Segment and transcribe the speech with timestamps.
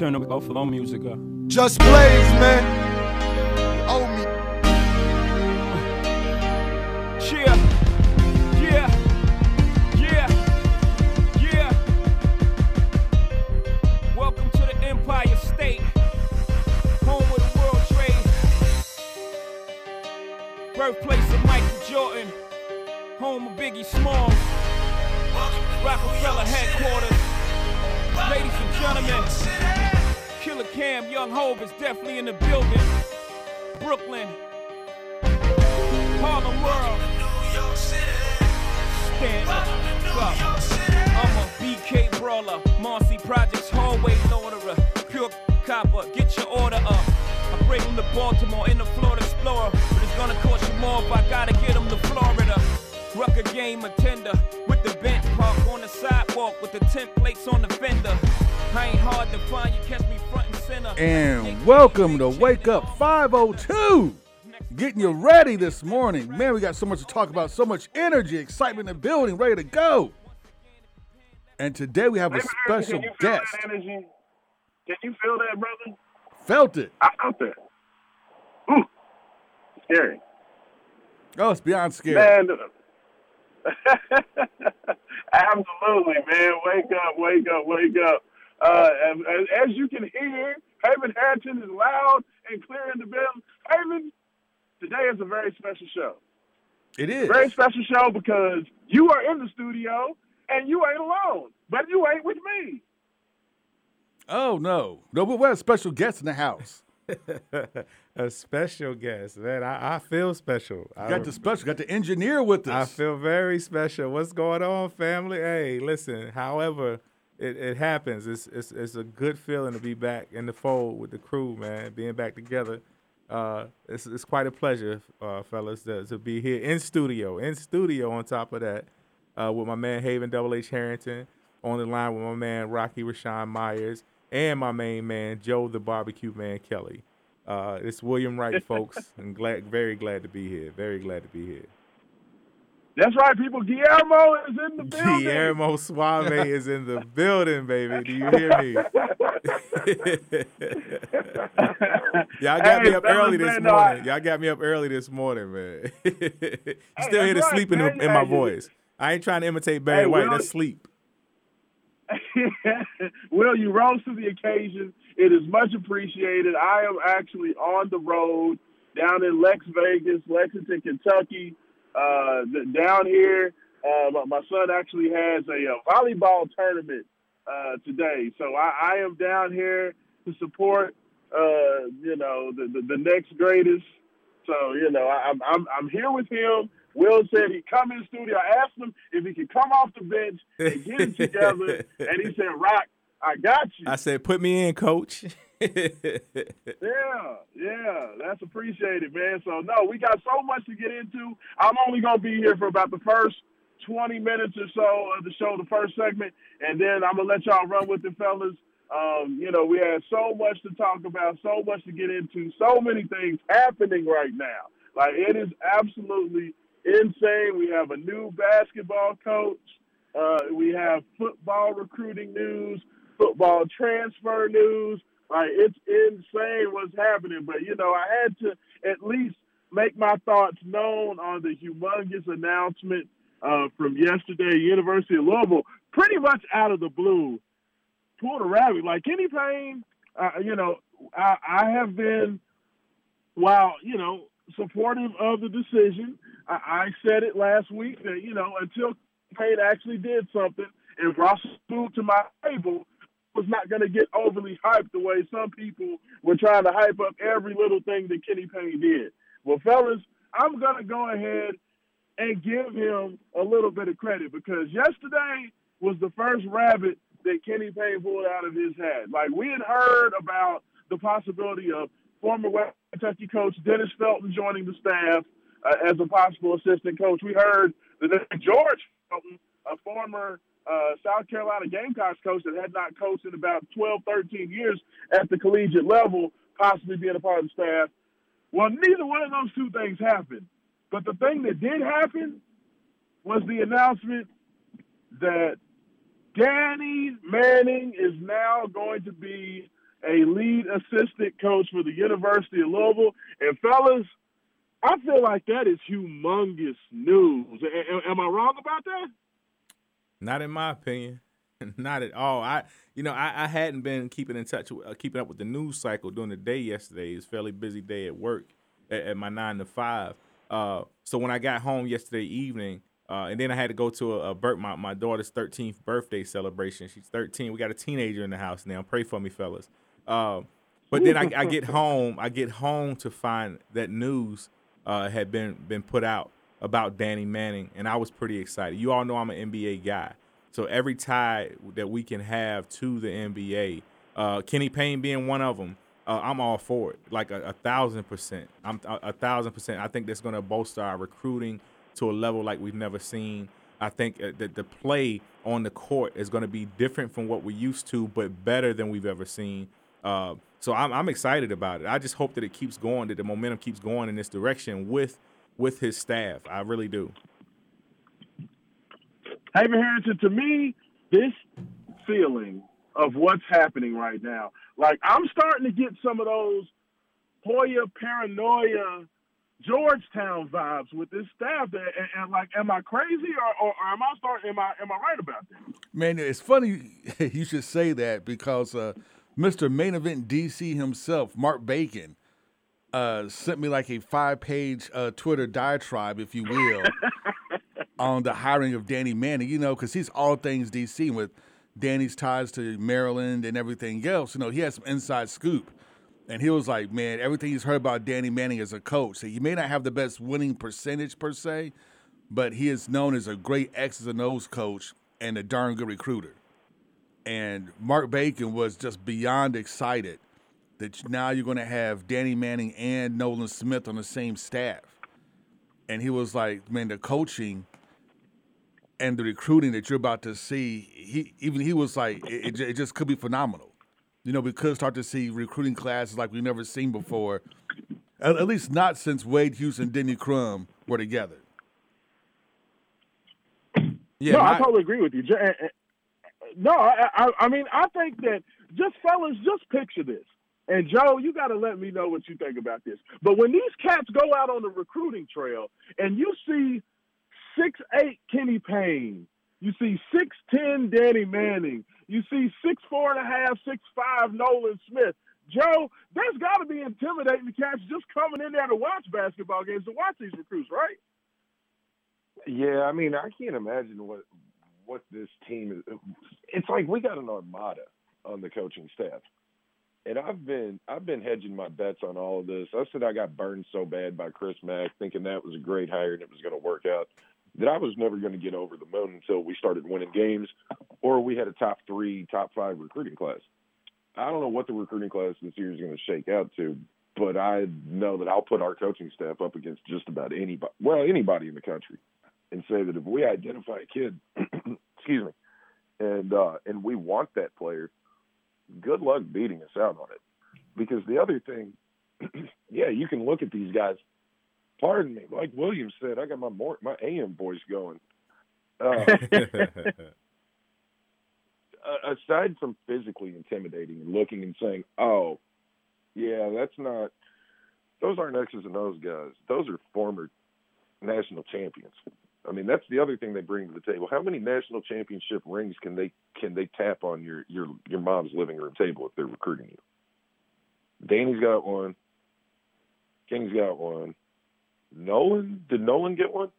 [0.00, 1.18] Turn up both of our music up.
[1.46, 2.79] Just Blaze, man.
[62.00, 64.16] Welcome to Wake Up 502.
[64.74, 66.34] Getting you ready this morning.
[66.34, 69.36] Man, we got so much to talk about, so much energy, excitement in the building,
[69.36, 70.10] ready to go.
[71.58, 73.52] And today we have a special Can you feel guest.
[73.52, 74.06] that energy?
[74.86, 75.98] Can you feel that, brother?
[76.46, 76.90] Felt it.
[77.02, 77.54] I felt that.
[78.70, 78.84] Ooh,
[79.84, 80.20] scary.
[81.36, 82.14] Oh, it's beyond scary.
[82.14, 82.48] Man,
[85.34, 86.52] absolutely, man.
[86.64, 88.24] Wake up, wake up, wake up.
[88.62, 93.06] Uh, and, and as you can hear, Haven Harrington is loud and clear in the
[93.06, 93.42] building.
[93.68, 94.12] Haven,
[94.80, 96.16] today is a very special show.
[96.98, 97.28] It is.
[97.28, 100.16] Very special show because you are in the studio
[100.48, 102.82] and you ain't alone, but you ain't with me.
[104.28, 105.00] Oh, no.
[105.12, 106.82] No, but we have a special guest in the house.
[108.16, 109.64] a special guest, man.
[109.64, 110.90] I, I feel special.
[110.96, 112.88] I, Got the special, got the engineer with us.
[112.88, 114.10] I feel very special.
[114.10, 115.38] What's going on, family?
[115.38, 116.28] Hey, listen.
[116.28, 117.00] However,
[117.40, 118.26] it, it happens.
[118.26, 121.56] It's, it's it's a good feeling to be back in the fold with the crew,
[121.56, 121.92] man.
[121.94, 122.80] Being back together.
[123.28, 127.38] Uh, it's it's quite a pleasure, uh, fellas, to, to be here in studio.
[127.38, 128.84] In studio, on top of that,
[129.40, 131.26] uh, with my man Haven Double H Harrington
[131.62, 135.80] on the line with my man Rocky Rashawn Myers and my main man Joe the
[135.80, 137.02] Barbecue Man Kelly.
[137.46, 139.12] Uh, it's William Wright, folks.
[139.18, 140.72] I'm glad, very glad to be here.
[140.76, 141.66] Very glad to be here.
[142.96, 143.62] That's right, people.
[143.62, 145.20] Guillermo is in the building.
[145.20, 148.02] Guillermo Suave is in the building, baby.
[148.04, 148.72] Do you hear me?
[152.40, 154.04] Y'all got me up early this man, no, I- morning.
[154.04, 155.92] Y'all got me up early this morning, man.
[156.04, 156.12] you
[157.00, 158.68] still hear the right, sleep in, the, in my voice.
[158.98, 160.24] I ain't trying to imitate Barry Hey, White.
[160.24, 160.86] Will- That's sleep.
[163.30, 164.92] Will, you rose to the occasion.
[165.16, 166.54] It is much appreciated.
[166.56, 168.58] I am actually on the road
[168.96, 171.54] down in Lex Vegas, Lexington, Kentucky.
[171.94, 172.42] Uh,
[172.72, 173.52] down here,
[173.84, 177.06] uh, my, son actually has a, uh volleyball tournament
[177.50, 179.94] uh, today, so I, I am down here
[180.26, 180.94] to support.
[181.32, 183.84] Uh, you know, the, the the next greatest.
[184.46, 186.68] So you know, I, I'm I'm I'm here with him.
[186.94, 188.36] Will said he'd come in the studio.
[188.36, 192.20] I asked him if he could come off the bench and get it together, and
[192.20, 192.86] he said, "Rock,
[193.22, 195.24] I got you." I said, put me in, coach.
[195.60, 199.42] Yeah, yeah, that's appreciated, man.
[199.44, 201.36] So no, we got so much to get into.
[201.58, 203.36] I'm only gonna be here for about the first
[203.86, 206.32] 20 minutes or so of the show, the first segment,
[206.66, 208.54] and then I'm gonna let y'all run with it, fellas.
[208.90, 212.50] Um, you know, we had so much to talk about, so much to get into,
[212.58, 214.72] so many things happening right now.
[214.96, 215.48] Like it is
[215.78, 216.54] absolutely
[216.84, 217.58] insane.
[217.58, 219.58] We have a new basketball coach.
[220.18, 222.82] Uh, we have football recruiting news,
[223.20, 225.00] football transfer news.
[225.28, 227.42] Like it's insane what's happening.
[227.44, 228.52] But you know, I had to
[228.90, 229.36] at least
[229.72, 233.08] make my thoughts known on the humongous announcement
[233.42, 234.58] uh, from yesterday.
[234.58, 235.62] University of Louisville,
[235.92, 237.38] pretty much out of the blue,
[238.20, 238.84] pulled a rabbit.
[238.84, 239.84] Like Kenny Payne,
[240.20, 240.76] uh, you know,
[241.16, 242.40] I, I have been,
[243.34, 244.22] while you know,
[244.56, 246.18] supportive of the decision.
[246.48, 248.94] I, I said it last week that you know until
[249.38, 250.66] Payne actually did something
[250.98, 252.86] and brought food to my table,
[253.34, 257.00] was not going to get overly hyped the way some people were trying to hype
[257.00, 259.12] up every little thing that Kenny Payne did.
[259.44, 260.00] Well, fellas,
[260.34, 261.54] I'm going to go ahead
[262.18, 267.44] and give him a little bit of credit because yesterday was the first rabbit that
[267.44, 269.10] Kenny Payne pulled out of his hat.
[269.10, 271.88] Like we had heard about the possibility of
[272.20, 275.24] former West Kentucky coach Dennis Felton joining the staff
[275.64, 277.20] uh, as a possible assistant coach.
[277.22, 279.38] We heard that George Felton,
[279.70, 280.40] a former
[280.70, 284.80] uh, South Carolina Gamecocks coach that had not coached in about 12, 13 years
[285.12, 287.88] at the collegiate level, possibly being a part of the staff.
[288.52, 290.46] Well, neither one of those two things happened.
[290.90, 292.40] But the thing that did happen
[293.24, 294.26] was the announcement
[295.20, 295.56] that
[296.36, 299.70] Danny Manning is now going to be
[300.08, 303.14] a lead assistant coach for the University of Louisville.
[303.40, 304.06] And fellas,
[304.82, 307.62] I feel like that is humongous news.
[307.62, 309.08] A- am I wrong about that?
[310.20, 311.20] Not in my opinion.
[311.76, 312.42] Not at all.
[312.42, 312.64] I,
[312.94, 315.44] you know, I, I hadn't been keeping in touch, with, uh, keeping up with the
[315.44, 317.12] news cycle during the day yesterday.
[317.12, 318.46] It's a fairly busy day at work
[318.90, 320.14] at, at my nine to five.
[320.50, 323.90] Uh, so when I got home yesterday evening, uh, and then I had to go
[323.90, 326.88] to a, a birth, my, my daughter's 13th birthday celebration.
[326.88, 327.52] She's 13.
[327.52, 328.82] We got a teenager in the house now.
[328.82, 329.68] Pray for me, fellas.
[330.06, 330.42] Uh,
[330.90, 332.16] but then I, I, get home.
[332.18, 334.48] I get home to find that news
[334.86, 338.78] uh, had been been put out about Danny Manning, and I was pretty excited.
[338.78, 340.12] You all know I'm an NBA guy,
[340.52, 343.82] so every tie that we can have to the NBA,
[344.16, 345.76] uh, Kenny Payne being one of them,
[346.06, 348.48] uh, I'm all for it, like a, a thousand percent.
[348.64, 349.80] I'm a, a, thousand percent.
[349.80, 351.60] I think that's going to bolster our recruiting
[351.96, 353.48] to a level like we've never seen.
[353.80, 357.28] I think uh, that the play on the court is going to be different from
[357.28, 359.68] what we're used to, but better than we've ever seen.
[360.02, 361.86] Uh, so I'm, I'm excited about it.
[361.86, 364.88] I just hope that it keeps going, that the momentum keeps going in this direction
[364.88, 365.18] with
[365.60, 366.40] with his staff.
[366.50, 367.12] I really do.
[369.54, 370.74] Haven Harrington, to me,
[371.12, 371.32] this
[372.06, 372.62] feeling
[372.96, 376.64] of what's happening right now, like I'm starting to get some of those
[377.44, 379.06] Hoya paranoia
[379.62, 381.70] Georgetown vibes with this staff.
[381.70, 384.50] That, and, and, like, am I crazy or, or, or, am I starting?
[384.50, 385.74] Am I am I right about that?
[385.92, 388.94] Man, it's funny you should say that because uh,
[389.38, 389.70] Mr.
[389.70, 392.16] Main Event DC himself, Mark Bacon,
[392.92, 396.82] uh, sent me like a five page uh, Twitter diatribe, if you will,
[397.98, 401.30] on the hiring of Danny Manning, you know, because he's all things DC with
[401.78, 404.34] Danny's ties to Maryland and everything else.
[404.34, 405.70] You know, he has some inside scoop.
[406.28, 409.16] And he was like, man, everything he's heard about Danny Manning as a coach.
[409.18, 411.72] So he may not have the best winning percentage per se,
[412.30, 415.88] but he is known as a great X's and O's coach and a darn good
[415.88, 416.34] recruiter.
[417.26, 420.20] And Mark Bacon was just beyond excited
[420.80, 424.80] that now you're going to have Danny Manning and Nolan Smith on the same staff.
[425.88, 427.66] And he was like, man, the coaching
[428.98, 432.76] and the recruiting that you're about to see, he even he was like, it, it
[432.76, 433.72] just could be phenomenal.
[434.24, 437.42] You know, we could start to see recruiting classes like we've never seen before,
[438.20, 441.38] at, at least not since Wade Hughes and Denny Crum were together.
[444.18, 445.22] Yeah, no, I totally agree with you.
[445.30, 445.68] Eh, eh, eh,
[446.56, 448.42] no, I, I, I mean, I think that
[448.74, 450.24] just fellas, just picture this.
[450.70, 452.96] And Joe, you got to let me know what you think about this.
[453.22, 455.66] But when these cats go out on the recruiting trail
[455.98, 456.80] and you see
[457.60, 459.26] six eight Kenny Payne,
[459.58, 464.32] you see six ten Danny Manning, you see six four and a half, six five
[464.32, 465.16] Nolan Smith.
[465.48, 469.64] Joe, there's got to be intimidating the cats just coming in there to watch basketball
[469.64, 470.96] games to watch these recruits, right?
[472.46, 474.20] Yeah, I mean, I can't imagine what
[474.86, 475.98] what this team is.
[476.52, 477.82] It's like we got an armada
[478.24, 479.20] on the coaching staff
[480.06, 482.68] and I've been I've been hedging my bets on all of this.
[482.74, 485.90] I said I got burned so bad by Chris Mack, thinking that was a great
[485.90, 487.08] hire and it was going to work out,
[487.58, 490.48] that I was never going to get over the moon until we started winning games,
[491.02, 493.40] or we had a top three, top five recruiting class.
[494.16, 496.76] I don't know what the recruiting class this year is going to shake out to,
[497.16, 501.02] but I know that I'll put our coaching staff up against just about anybody, well,
[501.02, 501.98] anybody in the country,
[502.50, 504.18] and say that if we identify a kid,
[504.96, 505.32] excuse me,
[506.00, 507.90] and uh, and we want that player
[508.80, 510.20] good luck beating us out on it.
[510.76, 511.72] Because the other thing,
[512.70, 513.96] yeah, you can look at these guys.
[514.80, 518.00] Pardon me, like Williams said, I got my more, my AM voice going.
[518.80, 519.04] Uh,
[522.04, 525.38] aside from physically intimidating and looking and saying, "Oh,
[526.14, 527.12] yeah, that's not,"
[528.00, 529.32] those aren't X's and O's guys.
[529.48, 530.30] Those are former
[531.02, 531.94] national champions.
[532.48, 534.08] I mean, that's the other thing they bring to the table.
[534.10, 538.32] How many national championship rings can they can they tap on your your your mom's
[538.32, 539.78] living room table if they're recruiting you?
[541.06, 541.94] Danny's got one.
[543.28, 544.14] King's got one.
[544.94, 546.50] Nolan did Nolan get one?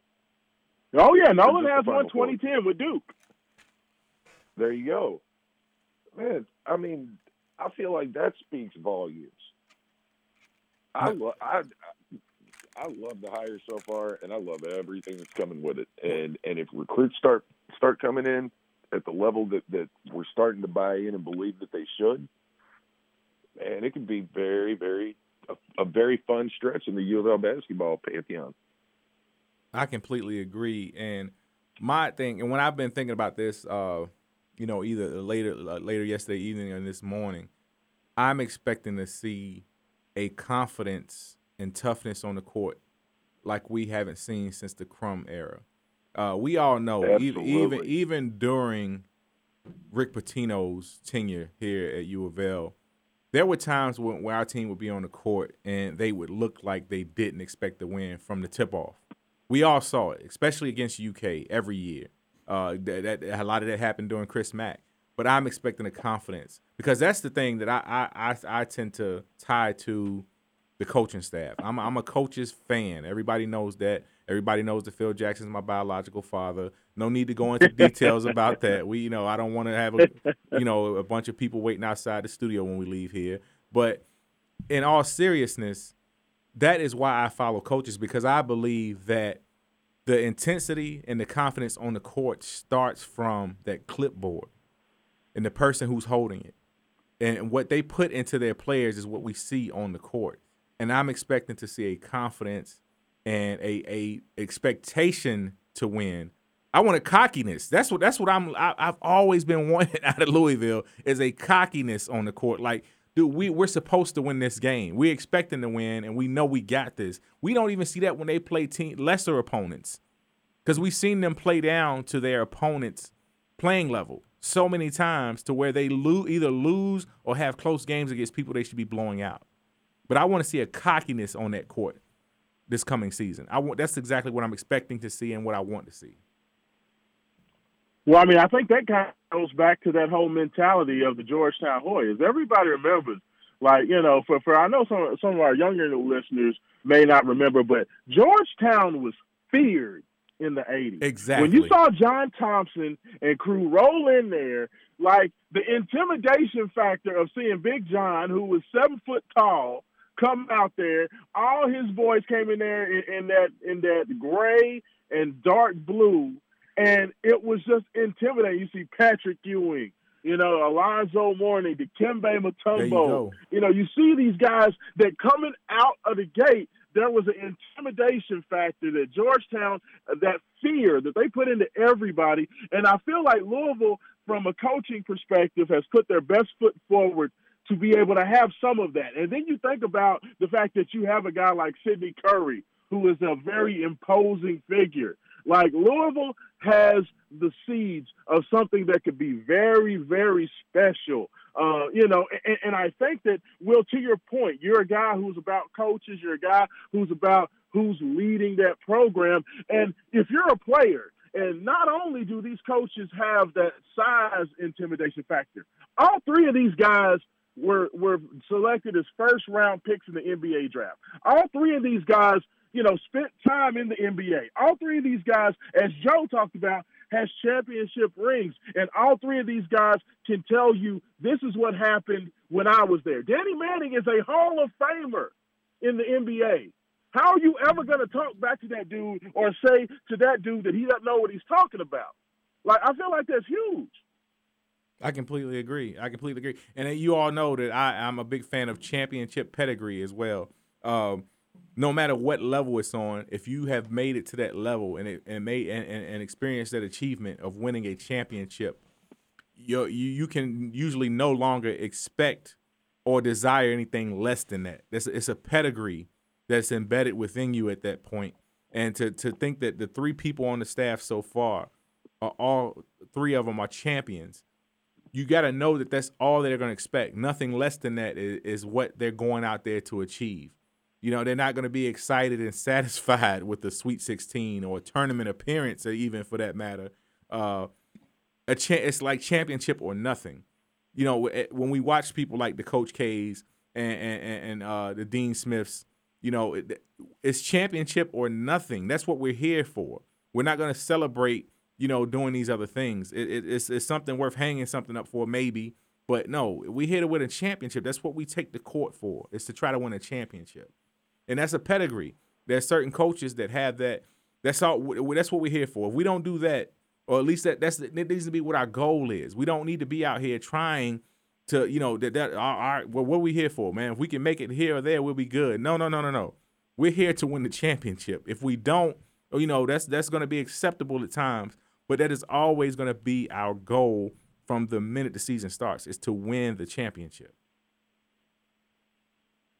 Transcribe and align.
Oh 0.94 1.14
yeah, 1.14 1.32
Nolan 1.32 1.66
has 1.66 1.84
one 1.84 2.08
2010 2.08 2.64
with 2.64 2.78
Duke. 2.78 3.12
There 4.56 4.72
you 4.72 4.86
go, 4.86 5.20
man. 6.16 6.46
I 6.66 6.76
mean, 6.76 7.18
I 7.58 7.70
feel 7.70 7.92
like 7.92 8.12
that 8.12 8.34
speaks 8.40 8.74
volumes. 8.76 9.30
I, 10.94 11.14
I 11.40 11.62
I 12.76 12.86
love 12.86 13.20
the 13.20 13.30
hire 13.30 13.58
so 13.68 13.78
far, 13.78 14.18
and 14.22 14.32
I 14.32 14.36
love 14.36 14.64
everything 14.64 15.18
that's 15.18 15.32
coming 15.34 15.62
with 15.62 15.78
it. 15.78 15.88
And 16.02 16.38
and 16.44 16.58
if 16.58 16.68
recruits 16.72 17.16
start 17.16 17.44
start 17.76 18.00
coming 18.00 18.26
in 18.26 18.50
at 18.92 19.04
the 19.04 19.10
level 19.10 19.46
that 19.46 19.62
that 19.70 19.88
we're 20.10 20.24
starting 20.32 20.62
to 20.62 20.68
buy 20.68 20.96
in 20.96 21.14
and 21.14 21.24
believe 21.24 21.58
that 21.60 21.72
they 21.72 21.86
should, 21.98 22.28
man, 23.58 23.84
it 23.84 23.92
could 23.92 24.06
be 24.06 24.26
very 24.34 24.74
very 24.74 25.16
a, 25.48 25.82
a 25.82 25.84
very 25.84 26.22
fun 26.26 26.50
stretch 26.56 26.84
in 26.86 26.94
the 26.94 27.02
U 27.02 27.20
of 27.20 27.26
L 27.26 27.38
basketball 27.38 27.98
pantheon. 27.98 28.54
I 29.74 29.86
completely 29.86 30.40
agree. 30.40 30.92
And 30.96 31.30
my 31.80 32.10
thing, 32.10 32.40
and 32.40 32.50
when 32.50 32.60
I've 32.60 32.76
been 32.76 32.90
thinking 32.90 33.12
about 33.12 33.36
this, 33.36 33.64
uh, 33.64 34.06
you 34.56 34.66
know, 34.66 34.84
either 34.84 35.20
later 35.20 35.52
uh, 35.52 35.78
later 35.78 36.04
yesterday 36.04 36.38
evening 36.38 36.72
or 36.72 36.80
this 36.80 37.02
morning, 37.02 37.48
I'm 38.16 38.40
expecting 38.40 38.96
to 38.96 39.06
see 39.06 39.64
a 40.14 40.28
confidence 40.30 41.36
and 41.58 41.74
toughness 41.74 42.24
on 42.24 42.34
the 42.34 42.42
court 42.42 42.78
like 43.44 43.68
we 43.70 43.86
haven't 43.86 44.18
seen 44.18 44.52
since 44.52 44.74
the 44.74 44.84
Crum 44.84 45.26
era. 45.28 45.60
Uh, 46.14 46.36
we 46.38 46.56
all 46.56 46.78
know, 46.78 47.18
even, 47.18 47.44
even 47.44 47.84
even 47.84 48.38
during 48.38 49.04
Rick 49.90 50.12
Pitino's 50.12 51.00
tenure 51.06 51.50
here 51.58 51.90
at 51.90 52.04
U 52.06 52.26
of 52.26 52.38
L, 52.38 52.74
there 53.32 53.46
were 53.46 53.56
times 53.56 53.98
when, 53.98 54.22
where 54.22 54.36
our 54.36 54.44
team 54.44 54.68
would 54.68 54.78
be 54.78 54.90
on 54.90 55.02
the 55.02 55.08
court 55.08 55.56
and 55.64 55.96
they 55.98 56.12
would 56.12 56.30
look 56.30 56.58
like 56.62 56.88
they 56.88 57.02
didn't 57.02 57.40
expect 57.40 57.78
to 57.80 57.86
win 57.86 58.18
from 58.18 58.42
the 58.42 58.48
tip 58.48 58.74
off. 58.74 58.96
We 59.48 59.62
all 59.62 59.80
saw 59.80 60.12
it, 60.12 60.22
especially 60.28 60.68
against 60.68 61.00
UK 61.00 61.46
every 61.48 61.76
year. 61.76 62.08
Uh, 62.46 62.76
that, 62.82 63.20
that 63.20 63.40
a 63.40 63.44
lot 63.44 63.62
of 63.62 63.68
that 63.68 63.78
happened 63.78 64.10
during 64.10 64.26
Chris 64.26 64.52
Mack. 64.52 64.80
But 65.16 65.26
I'm 65.26 65.46
expecting 65.46 65.86
a 65.86 65.90
confidence 65.90 66.60
because 66.76 66.98
that's 66.98 67.20
the 67.20 67.30
thing 67.30 67.58
that 67.58 67.68
I 67.68 68.08
I, 68.14 68.30
I, 68.30 68.60
I 68.60 68.64
tend 68.64 68.94
to 68.94 69.24
tie 69.38 69.72
to 69.72 70.24
the 70.82 70.92
coaching 70.92 71.22
staff. 71.22 71.54
I'm 71.60 71.78
I'm 71.78 71.96
a 71.96 72.02
coach's 72.02 72.50
fan. 72.50 73.04
Everybody 73.04 73.46
knows 73.46 73.76
that. 73.76 74.04
Everybody 74.28 74.64
knows 74.64 74.82
that 74.84 74.94
Phil 74.94 75.12
Jackson's 75.12 75.48
my 75.48 75.60
biological 75.60 76.22
father. 76.22 76.70
No 76.96 77.08
need 77.08 77.28
to 77.28 77.34
go 77.34 77.54
into 77.54 77.68
details 77.86 78.24
about 78.24 78.60
that. 78.62 78.86
We 78.86 78.98
you 78.98 79.10
know 79.10 79.24
I 79.24 79.36
don't 79.36 79.54
want 79.54 79.68
to 79.68 79.76
have 79.76 79.94
a 79.94 80.08
you 80.58 80.64
know 80.64 80.96
a 80.96 81.04
bunch 81.04 81.28
of 81.28 81.36
people 81.36 81.60
waiting 81.60 81.84
outside 81.84 82.24
the 82.24 82.28
studio 82.28 82.64
when 82.64 82.78
we 82.78 82.86
leave 82.86 83.12
here. 83.12 83.38
But 83.70 84.04
in 84.68 84.82
all 84.82 85.04
seriousness, 85.04 85.94
that 86.56 86.80
is 86.80 86.96
why 86.96 87.24
I 87.24 87.28
follow 87.28 87.60
coaches 87.60 87.96
because 87.96 88.24
I 88.24 88.42
believe 88.42 89.06
that 89.06 89.42
the 90.06 90.20
intensity 90.20 91.04
and 91.06 91.20
the 91.20 91.26
confidence 91.26 91.76
on 91.76 91.94
the 91.94 92.00
court 92.00 92.42
starts 92.42 93.04
from 93.04 93.58
that 93.64 93.86
clipboard 93.86 94.48
and 95.36 95.46
the 95.46 95.50
person 95.50 95.88
who's 95.88 96.06
holding 96.06 96.40
it. 96.40 96.54
And 97.20 97.52
what 97.52 97.68
they 97.68 97.82
put 97.82 98.10
into 98.10 98.36
their 98.36 98.54
players 98.54 98.98
is 98.98 99.06
what 99.06 99.22
we 99.22 99.32
see 99.32 99.70
on 99.70 99.92
the 99.92 100.00
court. 100.00 100.40
And 100.78 100.92
I'm 100.92 101.08
expecting 101.08 101.56
to 101.56 101.68
see 101.68 101.86
a 101.86 101.96
confidence 101.96 102.80
and 103.24 103.60
a, 103.60 103.84
a 103.88 104.20
expectation 104.36 105.56
to 105.74 105.86
win. 105.86 106.30
I 106.74 106.80
want 106.80 106.96
a 106.96 107.00
cockiness. 107.00 107.68
That's 107.68 107.90
what 107.90 108.00
that's 108.00 108.18
what 108.18 108.28
I'm 108.28 108.54
I, 108.56 108.74
I've 108.78 108.96
always 109.02 109.44
been 109.44 109.68
wanting 109.70 110.02
out 110.02 110.22
of 110.22 110.28
Louisville 110.28 110.84
is 111.04 111.20
a 111.20 111.30
cockiness 111.32 112.08
on 112.08 112.24
the 112.24 112.32
court. 112.32 112.60
Like, 112.60 112.84
dude, 113.14 113.34
we 113.34 113.50
we're 113.50 113.66
supposed 113.66 114.14
to 114.14 114.22
win 114.22 114.38
this 114.38 114.58
game. 114.58 114.96
We're 114.96 115.12
expecting 115.12 115.60
to 115.62 115.68
win, 115.68 116.04
and 116.04 116.16
we 116.16 116.28
know 116.28 116.44
we 116.44 116.60
got 116.60 116.96
this. 116.96 117.20
We 117.40 117.54
don't 117.54 117.70
even 117.70 117.86
see 117.86 118.00
that 118.00 118.18
when 118.18 118.26
they 118.26 118.38
play 118.38 118.66
team 118.66 118.96
lesser 118.98 119.38
opponents, 119.38 120.00
because 120.64 120.80
we've 120.80 120.94
seen 120.94 121.20
them 121.20 121.34
play 121.34 121.60
down 121.60 122.04
to 122.04 122.20
their 122.20 122.40
opponents' 122.40 123.12
playing 123.58 123.90
level 123.90 124.22
so 124.40 124.68
many 124.68 124.90
times 124.90 125.42
to 125.44 125.54
where 125.54 125.72
they 125.72 125.88
lo- 125.88 126.26
either 126.26 126.50
lose 126.50 127.06
or 127.22 127.36
have 127.36 127.56
close 127.56 127.84
games 127.84 128.10
against 128.10 128.34
people 128.34 128.52
they 128.52 128.64
should 128.64 128.76
be 128.76 128.84
blowing 128.84 129.22
out. 129.22 129.42
But 130.12 130.20
I 130.20 130.26
want 130.26 130.44
to 130.44 130.50
see 130.50 130.60
a 130.60 130.66
cockiness 130.66 131.34
on 131.34 131.52
that 131.52 131.68
court 131.68 131.96
this 132.68 132.84
coming 132.84 133.12
season. 133.12 133.48
I 133.50 133.60
want 133.60 133.78
that's 133.78 133.96
exactly 133.96 134.30
what 134.30 134.44
I'm 134.44 134.52
expecting 134.52 134.98
to 134.98 135.08
see 135.08 135.32
and 135.32 135.42
what 135.42 135.54
I 135.54 135.60
want 135.60 135.86
to 135.86 135.92
see. 135.92 136.18
Well, 138.04 138.20
I 138.20 138.26
mean, 138.26 138.36
I 138.36 138.46
think 138.46 138.68
that 138.68 138.86
kind 138.86 139.08
of 139.08 139.14
goes 139.30 139.50
back 139.54 139.80
to 139.84 139.92
that 139.92 140.10
whole 140.10 140.28
mentality 140.28 141.02
of 141.02 141.16
the 141.16 141.22
Georgetown 141.22 141.80
Hoyas. 141.82 142.20
Everybody 142.20 142.68
remembers, 142.68 143.20
like 143.62 143.88
you 143.88 144.02
know, 144.02 144.20
for 144.26 144.38
for 144.40 144.54
I 144.54 144.68
know 144.68 144.84
some 144.86 145.16
some 145.18 145.36
of 145.36 145.40
our 145.40 145.54
younger 145.54 145.96
listeners 145.96 146.58
may 146.84 147.06
not 147.06 147.24
remember, 147.24 147.62
but 147.62 147.88
Georgetown 148.06 149.02
was 149.02 149.14
feared 149.50 150.02
in 150.38 150.56
the 150.56 150.60
'80s. 150.70 151.02
Exactly. 151.02 151.48
When 151.48 151.56
you 151.56 151.66
saw 151.68 151.88
John 151.88 152.30
Thompson 152.38 152.98
and 153.22 153.38
crew 153.38 153.66
roll 153.70 154.08
in 154.08 154.28
there, 154.28 154.68
like 154.98 155.32
the 155.52 155.62
intimidation 155.66 156.70
factor 156.74 157.16
of 157.16 157.30
seeing 157.34 157.62
Big 157.62 157.88
John, 157.88 158.28
who 158.28 158.42
was 158.42 158.60
seven 158.78 159.00
foot 159.06 159.24
tall, 159.34 159.84
come 160.18 160.48
out 160.50 160.72
there, 160.76 161.08
all 161.34 161.68
his 161.68 161.90
boys 161.90 162.22
came 162.28 162.50
in 162.50 162.58
there 162.58 162.84
in, 162.84 163.14
in 163.14 163.26
that 163.28 163.48
in 163.64 163.80
that 163.82 164.18
gray 164.18 164.82
and 165.10 165.42
dark 165.42 165.74
blue, 165.76 166.34
and 166.76 167.12
it 167.22 167.42
was 167.42 167.60
just 167.64 167.84
intimidating. 167.94 168.60
You 168.60 168.68
see 168.72 168.84
Patrick 168.96 169.38
Ewing, 169.44 169.92
you 170.22 170.36
know, 170.36 170.66
Alonzo 170.66 171.34
Mourning, 171.34 171.76
Dikembe 171.76 172.32
you 172.34 172.40
Mutombo. 172.40 172.90
go. 172.90 173.32
You 173.50 173.60
know, 173.60 173.70
you 173.70 173.86
see 173.96 174.14
these 174.16 174.36
guys 174.36 174.70
that 174.96 175.18
coming 175.18 175.52
out 175.68 175.98
of 176.04 176.16
the 176.16 176.24
gate, 176.24 176.70
there 176.94 177.10
was 177.10 177.26
an 177.26 177.56
intimidation 177.76 178.44
factor 178.48 178.90
that 178.92 179.10
Georgetown, 179.12 179.80
uh, 180.10 180.14
that 180.20 180.40
fear 180.60 181.00
that 181.00 181.14
they 181.14 181.28
put 181.28 181.48
into 181.48 181.66
everybody. 181.76 182.48
And 182.70 182.86
I 182.86 182.98
feel 182.98 183.24
like 183.24 183.42
Louisville, 183.42 183.98
from 184.26 184.46
a 184.46 184.54
coaching 184.54 185.02
perspective, 185.02 185.68
has 185.70 185.84
put 185.90 186.06
their 186.08 186.20
best 186.20 186.48
foot 186.58 186.76
forward 186.88 187.32
to 187.68 187.76
be 187.76 187.92
able 187.96 188.14
to 188.14 188.24
have 188.24 188.50
some 188.60 188.78
of 188.78 188.94
that. 188.94 189.16
And 189.16 189.30
then 189.30 189.44
you 189.46 189.58
think 189.58 189.82
about 189.82 190.22
the 190.40 190.48
fact 190.48 190.74
that 190.74 190.92
you 190.92 191.06
have 191.06 191.26
a 191.26 191.32
guy 191.32 191.52
like 191.52 191.74
Sydney 191.86 192.14
Curry, 192.24 192.64
who 192.90 193.08
is 193.08 193.16
a 193.22 193.34
very 193.36 193.82
imposing 193.82 194.62
figure. 194.68 195.16
Like 195.44 195.72
Louisville 195.72 196.36
has 196.58 197.04
the 197.30 197.50
seeds 197.66 198.08
of 198.26 198.44
something 198.52 198.86
that 198.86 199.04
could 199.04 199.18
be 199.18 199.32
very, 199.32 199.96
very 199.96 200.50
special. 200.68 201.30
Uh, 201.54 201.88
you 201.92 202.08
know, 202.08 202.26
and, 202.44 202.58
and 202.64 202.76
I 202.76 202.92
think 202.98 203.22
that, 203.24 203.40
Will, 203.60 203.84
to 203.84 203.98
your 203.98 204.16
point, 204.16 204.62
you're 204.62 204.80
a 204.80 204.86
guy 204.86 205.14
who's 205.14 205.36
about 205.36 205.64
coaches, 205.76 206.18
you're 206.22 206.34
a 206.34 206.38
guy 206.38 206.66
who's 206.92 207.10
about 207.10 207.50
who's 207.70 207.98
leading 208.00 208.56
that 208.56 208.80
program. 208.80 209.44
And 209.68 209.94
if 210.12 210.28
you're 210.30 210.50
a 210.50 210.56
player, 210.56 211.12
and 211.34 211.64
not 211.64 211.88
only 211.88 212.24
do 212.24 212.42
these 212.42 212.58
coaches 212.66 213.08
have 213.18 213.54
that 213.54 213.72
size 213.96 214.46
intimidation 214.58 215.24
factor, 215.28 215.64
all 215.96 216.20
three 216.24 216.46
of 216.46 216.54
these 216.54 216.74
guys 216.74 217.18
were 217.56 217.88
were 217.92 218.18
selected 218.48 218.96
as 218.96 219.04
first 219.16 219.46
round 219.48 219.84
picks 219.84 220.06
in 220.08 220.14
the 220.14 220.20
NBA 220.20 220.72
draft. 220.72 220.98
All 221.24 221.44
three 221.52 221.76
of 221.76 221.82
these 221.82 222.02
guys, 222.04 222.40
you 222.72 222.82
know, 222.82 222.96
spent 223.06 223.28
time 223.46 223.76
in 223.76 223.88
the 223.88 223.96
NBA. 223.96 224.48
All 224.56 224.76
three 224.76 224.98
of 224.98 225.04
these 225.04 225.22
guys, 225.24 225.54
as 225.74 225.90
Joe 226.02 226.26
talked 226.30 226.54
about, 226.54 226.84
has 227.10 227.28
championship 227.44 228.12
rings, 228.16 228.54
and 228.74 228.88
all 228.96 229.18
three 229.18 229.40
of 229.40 229.46
these 229.46 229.66
guys 229.70 229.96
can 230.26 230.44
tell 230.50 230.74
you 230.74 231.02
this 231.20 231.38
is 231.42 231.56
what 231.56 231.74
happened 231.74 232.32
when 232.48 232.66
I 232.66 232.84
was 232.84 233.00
there. 233.04 233.22
Danny 233.22 233.54
Manning 233.54 233.94
is 233.94 234.06
a 234.06 234.24
Hall 234.24 234.62
of 234.62 234.70
Famer 234.80 235.28
in 235.82 235.98
the 235.98 236.04
NBA. 236.04 236.72
How 237.10 237.32
are 237.32 237.38
you 237.38 237.56
ever 237.68 237.84
going 237.84 238.00
to 238.00 238.06
talk 238.06 238.40
back 238.40 238.60
to 238.62 238.68
that 238.68 238.88
dude 238.88 239.22
or 239.34 239.52
say 239.64 239.86
to 240.08 240.16
that 240.18 240.40
dude 240.42 240.64
that 240.64 240.74
he 240.74 240.86
doesn't 240.86 241.04
know 241.04 241.18
what 241.18 241.30
he's 241.30 241.44
talking 241.46 241.82
about? 241.82 242.16
Like, 242.64 242.80
I 242.82 242.94
feel 242.94 243.10
like 243.10 243.26
that's 243.26 243.46
huge. 243.46 243.90
I 245.02 245.10
completely 245.10 245.58
agree. 245.58 245.96
I 246.00 246.08
completely 246.08 246.40
agree. 246.40 246.60
And 246.76 246.98
you 246.98 247.14
all 247.14 247.32
know 247.32 247.56
that 247.56 247.72
I, 247.72 248.06
I'm 248.06 248.18
a 248.18 248.24
big 248.24 248.44
fan 248.44 248.68
of 248.68 248.80
championship 248.80 249.54
pedigree 249.54 250.02
as 250.02 250.12
well. 250.12 250.50
Um, 250.84 251.24
no 251.76 251.92
matter 251.92 252.14
what 252.14 252.42
level 252.42 252.78
it's 252.78 252.94
on, 252.94 253.26
if 253.30 253.48
you 253.48 253.66
have 253.66 253.90
made 253.90 254.16
it 254.16 254.26
to 254.26 254.36
that 254.36 254.56
level 254.56 254.96
and 254.96 255.08
it, 255.08 255.22
and 255.26 255.44
made 255.44 255.68
and, 255.68 255.84
and, 255.84 256.04
and 256.04 256.22
experienced 256.22 256.72
that 256.72 256.82
achievement 256.82 257.40
of 257.40 257.56
winning 257.56 257.86
a 257.86 257.94
championship, 257.94 258.80
you 259.54 259.86
you 259.86 260.26
can 260.26 260.72
usually 260.72 261.08
no 261.08 261.30
longer 261.30 261.70
expect 261.70 262.56
or 263.04 263.20
desire 263.20 263.72
anything 263.72 264.20
less 264.20 264.44
than 264.44 264.64
that. 264.64 264.82
It's, 264.90 265.06
it's 265.06 265.28
a 265.28 265.34
pedigree 265.34 266.08
that's 266.48 266.70
embedded 266.70 267.14
within 267.14 267.54
you 267.54 267.70
at 267.70 267.82
that 267.82 268.02
point. 268.02 268.34
And 268.70 268.94
to 268.96 269.10
to 269.10 269.32
think 269.32 269.60
that 269.60 269.78
the 269.78 269.86
three 269.86 270.12
people 270.12 270.44
on 270.46 270.58
the 270.58 270.64
staff 270.64 271.00
so 271.00 271.22
far 271.22 271.70
are 272.20 272.34
all 272.38 272.84
three 273.12 273.34
of 273.34 273.46
them 273.46 273.60
are 273.60 273.66
champions 273.66 274.42
you 275.12 275.26
got 275.26 275.42
to 275.42 275.52
know 275.52 275.76
that 275.78 275.90
that's 275.90 276.10
all 276.18 276.42
they're 276.42 276.56
going 276.56 276.70
to 276.70 276.72
expect. 276.72 277.16
Nothing 277.16 277.52
less 277.52 277.76
than 277.76 277.96
that 277.96 278.16
is, 278.16 278.40
is 278.44 278.66
what 278.66 278.98
they're 278.98 279.10
going 279.10 279.44
out 279.44 279.64
there 279.64 279.80
to 279.82 280.00
achieve. 280.00 280.50
You 281.02 281.10
know, 281.10 281.24
they're 281.24 281.36
not 281.36 281.54
going 281.54 281.64
to 281.64 281.68
be 281.68 281.86
excited 281.86 282.40
and 282.40 282.54
satisfied 282.54 283.42
with 283.42 283.60
the 283.60 283.70
Sweet 283.70 284.00
16 284.00 284.64
or 284.64 284.80
tournament 284.80 285.28
appearance, 285.28 285.84
or 285.84 285.92
even 285.92 286.24
for 286.24 286.38
that 286.38 286.56
matter. 286.56 286.90
Uh, 287.30 287.66
a 288.48 288.54
cha- 288.54 288.74
it's 288.74 289.02
like 289.02 289.20
championship 289.20 289.80
or 289.82 289.94
nothing. 289.94 290.44
You 290.94 291.04
know, 291.04 291.30
when 291.50 291.70
we 291.70 291.80
watch 291.80 292.14
people 292.14 292.38
like 292.38 292.56
the 292.56 292.62
Coach 292.62 292.92
K's 292.92 293.44
and 293.74 293.92
and, 293.92 294.44
and 294.44 294.62
uh, 294.62 294.92
the 294.92 295.04
Dean 295.04 295.34
Smiths, 295.34 295.86
you 296.20 296.30
know, 296.30 296.54
it, 296.54 296.82
it's 297.22 297.40
championship 297.40 298.10
or 298.12 298.28
nothing. 298.28 298.88
That's 298.88 299.06
what 299.06 299.18
we're 299.18 299.32
here 299.32 299.64
for. 299.64 300.02
We're 300.34 300.42
not 300.42 300.58
going 300.58 300.72
to 300.72 300.78
celebrate 300.78 301.48
you 301.78 301.88
know, 301.88 302.06
doing 302.06 302.32
these 302.32 302.50
other 302.50 302.66
things. 302.66 303.12
It, 303.12 303.30
it, 303.30 303.48
it's, 303.48 303.70
it's 303.70 303.86
something 303.86 304.18
worth 304.18 304.36
hanging 304.36 304.66
something 304.66 304.96
up 304.96 305.08
for, 305.08 305.26
maybe. 305.26 305.74
But 306.08 306.28
no, 306.28 306.64
we 306.68 306.86
here 306.86 307.00
to 307.00 307.06
win 307.06 307.22
a 307.22 307.28
championship. 307.28 307.84
That's 307.84 308.02
what 308.02 308.14
we 308.14 308.24
take 308.24 308.52
the 308.52 308.58
court 308.58 308.94
for. 308.94 309.28
Is 309.30 309.44
to 309.46 309.52
try 309.52 309.72
to 309.72 309.78
win 309.78 309.92
a 309.92 309.98
championship, 309.98 310.70
and 311.28 311.38
that's 311.38 311.52
a 311.52 311.58
pedigree. 311.58 312.16
There's 312.46 312.66
certain 312.66 312.90
coaches 312.90 313.36
that 313.36 313.50
have 313.50 313.78
that. 313.78 314.04
That's 314.42 314.62
all. 314.62 314.80
That's 315.14 315.30
what 315.30 315.40
we're 315.40 315.52
here 315.52 315.66
for. 315.66 315.88
If 315.88 315.94
we 315.94 316.02
don't 316.02 316.24
do 316.24 316.38
that, 316.38 316.72
or 317.06 317.18
at 317.18 317.24
least 317.24 317.44
that 317.44 317.60
that's 317.60 317.76
that 317.78 317.94
needs 317.94 318.24
to 318.24 318.30
be 318.30 318.40
what 318.40 318.56
our 318.56 318.66
goal 318.66 319.10
is. 319.10 319.34
We 319.34 319.44
don't 319.44 319.66
need 319.66 319.80
to 319.80 319.86
be 319.86 320.04
out 320.04 320.20
here 320.20 320.38
trying 320.38 321.00
to 321.48 321.66
you 321.66 321.80
know 321.80 321.96
that 321.98 322.14
that 322.14 322.34
all 322.34 322.58
right. 322.58 322.88
Well, 322.88 323.04
what 323.04 323.16
are 323.16 323.20
we 323.20 323.32
here 323.32 323.50
for, 323.50 323.72
man? 323.72 323.92
If 323.92 323.98
we 323.98 324.08
can 324.08 324.22
make 324.22 324.40
it 324.40 324.50
here 324.50 324.76
or 324.76 324.80
there, 324.80 325.02
we'll 325.02 325.14
be 325.14 325.24
good. 325.24 325.60
No, 325.60 325.76
no, 325.76 325.88
no, 325.88 326.00
no, 326.00 326.10
no. 326.10 326.34
We're 326.76 326.90
here 326.90 327.12
to 327.14 327.26
win 327.26 327.42
the 327.42 327.48
championship. 327.48 328.24
If 328.26 328.42
we 328.42 328.56
don't, 328.56 328.96
you 329.32 329.46
know, 329.46 329.66
that's 329.66 329.86
that's 329.86 330.08
going 330.08 330.22
to 330.22 330.26
be 330.26 330.40
acceptable 330.40 331.02
at 331.02 331.12
times, 331.12 331.56
but 331.92 331.98
that 331.98 332.10
is 332.10 332.24
always 332.26 332.74
going 332.74 332.86
to 332.86 332.94
be 332.94 333.30
our 333.30 333.52
goal 333.52 334.14
from 334.46 334.68
the 334.68 334.80
minute 334.80 335.12
the 335.12 335.18
season 335.18 335.50
starts 335.50 335.86
is 335.86 335.98
to 335.98 336.10
win 336.10 336.56
the 336.56 336.64
championship. 336.64 337.34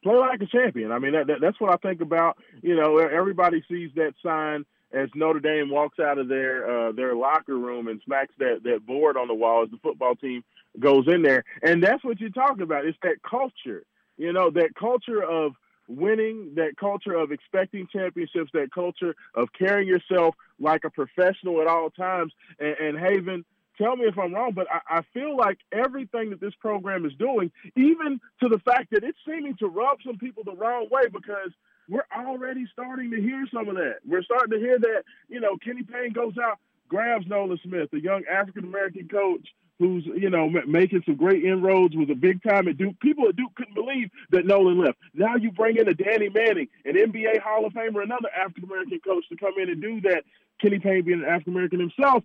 Play 0.02 0.14
like 0.14 0.40
a 0.40 0.46
champion. 0.46 0.92
I 0.92 0.98
mean, 0.98 1.12
that, 1.12 1.26
that, 1.26 1.42
that's 1.42 1.60
what 1.60 1.70
I 1.70 1.76
think 1.86 2.00
about. 2.00 2.38
You 2.62 2.74
know, 2.74 2.96
everybody 2.96 3.62
sees 3.70 3.90
that 3.96 4.14
sign 4.24 4.64
as 4.94 5.10
Notre 5.14 5.40
Dame 5.40 5.68
walks 5.68 5.98
out 5.98 6.16
of 6.16 6.28
their 6.28 6.88
uh, 6.88 6.92
their 6.92 7.14
locker 7.14 7.58
room 7.58 7.86
and 7.88 8.00
smacks 8.02 8.32
that 8.38 8.62
that 8.64 8.86
board 8.86 9.18
on 9.18 9.28
the 9.28 9.34
wall 9.34 9.64
as 9.64 9.70
the 9.70 9.76
football 9.82 10.14
team 10.14 10.42
goes 10.80 11.04
in 11.08 11.20
there, 11.20 11.44
and 11.62 11.82
that's 11.82 12.02
what 12.02 12.18
you're 12.18 12.30
talking 12.30 12.62
about. 12.62 12.86
It's 12.86 12.96
that 13.02 13.22
culture. 13.28 13.84
You 14.16 14.32
know, 14.32 14.48
that 14.52 14.74
culture 14.74 15.22
of 15.22 15.52
winning, 15.88 16.52
that 16.56 16.76
culture 16.78 17.14
of 17.14 17.32
expecting 17.32 17.86
championships, 17.92 18.50
that 18.54 18.72
culture 18.72 19.14
of 19.34 19.48
carrying 19.52 19.88
yourself 19.88 20.34
like 20.58 20.84
a 20.84 20.90
professional 20.90 21.60
at 21.60 21.66
all 21.66 21.90
times. 21.90 22.32
And, 22.58 22.76
and 22.78 22.98
Haven, 22.98 23.44
tell 23.78 23.96
me 23.96 24.04
if 24.04 24.18
I'm 24.18 24.34
wrong, 24.34 24.52
but 24.52 24.66
I, 24.70 24.98
I, 24.98 25.02
feel 25.12 25.36
like 25.36 25.58
everything 25.72 26.30
that 26.30 26.40
this 26.40 26.54
program 26.60 27.04
is 27.04 27.12
doing, 27.18 27.50
even 27.76 28.20
to 28.40 28.48
the 28.48 28.58
fact 28.60 28.90
that 28.92 29.04
it's 29.04 29.18
seeming 29.26 29.56
to 29.56 29.66
rub 29.66 29.98
some 30.04 30.18
people 30.18 30.44
the 30.44 30.54
wrong 30.54 30.88
way 30.90 31.08
because 31.12 31.50
we're 31.88 32.06
already 32.16 32.66
starting 32.72 33.10
to 33.10 33.20
hear 33.20 33.44
some 33.52 33.68
of 33.68 33.74
that. 33.76 33.96
We're 34.06 34.22
starting 34.22 34.52
to 34.52 34.58
hear 34.58 34.78
that, 34.78 35.04
you 35.28 35.40
know, 35.40 35.56
Kenny 35.64 35.82
Payne 35.82 36.12
goes 36.12 36.34
out, 36.42 36.58
grabs 36.88 37.26
Nolan 37.26 37.58
Smith, 37.62 37.88
a 37.92 38.00
young 38.00 38.22
African 38.30 38.64
American 38.64 39.08
coach 39.08 39.48
who's 39.78 40.04
you 40.06 40.30
know 40.30 40.48
making 40.66 41.02
some 41.04 41.16
great 41.16 41.44
inroads, 41.44 41.96
was 41.96 42.10
a 42.10 42.14
big 42.14 42.42
time 42.42 42.68
at 42.68 42.78
Duke. 42.78 42.98
People 43.00 43.28
at 43.28 43.36
Duke 43.36 43.54
couldn't 43.54 43.74
believe 43.74 44.10
that 44.30 44.46
Nolan 44.46 44.78
left. 44.78 44.98
Now 45.14 45.36
you 45.36 45.50
bring 45.50 45.76
in 45.76 45.88
a 45.88 45.94
Danny 45.94 46.28
Manning, 46.28 46.68
an 46.84 46.94
NBA 46.94 47.40
Hall 47.40 47.66
of 47.66 47.72
Famer, 47.72 48.02
another 48.02 48.28
African 48.36 48.64
American 48.64 49.00
coach 49.00 49.24
to 49.28 49.36
come 49.36 49.54
in 49.58 49.70
and 49.70 49.80
do 49.80 50.00
that. 50.02 50.24
Kenny 50.60 50.78
Payne 50.78 51.04
being 51.04 51.22
an 51.22 51.28
African 51.28 51.54
American 51.54 51.80
himself, 51.80 52.22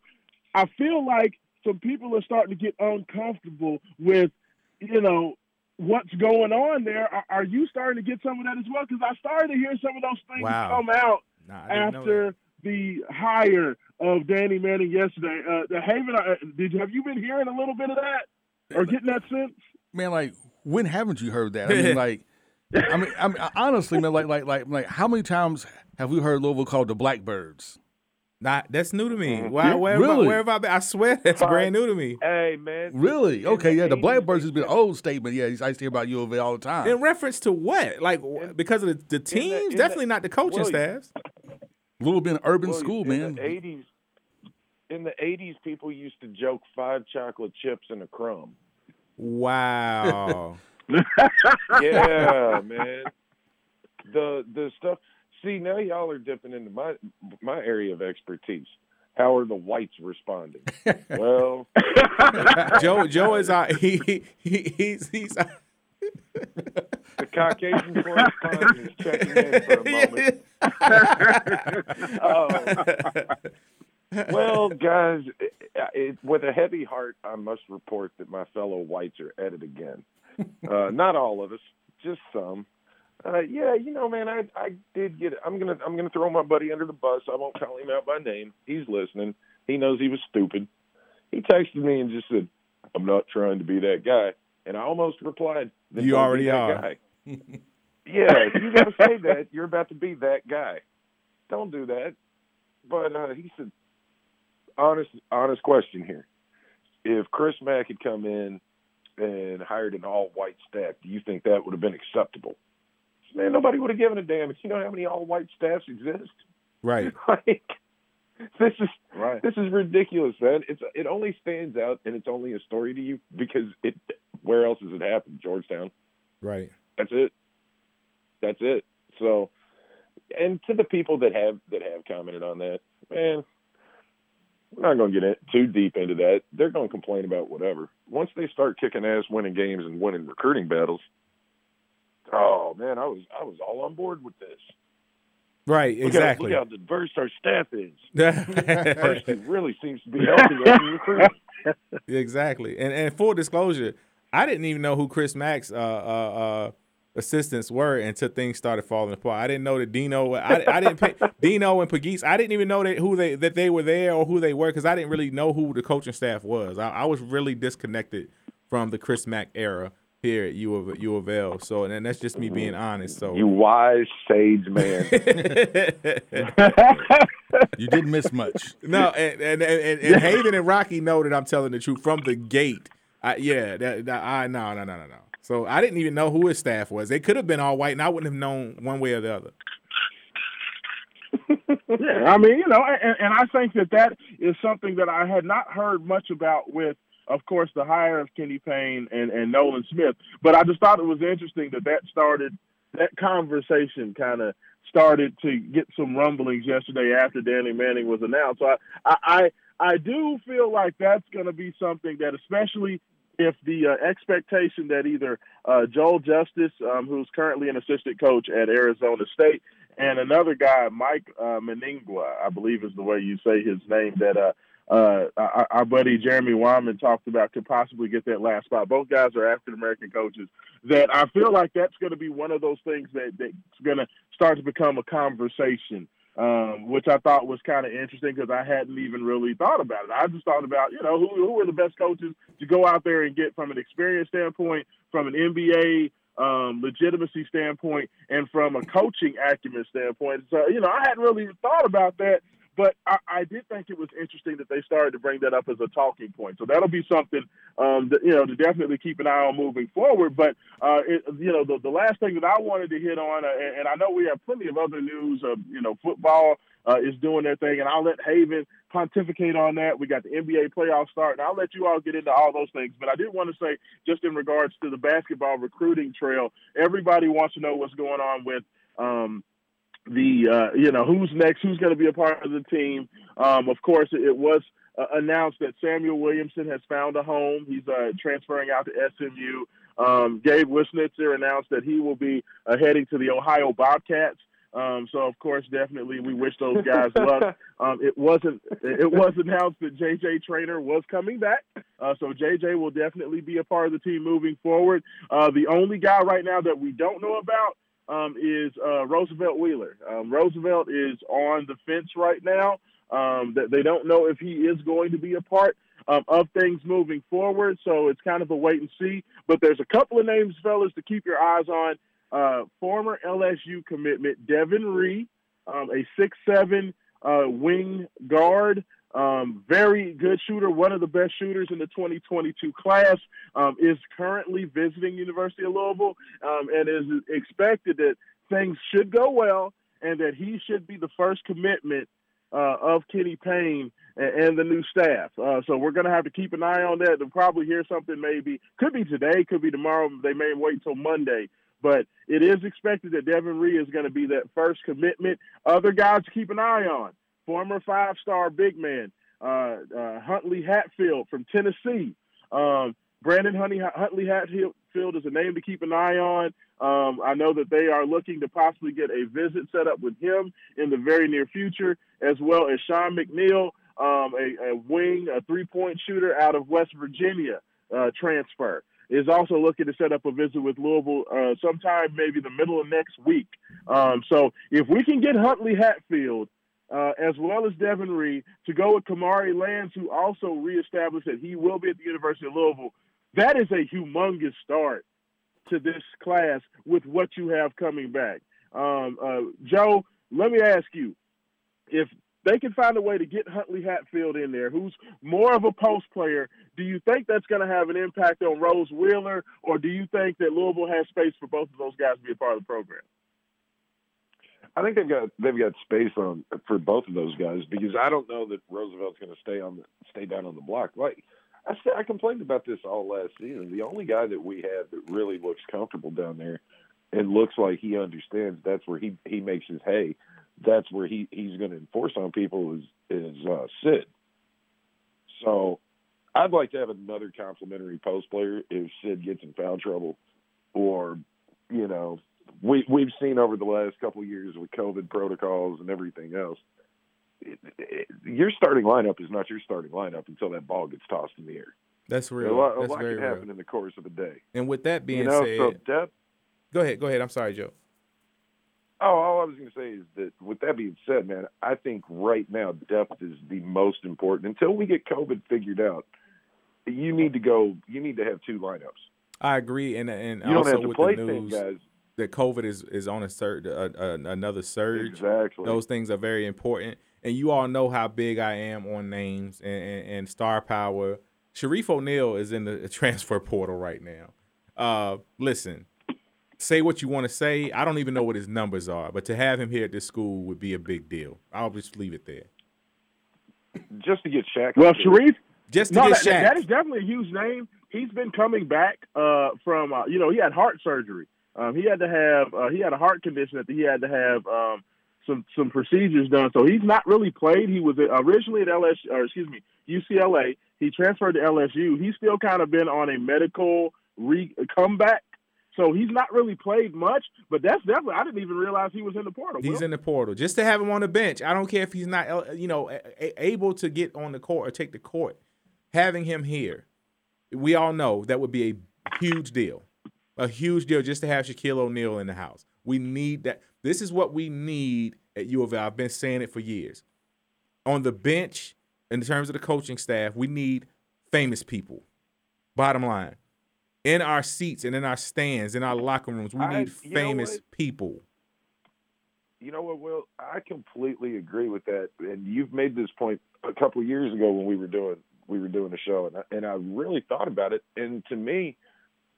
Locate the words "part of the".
282.13-282.61, 303.63-303.99, 412.35-412.65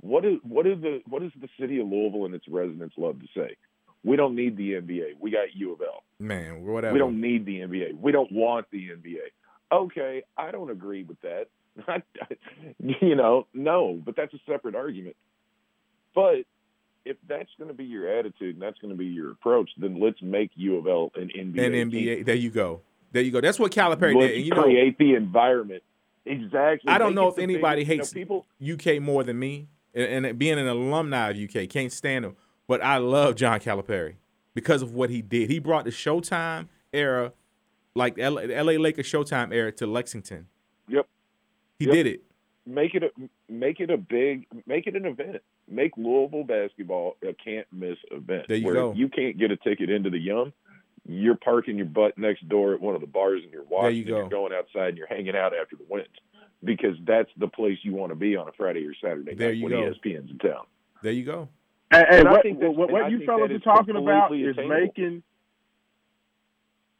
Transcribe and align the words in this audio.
what 0.01 0.25
is 0.25 0.37
what 0.43 0.65
is 0.67 0.79
the 0.81 1.01
what 1.07 1.21
does 1.21 1.31
the 1.39 1.49
city 1.59 1.79
of 1.79 1.87
Louisville 1.87 2.25
and 2.25 2.33
its 2.35 2.47
residents 2.47 2.95
love 2.97 3.19
to 3.19 3.27
say? 3.35 3.55
We 4.03 4.15
don't 4.15 4.35
need 4.35 4.55
the 4.55 4.73
NBA. 4.73 5.15
We 5.19 5.29
got 5.31 5.53
U 5.55 5.73
of 5.73 5.81
L. 5.81 6.03
Man, 6.19 6.63
whatever. 6.65 6.93
We 6.93 6.99
don't 6.99 7.19
need 7.19 7.45
the 7.45 7.59
NBA. 7.59 7.99
We 7.99 8.11
don't 8.13 8.31
want 8.31 8.67
the 8.71 8.89
NBA. 8.89 9.17
Okay, 9.71 10.23
I 10.37 10.51
don't 10.51 10.69
agree 10.69 11.03
with 11.03 11.17
that. 11.21 11.47
You 12.79 13.15
know, 13.15 13.47
no, 13.53 14.01
but 14.03 14.15
that's 14.15 14.33
a 14.33 14.39
separate 14.47 14.75
argument. 14.75 15.15
But 16.15 16.45
if 17.05 17.17
that's 17.27 17.49
going 17.57 17.69
to 17.69 17.73
be 17.73 17.85
your 17.85 18.07
attitude 18.09 18.55
and 18.55 18.61
that's 18.61 18.77
going 18.79 18.91
to 18.91 18.97
be 18.97 19.05
your 19.05 19.31
approach, 19.31 19.69
then 19.77 19.99
let's 19.99 20.21
make 20.21 20.51
U 20.55 20.77
of 20.77 20.87
L 20.87 21.11
an 21.15 21.29
NBA. 21.35 21.65
and 21.81 21.91
team. 21.91 21.91
NBA. 21.91 22.25
There 22.25 22.35
you 22.35 22.49
go. 22.49 22.81
There 23.11 23.21
you 23.23 23.31
go. 23.31 23.41
That's 23.41 23.59
what 23.59 23.71
Calipari 23.71 24.15
Let's 24.15 24.27
did. 24.27 24.35
And 24.37 24.45
you 24.45 24.51
know, 24.51 24.63
create 24.63 24.97
the 24.97 25.15
environment. 25.15 25.83
Exactly. 26.25 26.91
I 26.91 26.97
don't 26.97 27.09
Make 27.09 27.15
know 27.15 27.27
if 27.29 27.39
anybody 27.39 27.81
big- 27.83 27.89
you 27.89 27.95
know, 27.97 28.03
hates 28.03 28.13
people. 28.13 28.45
UK 28.95 29.01
more 29.01 29.23
than 29.23 29.39
me, 29.39 29.67
and, 29.93 30.25
and 30.25 30.39
being 30.39 30.57
an 30.59 30.67
alumni 30.67 31.29
of 31.31 31.37
UK, 31.37 31.69
can't 31.69 31.91
stand 31.91 32.25
him. 32.25 32.35
But 32.67 32.83
I 32.83 32.97
love 32.97 33.35
John 33.35 33.59
Calipari 33.59 34.15
because 34.53 34.81
of 34.81 34.93
what 34.93 35.09
he 35.09 35.21
did. 35.21 35.49
He 35.49 35.59
brought 35.59 35.85
the 35.85 35.91
Showtime 35.91 36.67
era, 36.93 37.33
like 37.95 38.17
LA, 38.17 38.41
LA 38.43 38.73
Lakers 38.73 39.07
Showtime 39.11 39.53
era, 39.53 39.71
to 39.73 39.87
Lexington. 39.87 40.47
Yep. 40.87 41.07
He 41.79 41.85
Yep. 41.85 41.93
did 41.93 42.07
it. 42.07 42.21
Make 42.65 42.93
it 42.93 43.03
a 43.03 43.09
make 43.51 43.79
it 43.79 43.89
a 43.89 43.97
big 43.97 44.45
make 44.67 44.85
it 44.85 44.95
an 44.95 45.05
event. 45.05 45.37
Make 45.67 45.97
Louisville 45.97 46.43
basketball 46.43 47.17
a 47.27 47.33
can't 47.33 47.65
miss 47.71 47.97
event. 48.11 48.47
There 48.47 48.57
you 48.57 48.65
where 48.65 48.73
go. 48.75 48.93
you 48.93 49.09
can't 49.09 49.37
get 49.39 49.49
a 49.49 49.57
ticket 49.57 49.89
into 49.89 50.11
the 50.11 50.19
Yum, 50.19 50.53
you're 51.07 51.35
parking 51.35 51.77
your 51.77 51.87
butt 51.87 52.15
next 52.17 52.47
door 52.47 52.73
at 52.75 52.81
one 52.81 52.93
of 52.93 53.01
the 53.01 53.07
bars 53.07 53.41
and 53.43 53.51
you're 53.51 53.63
watching. 53.63 53.95
you 53.97 54.01
and 54.03 54.09
go. 54.09 54.17
You're 54.17 54.29
going 54.29 54.53
outside 54.53 54.89
and 54.89 54.97
you're 54.97 55.07
hanging 55.07 55.35
out 55.35 55.53
after 55.59 55.75
the 55.77 55.85
wins 55.89 56.07
because 56.63 56.95
that's 57.05 57.29
the 57.37 57.47
place 57.47 57.77
you 57.83 57.93
want 57.93 58.11
to 58.11 58.15
be 58.15 58.35
on 58.35 58.47
a 58.47 58.51
Friday 58.51 58.85
or 58.85 58.93
Saturday 59.01 59.33
There 59.35 59.49
night 59.49 59.57
you 59.57 59.63
when 59.65 59.73
go. 59.73 59.91
ESPN's 59.93 60.31
in 60.31 60.37
town. 60.39 60.65
There 61.01 61.11
you 61.13 61.23
go. 61.25 61.49
And, 61.91 62.05
and 62.05 62.15
And 62.19 62.27
I 62.27 62.31
what, 62.31 62.43
think 62.43 62.59
that's- 62.59 62.77
what, 62.77 62.89
and 62.89 62.97
I 63.03 63.07
you 63.07 63.17
think 63.19 63.29
fellas 63.29 63.51
are 63.51 63.59
talking 63.59 63.95
about 63.95 64.27
completely 64.29 64.49
is 64.51 64.57
attainable. 64.57 64.79
making. 64.81 65.23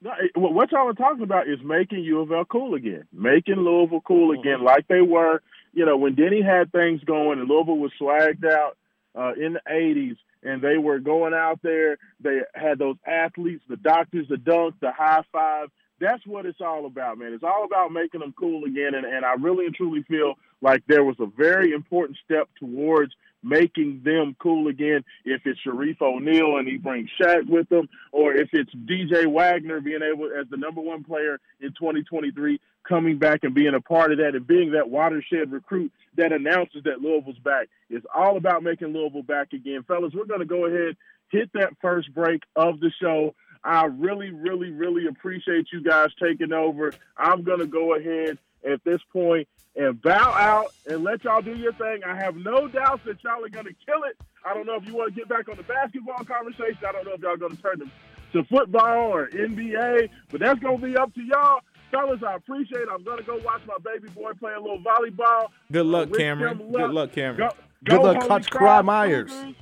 No, 0.02 0.12
what 0.36 0.54
what 0.54 0.72
y'all 0.72 0.88
are 0.88 0.94
talking 0.94 1.24
about 1.24 1.50
is 1.50 1.60
making 1.62 2.00
U 2.06 2.22
of 2.22 2.32
L 2.32 2.46
cool 2.46 2.74
again, 2.74 3.04
making 3.12 3.56
Louisville 3.56 4.02
cool 4.02 4.32
Mm-hmm. 4.32 4.40
again, 4.40 4.64
like 4.64 4.88
they 4.88 5.02
were. 5.02 5.42
You 5.74 5.86
know, 5.86 5.98
when 5.98 6.16
Denny 6.16 6.42
had 6.42 6.72
things 6.72 7.04
going 7.04 7.40
and 7.40 7.48
Louisville 7.50 7.78
was 7.78 7.92
swagged 8.02 8.44
out 8.50 8.78
uh, 9.14 9.34
in 9.34 9.54
the 9.54 9.62
'80s, 9.70 10.18
and 10.42 10.62
they 10.62 10.78
were 10.78 11.00
going 11.00 11.34
out 11.34 11.60
there. 11.62 11.98
They 12.22 12.40
had 12.56 12.80
those 12.80 12.96
athletes, 13.06 13.62
the 13.68 13.76
doctors, 13.78 14.28
the 14.30 14.38
dunk, 14.38 14.76
the 14.80 14.92
high 14.92 15.24
five. 15.34 15.70
That's 16.00 16.26
what 16.26 16.46
it's 16.46 16.62
all 16.62 16.86
about, 16.86 17.18
man. 17.18 17.34
It's 17.34 17.44
all 17.44 17.66
about 17.66 17.92
making 17.92 18.22
them 18.22 18.34
cool 18.38 18.66
again. 18.66 18.94
And, 18.96 19.06
and 19.06 19.26
I 19.26 19.34
really 19.34 19.66
and 19.66 19.76
truly 19.76 20.04
feel 20.04 20.36
like 20.62 20.84
there 20.88 21.04
was 21.04 21.18
a 21.20 21.26
very 21.26 21.72
important 21.74 22.18
step 22.24 22.50
towards 22.60 23.14
making 23.44 24.02
them 24.04 24.36
cool 24.40 24.68
again. 24.68 25.04
If 25.26 25.42
it's 25.46 25.60
Shareef 25.66 26.02
O'Neal 26.02 26.58
and 26.58 26.68
he 26.68 26.78
brings 26.78 27.10
Shaq 27.20 27.48
with 27.48 27.72
him, 27.72 27.88
or 28.12 28.34
if 28.34 28.50
it's 28.54 28.74
DJ 28.74 29.28
Wagner 29.28 29.82
being 29.82 30.02
able, 30.02 30.26
as 30.26 30.48
the 30.50 30.58
number 30.58 30.82
one 30.82 31.04
player 31.04 31.40
in 31.62 31.70
2023, 31.70 32.60
coming 32.88 33.18
back 33.18 33.44
and 33.44 33.54
being 33.54 33.76
a 33.76 33.82
part 33.82 34.12
of 34.12 34.18
that 34.18 34.36
and 34.36 34.48
being 34.48 34.72
that 34.72 34.90
watershed 34.90 35.52
recruit 35.52 35.92
that 36.16 36.32
announces 36.32 36.84
that 36.84 37.02
Louisville's 37.02 37.40
back. 37.40 37.70
It's 37.90 38.06
all 38.14 38.38
about 38.38 38.64
making 38.64 38.94
Louisville 38.94 39.24
back 39.24 39.54
again. 39.54 39.84
Fellas, 39.88 40.14
we're 40.14 40.26
going 40.26 40.40
to 40.40 40.46
go 40.46 40.66
ahead, 40.66 40.98
hit 41.30 41.52
that 41.54 41.74
first 41.82 42.14
break 42.14 42.42
of 42.56 42.80
the 42.80 42.92
show. 43.02 43.36
I 43.64 43.86
really, 43.86 44.32
really, 44.32 44.72
really 44.72 45.08
appreciate 45.08 45.68
you 45.72 45.84
guys 45.84 46.10
taking 46.22 46.54
over. 46.54 46.94
I'm 47.18 47.44
going 47.44 47.60
to 47.60 47.68
go 47.68 47.96
ahead 47.96 48.38
at 48.70 48.84
this 48.84 49.02
point 49.12 49.48
and 49.76 50.02
bow 50.02 50.34
out 50.34 50.74
and 50.88 51.04
let 51.04 51.24
y'all 51.24 51.42
do 51.42 51.56
your 51.56 51.74
thing. 51.74 52.02
I 52.06 52.16
have 52.16 52.36
no 52.36 52.68
doubts 52.68 53.04
that 53.06 53.24
y'all 53.24 53.44
are 53.44 53.50
going 53.50 53.66
to 53.66 53.76
kill 53.86 54.04
it. 54.04 54.18
I 54.46 54.54
don't 54.54 54.66
know 54.66 54.76
if 54.76 54.86
you 54.86 54.96
want 54.96 55.14
to 55.14 55.20
get 55.20 55.28
back 55.28 55.50
on 55.50 55.58
the 55.58 55.64
basketball 55.64 56.24
conversation. 56.26 56.80
I 56.88 56.92
don't 56.92 57.06
know 57.06 57.14
if 57.14 57.22
y'all 57.22 57.38
going 57.38 57.56
to 57.56 57.62
turn 57.62 57.80
them 57.80 57.92
to 58.34 58.44
football 58.46 59.14
or 59.14 59.28
NBA, 59.30 60.10
but 60.30 60.40
that's 60.40 60.60
going 60.60 60.80
to 60.80 60.88
be 60.88 60.98
up 60.98 61.14
to 61.16 61.22
y'all. 61.22 61.62
Fellas, 61.92 62.22
I 62.26 62.36
appreciate 62.36 62.82
it. 62.82 62.90
I'm 62.92 63.04
going 63.04 63.18
to 63.18 63.24
go 63.24 63.38
watch 63.38 63.62
my 63.68 63.78
baby 63.84 64.10
boy 64.10 64.32
play 64.34 64.54
a 64.54 64.60
little 64.60 64.80
volleyball. 64.80 65.48
Good 65.72 65.86
luck, 65.86 66.14
Cameron. 66.16 66.58
them 66.58 66.72
Good 66.72 66.92
luck, 66.92 67.12
Cameron. 67.12 67.50
Go, 67.50 67.50
Good 67.84 67.98
go 67.98 68.02
luck, 68.04 68.18
Holy 68.18 68.28
Coach 68.28 68.50
Cry 68.52 68.82
Myers. 68.82 69.32
Cougars. 69.32 69.56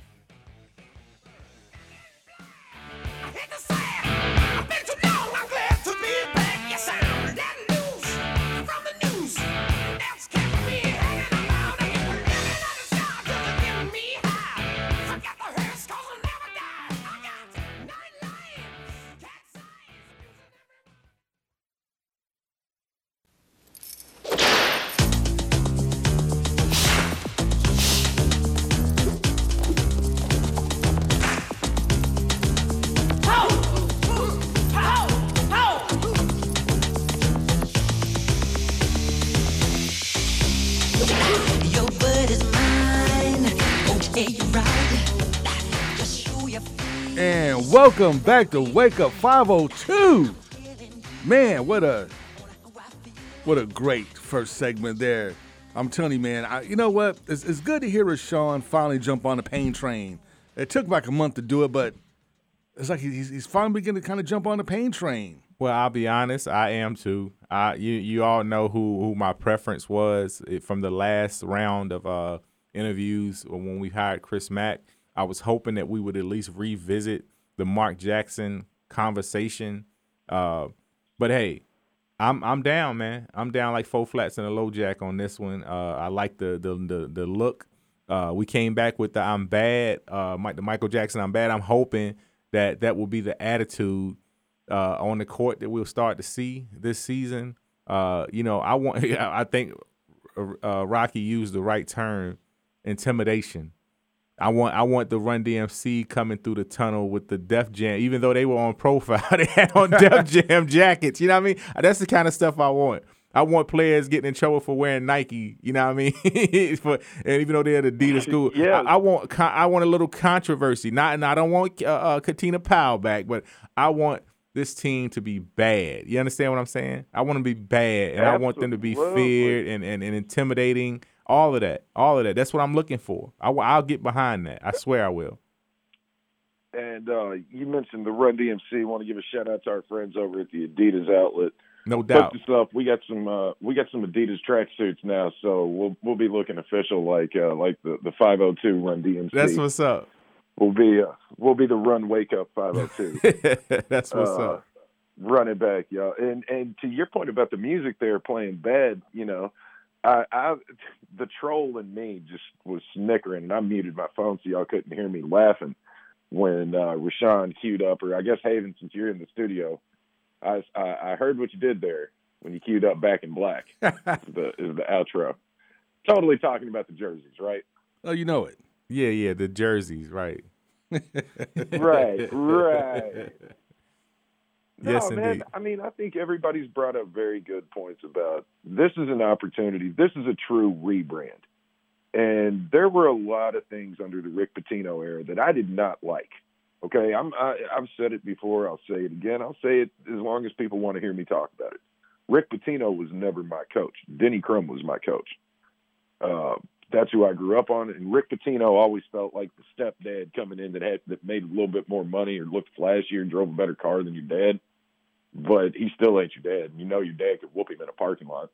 Welcome 47.88 48.18
back 48.18 48.50
to 48.50 48.60
Wake 48.60 49.00
Up 49.00 49.10
502. 49.12 50.34
Man, 51.24 51.66
what 51.66 51.82
a 51.82 52.06
what 53.44 53.56
a 53.56 53.64
great 53.64 54.06
first 54.08 54.58
segment 54.58 54.98
there. 54.98 55.34
I'm 55.74 55.88
telling 55.88 56.12
you, 56.12 56.18
man. 56.18 56.44
I, 56.44 56.60
you 56.60 56.76
know 56.76 56.90
what? 56.90 57.16
It's, 57.26 57.44
it's 57.44 57.60
good 57.60 57.80
to 57.80 57.88
hear 57.88 58.04
Rashawn 58.04 58.62
finally 58.62 58.98
jump 58.98 59.24
on 59.24 59.38
the 59.38 59.42
pain 59.42 59.72
train. 59.72 60.18
It 60.54 60.68
took 60.68 60.86
like 60.86 61.06
a 61.06 61.10
month 61.10 61.36
to 61.36 61.42
do 61.42 61.64
it, 61.64 61.72
but 61.72 61.94
it's 62.76 62.90
like 62.90 63.00
he's, 63.00 63.30
he's 63.30 63.46
finally 63.46 63.80
beginning 63.80 64.02
to 64.02 64.06
kind 64.06 64.20
of 64.20 64.26
jump 64.26 64.46
on 64.46 64.58
the 64.58 64.64
pain 64.64 64.92
train. 64.92 65.40
Well, 65.58 65.72
I'll 65.72 65.88
be 65.88 66.06
honest, 66.06 66.46
I 66.46 66.72
am 66.72 66.94
too. 66.94 67.32
I 67.50 67.76
you 67.76 67.94
you 67.94 68.22
all 68.22 68.44
know 68.44 68.68
who 68.68 69.00
who 69.00 69.14
my 69.14 69.32
preference 69.32 69.88
was 69.88 70.42
eh, 70.46 70.58
from 70.58 70.82
the 70.82 70.90
last 70.90 71.42
round 71.42 71.92
of 71.92 72.04
uh 72.04 72.40
interviews 72.74 73.46
when 73.48 73.80
we 73.80 73.88
hired 73.88 74.20
Chris 74.20 74.50
Mack. 74.50 74.80
I 75.16 75.22
was 75.22 75.40
hoping 75.40 75.76
that 75.76 75.88
we 75.88 76.00
would 76.00 76.18
at 76.18 76.26
least 76.26 76.50
revisit 76.54 77.24
the 77.58 77.66
Mark 77.66 77.98
Jackson 77.98 78.64
conversation. 78.88 79.84
Uh, 80.28 80.68
but 81.18 81.30
hey, 81.30 81.62
I'm 82.18 82.42
I'm 82.42 82.62
down, 82.62 82.96
man. 82.96 83.28
I'm 83.34 83.50
down 83.50 83.72
like 83.72 83.86
four 83.86 84.06
flats 84.06 84.38
and 84.38 84.46
a 84.46 84.50
low 84.50 84.70
jack 84.70 85.02
on 85.02 85.18
this 85.18 85.38
one. 85.38 85.62
Uh, 85.62 85.96
I 85.98 86.08
like 86.08 86.38
the 86.38 86.58
the 86.58 86.74
the, 86.74 87.08
the 87.12 87.26
look. 87.26 87.66
Uh, 88.08 88.32
we 88.34 88.46
came 88.46 88.74
back 88.74 88.98
with 88.98 89.12
the 89.12 89.20
I'm 89.20 89.46
bad, 89.46 90.00
uh, 90.08 90.36
Mike, 90.38 90.56
the 90.56 90.62
Michael 90.62 90.88
Jackson 90.88 91.20
I'm 91.20 91.32
bad. 91.32 91.50
I'm 91.50 91.60
hoping 91.60 92.14
that 92.52 92.80
that 92.80 92.96
will 92.96 93.06
be 93.06 93.20
the 93.20 93.40
attitude 93.40 94.16
uh, 94.70 94.96
on 94.98 95.18
the 95.18 95.26
court 95.26 95.60
that 95.60 95.68
we'll 95.68 95.84
start 95.84 96.16
to 96.16 96.22
see 96.22 96.68
this 96.72 96.98
season. 96.98 97.56
Uh, 97.86 98.26
you 98.32 98.42
know, 98.42 98.60
I 98.60 98.74
want. 98.74 99.04
I 99.18 99.44
think 99.44 99.74
uh, 100.64 100.86
Rocky 100.86 101.20
used 101.20 101.52
the 101.52 101.62
right 101.62 101.86
term, 101.86 102.38
intimidation. 102.84 103.72
I 104.40 104.48
want. 104.50 104.74
I 104.74 104.82
want 104.82 105.10
the 105.10 105.18
Run 105.18 105.44
DMC 105.44 106.08
coming 106.08 106.38
through 106.38 106.56
the 106.56 106.64
tunnel 106.64 107.08
with 107.08 107.28
the 107.28 107.38
Def 107.38 107.72
Jam. 107.72 107.98
Even 108.00 108.20
though 108.20 108.32
they 108.32 108.46
were 108.46 108.56
on 108.58 108.74
profile, 108.74 109.22
they 109.36 109.46
had 109.46 109.72
on 109.72 109.90
Def 109.90 110.24
Jam 110.48 110.66
jackets. 110.66 111.20
You 111.20 111.28
know 111.28 111.34
what 111.34 111.50
I 111.50 111.54
mean? 111.54 111.56
That's 111.80 111.98
the 111.98 112.06
kind 112.06 112.28
of 112.28 112.34
stuff 112.34 112.58
I 112.58 112.70
want. 112.70 113.02
I 113.34 113.42
want 113.42 113.68
players 113.68 114.08
getting 114.08 114.28
in 114.28 114.34
trouble 114.34 114.58
for 114.60 114.76
wearing 114.76 115.04
Nike. 115.06 115.58
You 115.60 115.72
know 115.74 115.84
what 115.86 115.90
I 115.90 115.94
mean? 115.94 116.76
for, 116.76 116.98
and 117.24 117.40
even 117.40 117.52
though 117.52 117.62
they're 117.62 117.82
the 117.82 117.92
Adidas 117.92 118.22
school, 118.22 118.50
Yeah. 118.54 118.80
I, 118.80 118.94
I 118.94 118.96
want 118.96 119.38
I 119.38 119.66
want 119.66 119.84
a 119.84 119.88
little 119.88 120.08
controversy. 120.08 120.90
Not 120.90 121.14
and 121.14 121.24
I 121.24 121.34
don't 121.34 121.50
want 121.50 121.82
uh, 121.82 121.86
uh, 121.86 122.20
Katina 122.20 122.58
Powell 122.58 122.98
back, 122.98 123.26
but 123.26 123.44
I 123.76 123.90
want 123.90 124.22
this 124.54 124.74
team 124.74 125.10
to 125.10 125.20
be 125.20 125.38
bad. 125.38 126.08
You 126.08 126.18
understand 126.18 126.50
what 126.50 126.58
I'm 126.58 126.66
saying? 126.66 127.04
I 127.12 127.20
want 127.20 127.36
them 127.36 127.44
to 127.44 127.54
be 127.54 127.60
bad, 127.60 128.14
and 128.14 128.24
I 128.24 128.36
want 128.38 128.58
them 128.58 128.70
to 128.72 128.78
be 128.78 128.94
feared 128.94 129.68
and, 129.68 129.84
and, 129.84 130.02
and 130.02 130.14
intimidating. 130.16 131.02
All 131.28 131.54
of 131.54 131.60
that, 131.60 131.84
all 131.94 132.18
of 132.18 132.24
that. 132.24 132.36
That's 132.36 132.54
what 132.54 132.62
I'm 132.62 132.74
looking 132.74 132.98
for. 132.98 133.32
I, 133.40 133.50
will 133.50 133.82
get 133.82 134.02
behind 134.02 134.46
that. 134.46 134.60
I 134.62 134.72
swear 134.72 135.04
I 135.04 135.10
will. 135.10 135.38
And 136.72 137.08
uh, 137.08 137.32
you 137.50 137.66
mentioned 137.66 138.06
the 138.06 138.10
Run 138.10 138.36
DMC. 138.36 138.84
Want 138.84 139.02
to 139.02 139.06
give 139.06 139.16
a 139.16 139.22
shout 139.34 139.48
out 139.48 139.64
to 139.64 139.70
our 139.70 139.82
friends 139.88 140.16
over 140.16 140.40
at 140.40 140.50
the 140.50 140.66
Adidas 140.66 141.10
outlet. 141.10 141.52
No 141.86 142.02
doubt. 142.02 142.34
Up. 142.50 142.74
We 142.74 142.84
got 142.84 143.00
some. 143.08 143.26
Uh, 143.26 143.52
we 143.60 143.74
got 143.74 143.86
some 143.90 144.04
Adidas 144.04 144.38
tracksuits 144.46 145.02
now, 145.02 145.32
so 145.40 145.64
we'll 145.64 145.96
we'll 146.02 146.16
be 146.16 146.28
looking 146.28 146.58
official 146.58 147.04
like 147.04 147.32
uh, 147.34 147.54
like 147.54 147.78
the 147.82 147.96
the 148.04 148.12
502 148.18 148.84
Run 148.84 149.02
DMC. 149.02 149.30
That's 149.32 149.56
what's 149.56 149.80
up. 149.80 150.08
we'll 150.58 150.72
be. 150.72 151.00
Uh, 151.00 151.12
we'll 151.38 151.54
be 151.54 151.66
the 151.66 151.76
Run 151.76 152.08
Wake 152.08 152.34
Up 152.38 152.50
502. 152.54 153.82
That's 153.88 154.12
what's 154.12 154.30
uh, 154.30 154.50
up. 154.50 154.64
Running 155.18 155.56
back, 155.56 155.86
y'all. 155.88 156.12
And 156.18 156.44
and 156.48 156.76
to 156.82 156.88
your 156.88 157.06
point 157.06 157.30
about 157.30 157.50
the 157.50 157.56
music 157.56 157.96
they're 157.98 158.20
playing 158.20 158.56
bad, 158.56 159.00
you 159.14 159.24
know, 159.24 159.52
I, 160.08 160.24
I 160.32 160.54
the 161.18 161.28
troll 161.40 161.78
in 161.78 161.94
me 161.94 162.22
just 162.28 162.42
was 162.64 162.82
snickering, 162.94 163.44
and 163.44 163.52
I 163.52 163.60
muted 163.60 163.96
my 163.96 164.06
phone 164.16 164.38
so 164.42 164.50
y'all 164.50 164.64
couldn't 164.64 164.92
hear 164.92 165.08
me 165.08 165.22
laughing 165.22 165.74
when 166.30 166.74
uh, 166.74 166.94
Rashawn 166.96 167.54
queued 167.60 167.82
up, 167.82 168.02
or 168.02 168.14
I 168.14 168.22
guess 168.22 168.38
Haven, 168.42 168.74
since 168.80 168.94
you're 168.94 169.10
in 169.10 169.18
the 169.18 169.26
studio, 169.32 169.80
I, 170.42 170.62
I 170.74 171.12
I 171.12 171.16
heard 171.16 171.38
what 171.38 171.52
you 171.52 171.60
did 171.60 171.80
there 171.80 172.10
when 172.40 172.54
you 172.54 172.60
queued 172.60 172.84
up 172.84 173.00
Back 173.00 173.22
in 173.22 173.34
Black. 173.34 173.64
is 173.82 174.34
the 174.34 174.48
is 174.58 174.76
the 174.76 174.84
outro. 174.90 175.34
Totally 176.08 176.38
talking 176.38 176.68
about 176.68 176.86
the 176.86 176.94
jerseys, 176.94 177.38
right? 177.38 177.62
Oh, 178.04 178.12
you 178.12 178.24
know 178.24 178.46
it. 178.46 178.58
Yeah, 178.88 179.08
yeah, 179.08 179.34
the 179.34 179.48
jerseys, 179.48 180.08
right. 180.08 180.42
Right, 180.90 182.28
right. 182.32 183.32
No, 184.80 184.92
Yes, 184.92 185.10
man. 185.10 185.24
indeed. 185.24 185.42
I 185.52 185.58
mean, 185.58 185.80
I 185.80 185.90
think 185.90 186.16
everybody's 186.16 186.68
brought 186.68 186.96
up 186.96 187.08
very 187.08 187.40
good 187.40 187.68
points 187.70 188.02
about 188.04 188.46
this 188.64 188.92
is 188.92 189.08
an 189.08 189.22
opportunity. 189.22 189.88
This 189.88 190.10
is 190.14 190.26
a 190.26 190.34
true 190.34 190.72
rebrand. 190.72 191.30
And 192.14 192.68
there 192.70 192.88
were 192.88 193.06
a 193.06 193.14
lot 193.14 193.54
of 193.54 193.66
things 193.66 193.98
under 194.02 194.22
the 194.22 194.28
Rick 194.28 194.54
Pitino 194.54 195.04
era 195.04 195.24
that 195.24 195.38
I 195.38 195.52
did 195.52 195.68
not 195.68 195.98
like. 196.02 196.30
Okay, 196.82 197.12
I'm 197.12 197.34
I, 197.34 197.56
I've 197.76 197.88
said 197.96 198.12
it 198.12 198.24
before. 198.24 198.68
I'll 198.68 198.80
say 198.88 199.00
it 199.00 199.12
again. 199.12 199.42
I'll 199.42 199.56
say 199.62 199.80
it 199.80 199.90
as 200.06 200.20
long 200.20 200.46
as 200.46 200.52
people 200.52 200.78
want 200.78 200.94
to 200.94 201.00
hear 201.00 201.12
me 201.12 201.24
talk 201.24 201.50
about 201.58 201.72
it. 201.74 201.80
Rick 202.28 202.50
Pitino 202.50 202.96
was 202.96 203.08
never 203.12 203.42
my 203.42 203.64
coach. 203.72 203.94
Denny 204.16 204.40
Crum 204.40 204.68
was 204.68 204.84
my 204.84 204.98
coach. 204.98 205.28
Uh, 206.20 206.54
that's 206.92 207.10
who 207.10 207.26
I 207.26 207.32
grew 207.32 207.58
up 207.58 207.70
on. 207.70 207.90
And 207.90 208.12
Rick 208.12 208.30
Pitino 208.30 208.70
always 208.72 209.02
felt 209.10 209.34
like 209.34 209.50
the 209.56 209.64
stepdad 209.76 210.32
coming 210.34 210.58
in 210.58 210.72
that 210.72 210.82
had 210.82 211.00
that 211.08 211.24
made 211.24 211.42
a 211.42 211.46
little 211.46 211.66
bit 211.68 211.88
more 211.88 212.04
money 212.04 212.38
or 212.38 212.44
looked 212.46 212.70
flashier 212.78 213.20
and 213.20 213.30
drove 213.30 213.48
a 213.48 213.52
better 213.52 213.74
car 213.74 214.02
than 214.02 214.14
your 214.14 214.22
dad. 214.22 214.60
But 215.38 215.74
he 215.76 215.90
still 215.94 216.20
ain't 216.20 216.32
your 216.34 216.60
dad. 216.62 216.72
You 216.76 216.84
know 216.84 217.00
your 217.00 217.14
dad 217.14 217.40
could 217.40 217.50
whoop 217.54 217.70
him 217.70 217.80
in 217.80 217.88
a 217.88 217.92
parking 217.92 218.28
lot. 218.28 218.50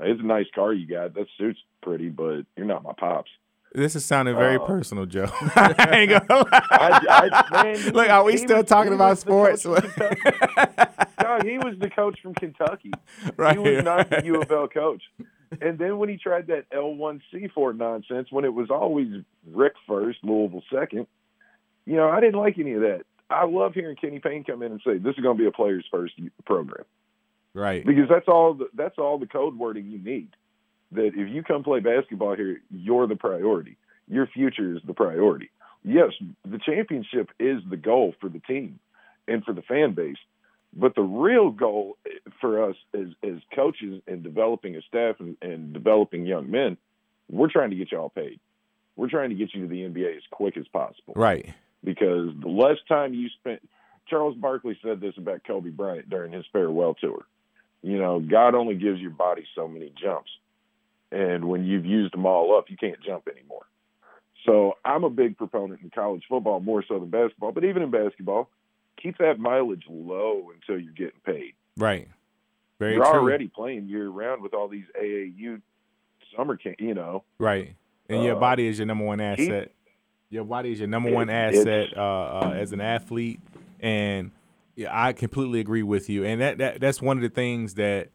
It's 0.00 0.20
a 0.20 0.24
nice 0.26 0.46
car 0.54 0.72
you 0.72 0.86
got. 0.86 1.14
That 1.14 1.26
suit's 1.38 1.60
pretty, 1.82 2.08
but 2.08 2.42
you're 2.56 2.66
not 2.66 2.82
my 2.82 2.92
pops. 2.98 3.30
This 3.72 3.94
is 3.94 4.04
sounding 4.04 4.34
very 4.34 4.56
Uh, 4.56 4.66
personal, 4.66 5.06
Joe. 5.06 5.28
I 5.54 5.88
ain't 5.92 6.10
gonna 6.28 6.42
lie. 6.42 6.66
I, 6.70 7.30
I, 7.52 7.62
man, 7.62 7.92
Look, 7.92 8.08
are 8.10 8.24
we 8.24 8.36
still 8.36 8.56
was- 8.56 8.66
talking 8.66 8.92
about 8.92 9.10
was 9.10 9.24
the 9.24 9.30
coach 9.30 9.58
sports? 9.60 9.96
no, 11.22 11.38
he 11.44 11.58
was 11.58 11.76
the 11.78 11.90
coach 11.90 12.18
from 12.20 12.34
Kentucky. 12.34 12.90
Right, 13.36 13.56
he 13.56 13.62
was 13.76 13.84
not 13.84 14.10
the. 14.10 14.22
U 14.24 14.40
of 14.40 14.50
L 14.50 14.66
coach. 14.68 15.02
And 15.60 15.78
then 15.78 15.98
when 15.98 16.08
he 16.08 16.16
tried 16.16 16.46
that 16.48 16.68
L1C4 16.70 17.76
nonsense, 17.76 18.28
when 18.30 18.44
it 18.44 18.54
was 18.54 18.70
always 18.70 19.08
Rick 19.52 19.74
first, 19.86 20.18
Louisville 20.22 20.62
second, 20.72 21.06
you 21.86 21.96
know, 21.96 22.08
I 22.08 22.20
didn't 22.20 22.40
like 22.40 22.58
any 22.58 22.72
of 22.72 22.80
that. 22.82 23.02
I 23.30 23.44
love 23.46 23.74
hearing 23.74 23.96
Kenny 23.96 24.18
Payne 24.18 24.44
come 24.44 24.62
in 24.62 24.72
and 24.72 24.80
say, 24.84 24.98
"This 24.98 25.14
is 25.16 25.22
going 25.22 25.36
to 25.36 25.42
be 25.42 25.46
a 25.46 25.52
player's 25.52 25.86
first 25.90 26.14
program," 26.44 26.84
right. 27.54 27.84
because 27.84 28.08
that's 28.08 28.28
all. 28.28 28.54
The, 28.54 28.68
that's 28.74 28.98
all 28.98 29.18
the 29.18 29.26
code 29.26 29.56
wording 29.56 29.86
you 29.86 29.98
need. 29.98 30.30
That 30.92 31.12
if 31.14 31.28
you 31.28 31.42
come 31.42 31.62
play 31.62 31.80
basketball 31.80 32.34
here, 32.34 32.60
you're 32.70 33.06
the 33.06 33.16
priority. 33.16 33.76
Your 34.08 34.26
future 34.26 34.74
is 34.74 34.82
the 34.84 34.94
priority. 34.94 35.50
Yes, 35.84 36.10
the 36.44 36.58
championship 36.58 37.30
is 37.38 37.62
the 37.68 37.76
goal 37.76 38.14
for 38.20 38.28
the 38.28 38.40
team 38.40 38.80
and 39.28 39.44
for 39.44 39.52
the 39.52 39.62
fan 39.62 39.94
base, 39.94 40.18
but 40.74 40.94
the 40.94 41.02
real 41.02 41.50
goal 41.50 41.96
eh, 42.06 42.10
for 42.40 42.68
us 42.68 42.76
as 42.92 43.08
as 43.22 43.38
coaches 43.54 44.02
and 44.06 44.22
developing 44.22 44.76
a 44.76 44.82
staff 44.82 45.16
and, 45.20 45.36
and 45.40 45.72
developing 45.72 46.26
young 46.26 46.50
men, 46.50 46.76
we're 47.30 47.50
trying 47.50 47.70
to 47.70 47.76
get 47.76 47.92
y'all 47.92 48.10
paid. 48.10 48.40
We're 48.96 49.08
trying 49.08 49.30
to 49.30 49.36
get 49.36 49.54
you 49.54 49.62
to 49.62 49.68
the 49.68 49.82
NBA 49.82 50.16
as 50.16 50.22
quick 50.30 50.56
as 50.56 50.66
possible 50.68 51.14
Right. 51.14 51.54
Because 51.84 52.30
the 52.40 52.48
less 52.48 52.78
time 52.88 53.14
you 53.14 53.28
spend 53.40 53.60
Charles 54.08 54.36
Barkley 54.36 54.78
said 54.82 55.00
this 55.00 55.14
about 55.16 55.44
Kobe 55.46 55.70
Bryant 55.70 56.10
during 56.10 56.32
his 56.32 56.44
farewell 56.52 56.94
tour. 56.94 57.24
You 57.82 57.96
know, 57.98 58.18
God 58.20 58.54
only 58.54 58.74
gives 58.74 59.00
your 59.00 59.12
body 59.12 59.44
so 59.54 59.68
many 59.68 59.92
jumps. 60.02 60.30
And 61.12 61.44
when 61.48 61.64
you've 61.64 61.86
used 61.86 62.12
them 62.12 62.26
all 62.26 62.56
up, 62.58 62.66
you 62.70 62.76
can't 62.76 63.00
jump 63.04 63.28
anymore. 63.28 63.62
So 64.46 64.74
I'm 64.84 65.04
a 65.04 65.10
big 65.10 65.36
proponent 65.36 65.80
in 65.82 65.90
college 65.90 66.24
football 66.28 66.60
more 66.60 66.82
so 66.86 66.98
than 66.98 67.08
basketball, 67.10 67.52
but 67.52 67.64
even 67.64 67.82
in 67.82 67.90
basketball, 67.90 68.48
keep 69.00 69.18
that 69.18 69.38
mileage 69.38 69.84
low 69.88 70.50
until 70.54 70.82
you're 70.82 70.92
getting 70.92 71.20
paid. 71.24 71.54
Right. 71.76 72.08
Very 72.78 72.94
you're 72.94 73.04
true. 73.04 73.12
already 73.20 73.48
playing 73.48 73.86
year 73.88 74.08
round 74.08 74.42
with 74.42 74.54
all 74.54 74.68
these 74.68 74.86
AAU 75.00 75.60
summer 76.36 76.56
camp, 76.56 76.76
you 76.80 76.94
know. 76.94 77.22
Right. 77.38 77.74
And 78.08 78.24
your 78.24 78.36
Uh, 78.36 78.40
body 78.40 78.66
is 78.66 78.78
your 78.78 78.86
number 78.86 79.04
one 79.04 79.18
keep- 79.18 79.50
asset. 79.50 79.72
Your 80.30 80.44
body 80.44 80.70
is 80.70 80.78
your 80.78 80.88
number 80.88 81.10
one 81.12 81.28
asset 81.28 81.88
uh, 81.96 82.00
uh, 82.00 82.52
as 82.54 82.72
an 82.72 82.80
athlete, 82.80 83.40
and 83.80 84.30
yeah, 84.76 84.88
I 84.90 85.12
completely 85.12 85.58
agree 85.58 85.82
with 85.82 86.08
you. 86.08 86.24
And 86.24 86.40
that, 86.40 86.58
that 86.58 86.80
that's 86.80 87.02
one 87.02 87.16
of 87.16 87.22
the 87.22 87.28
things 87.28 87.74
that 87.74 88.10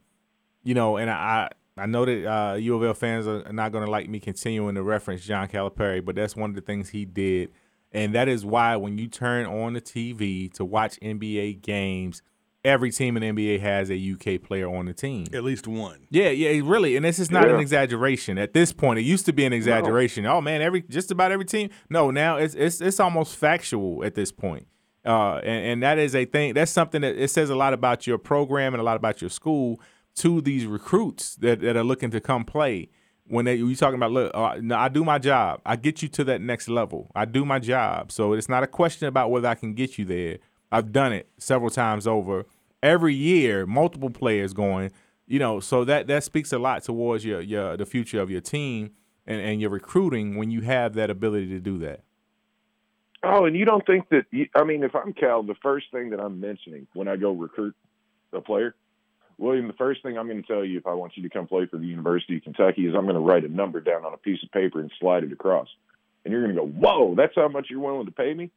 you 0.63 0.73
know, 0.73 0.95
and 0.95 1.09
I 1.09 1.49
I 1.77 1.87
know 1.87 2.05
that 2.05 2.25
uh, 2.25 2.53
U 2.55 2.75
of 2.75 2.83
L 2.83 2.93
fans 2.93 3.27
are 3.27 3.51
not 3.51 3.73
going 3.73 3.83
to 3.83 3.91
like 3.91 4.07
me 4.07 4.21
continuing 4.21 4.75
to 4.75 4.83
reference 4.83 5.25
John 5.25 5.49
Calipari, 5.49 6.03
but 6.03 6.15
that's 6.15 6.37
one 6.37 6.49
of 6.49 6.55
the 6.55 6.61
things 6.61 6.89
he 6.89 7.03
did, 7.03 7.51
and 7.91 8.15
that 8.15 8.29
is 8.29 8.45
why 8.45 8.77
when 8.77 8.97
you 8.97 9.07
turn 9.07 9.45
on 9.45 9.73
the 9.73 9.81
TV 9.81 10.51
to 10.53 10.63
watch 10.63 10.97
NBA 11.01 11.61
games, 11.61 12.21
every 12.65 12.91
team 12.91 13.15
in 13.15 13.35
the 13.35 13.43
NBA 13.47 13.61
has 13.61 13.89
a 13.89 13.95
UK 13.95 14.41
player 14.41 14.67
on 14.67 14.85
the 14.85 14.93
team. 14.93 15.27
At 15.33 15.43
least 15.43 15.67
one. 15.67 16.07
Yeah, 16.09 16.29
yeah, 16.29 16.61
really, 16.63 16.95
and 16.95 17.05
this 17.05 17.19
is 17.19 17.31
not 17.31 17.49
an 17.49 17.59
exaggeration. 17.59 18.37
At 18.37 18.53
this 18.53 18.73
point, 18.73 18.99
it 18.99 19.03
used 19.03 19.25
to 19.27 19.33
be 19.33 19.45
an 19.45 19.53
exaggeration. 19.53 20.25
Oh 20.25 20.41
man, 20.41 20.61
every 20.61 20.81
just 20.81 21.11
about 21.11 21.31
every 21.31 21.45
team. 21.45 21.69
No, 21.89 22.11
now 22.11 22.37
it's 22.37 22.55
it's 22.55 22.81
it's 22.81 22.99
almost 22.99 23.35
factual 23.35 24.03
at 24.03 24.15
this 24.15 24.31
point. 24.31 24.67
Uh, 25.05 25.37
and, 25.43 25.65
and 25.65 25.83
that 25.83 25.99
is 25.99 26.15
a 26.15 26.25
thing. 26.25 26.55
That's 26.55 26.71
something 26.71 27.01
that 27.01 27.15
it 27.15 27.29
says 27.29 27.51
a 27.51 27.55
lot 27.55 27.73
about 27.73 28.07
your 28.07 28.17
program 28.17 28.73
and 28.73 28.81
a 28.81 28.83
lot 28.83 28.97
about 28.97 29.21
your 29.21 29.29
school 29.29 29.79
to 30.15 30.41
these 30.41 30.65
recruits 30.65 31.35
that, 31.35 31.61
that 31.61 31.77
are 31.77 31.83
looking 31.83 32.09
to 32.11 32.19
come 32.19 32.43
play. 32.43 32.89
When 33.27 33.45
they 33.45 33.55
you 33.55 33.75
talking 33.75 33.95
about 33.95 34.11
look, 34.11 34.31
uh, 34.35 34.57
no, 34.61 34.75
I 34.75 34.87
do 34.87 35.03
my 35.03 35.17
job. 35.17 35.61
I 35.65 35.75
get 35.75 36.01
you 36.01 36.07
to 36.09 36.23
that 36.25 36.41
next 36.41 36.69
level. 36.69 37.11
I 37.15 37.25
do 37.25 37.43
my 37.43 37.59
job. 37.59 38.11
So 38.11 38.33
it's 38.33 38.49
not 38.49 38.63
a 38.63 38.67
question 38.67 39.07
about 39.07 39.31
whether 39.31 39.47
I 39.47 39.55
can 39.55 39.73
get 39.73 39.97
you 39.97 40.05
there. 40.05 40.37
I've 40.71 40.91
done 40.91 41.13
it 41.13 41.29
several 41.39 41.69
times 41.69 42.05
over. 42.05 42.45
Every 42.85 43.15
year, 43.15 43.65
multiple 43.65 44.11
players 44.11 44.53
going. 44.53 44.91
You 45.25 45.39
know, 45.39 45.59
so 45.59 45.83
that 45.85 46.05
that 46.05 46.23
speaks 46.23 46.53
a 46.53 46.59
lot 46.59 46.83
towards 46.83 47.25
your 47.25 47.41
your 47.41 47.75
the 47.75 47.85
future 47.85 48.21
of 48.21 48.29
your 48.29 48.41
team 48.41 48.91
and, 49.25 49.41
and 49.41 49.59
your 49.59 49.71
recruiting 49.71 50.35
when 50.35 50.51
you 50.51 50.61
have 50.61 50.93
that 50.93 51.09
ability 51.09 51.47
to 51.47 51.59
do 51.59 51.79
that. 51.79 52.01
Oh, 53.23 53.45
and 53.45 53.55
you 53.55 53.65
don't 53.65 53.83
think 53.87 54.07
that? 54.09 54.25
I 54.55 54.63
mean, 54.63 54.83
if 54.83 54.95
I'm 54.95 55.13
Cal, 55.13 55.41
the 55.41 55.55
first 55.63 55.87
thing 55.91 56.11
that 56.11 56.19
I'm 56.19 56.39
mentioning 56.39 56.85
when 56.93 57.07
I 57.07 57.15
go 57.15 57.31
recruit 57.31 57.75
a 58.33 58.39
player, 58.39 58.75
William, 59.39 59.65
the 59.65 59.73
first 59.73 60.03
thing 60.03 60.15
I'm 60.15 60.27
going 60.27 60.43
to 60.43 60.47
tell 60.47 60.63
you 60.63 60.77
if 60.77 60.85
I 60.85 60.93
want 60.93 61.17
you 61.17 61.23
to 61.23 61.29
come 61.29 61.47
play 61.47 61.65
for 61.65 61.77
the 61.77 61.87
University 61.87 62.37
of 62.37 62.43
Kentucky 62.43 62.85
is 62.85 62.93
I'm 62.95 63.05
going 63.05 63.15
to 63.15 63.19
write 63.19 63.45
a 63.45 63.47
number 63.47 63.81
down 63.81 64.05
on 64.05 64.13
a 64.13 64.17
piece 64.17 64.43
of 64.43 64.51
paper 64.51 64.79
and 64.79 64.91
slide 64.99 65.23
it 65.23 65.31
across, 65.31 65.69
and 66.23 66.31
you're 66.31 66.43
going 66.43 66.55
to 66.55 66.61
go, 66.61 66.67
"Whoa, 66.67 67.15
that's 67.15 67.33
how 67.33 67.47
much 67.47 67.65
you're 67.71 67.79
willing 67.79 68.05
to 68.05 68.11
pay 68.11 68.35
me 68.35 68.51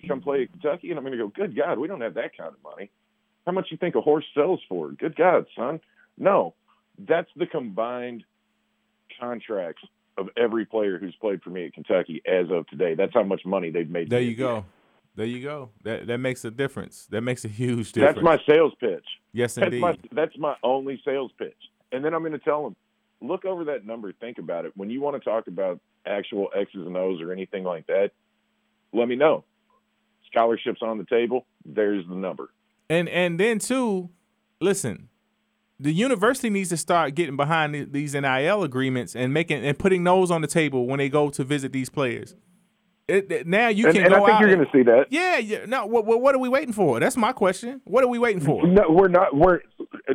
to 0.00 0.08
come 0.08 0.20
play 0.20 0.42
at 0.42 0.50
Kentucky?" 0.50 0.90
And 0.90 0.98
I'm 0.98 1.04
going 1.04 1.16
to 1.16 1.24
go, 1.24 1.28
"Good 1.28 1.56
God, 1.56 1.78
we 1.78 1.86
don't 1.86 2.00
have 2.00 2.14
that 2.14 2.36
kind 2.36 2.52
of 2.52 2.60
money. 2.64 2.90
How 3.46 3.52
much 3.52 3.68
you 3.70 3.76
think 3.76 3.94
a 3.94 4.00
horse 4.00 4.24
sells 4.34 4.60
for? 4.68 4.90
Good 4.92 5.16
God, 5.16 5.46
son, 5.56 5.80
no, 6.18 6.54
that's 6.98 7.30
the 7.36 7.46
combined 7.46 8.24
contracts." 9.20 9.82
Of 10.16 10.28
every 10.36 10.64
player 10.64 10.96
who's 10.96 11.16
played 11.20 11.42
for 11.42 11.50
me 11.50 11.66
at 11.66 11.72
Kentucky 11.72 12.22
as 12.24 12.48
of 12.48 12.68
today, 12.68 12.94
that's 12.94 13.12
how 13.12 13.24
much 13.24 13.44
money 13.44 13.70
they've 13.70 13.90
made. 13.90 14.08
There 14.10 14.20
you 14.20 14.36
go. 14.36 14.64
There 15.16 15.26
you 15.26 15.42
go. 15.42 15.70
That 15.82 16.06
that 16.06 16.18
makes 16.18 16.44
a 16.44 16.52
difference. 16.52 17.06
That 17.06 17.22
makes 17.22 17.44
a 17.44 17.48
huge 17.48 17.90
difference. 17.90 18.18
That's 18.18 18.24
my 18.24 18.38
sales 18.46 18.72
pitch. 18.78 19.04
yes, 19.32 19.56
That's 19.56 19.66
indeed. 19.66 19.80
my 19.80 19.98
that's 20.12 20.38
my 20.38 20.54
only 20.62 21.02
sales 21.04 21.32
pitch. 21.36 21.56
And 21.90 22.04
then 22.04 22.14
I'm 22.14 22.20
going 22.22 22.30
to 22.30 22.38
tell 22.38 22.62
them, 22.62 22.76
look 23.20 23.44
over 23.44 23.64
that 23.64 23.84
number, 23.86 24.12
think 24.12 24.38
about 24.38 24.66
it. 24.66 24.72
When 24.76 24.88
you 24.88 25.00
want 25.00 25.20
to 25.20 25.28
talk 25.28 25.48
about 25.48 25.80
actual 26.06 26.48
X's 26.54 26.86
and 26.86 26.96
O's 26.96 27.20
or 27.20 27.32
anything 27.32 27.64
like 27.64 27.88
that, 27.88 28.12
let 28.92 29.08
me 29.08 29.16
know. 29.16 29.42
Scholarships 30.30 30.80
on 30.80 30.98
the 30.98 31.06
table. 31.06 31.44
There's 31.64 32.06
the 32.06 32.14
number. 32.14 32.50
And 32.90 33.08
and 33.08 33.40
then 33.40 33.58
too, 33.58 34.10
listen, 34.60 35.08
the 35.80 35.92
university 35.92 36.50
needs 36.50 36.68
to 36.70 36.76
start 36.76 37.14
getting 37.14 37.36
behind 37.36 37.92
these 37.92 38.14
NIL 38.14 38.62
agreements 38.62 39.16
and 39.16 39.32
making 39.32 39.64
and 39.64 39.78
putting 39.78 40.04
those 40.04 40.30
on 40.30 40.40
the 40.42 40.46
table 40.46 40.86
when 40.86 40.98
they 40.98 41.08
go 41.08 41.30
to 41.30 41.44
visit 41.44 41.72
these 41.72 41.88
players. 41.88 42.34
It, 43.06 43.30
it- 43.30 43.46
now 43.46 43.68
you 43.68 43.86
and, 43.86 43.94
can 43.94 44.04
and 44.04 44.14
go 44.14 44.24
I 44.24 44.26
think 44.26 44.40
you're 44.40 44.54
going 44.56 44.66
to 44.66 44.72
see 44.72 44.82
that. 44.84 45.06
yeah, 45.10 45.36
yeah. 45.36 45.66
No, 45.66 45.84
what, 45.84 46.06
what, 46.06 46.34
are 46.34 46.38
we 46.38 46.48
waiting 46.48 46.72
for? 46.72 46.98
That's 47.00 47.18
my 47.18 47.32
question. 47.32 47.82
What 47.84 48.02
are 48.02 48.06
we 48.06 48.18
waiting 48.18 48.40
for? 48.40 48.66
No, 48.66 48.84
we're 48.88 49.08
not. 49.08 49.36
We're 49.36 49.60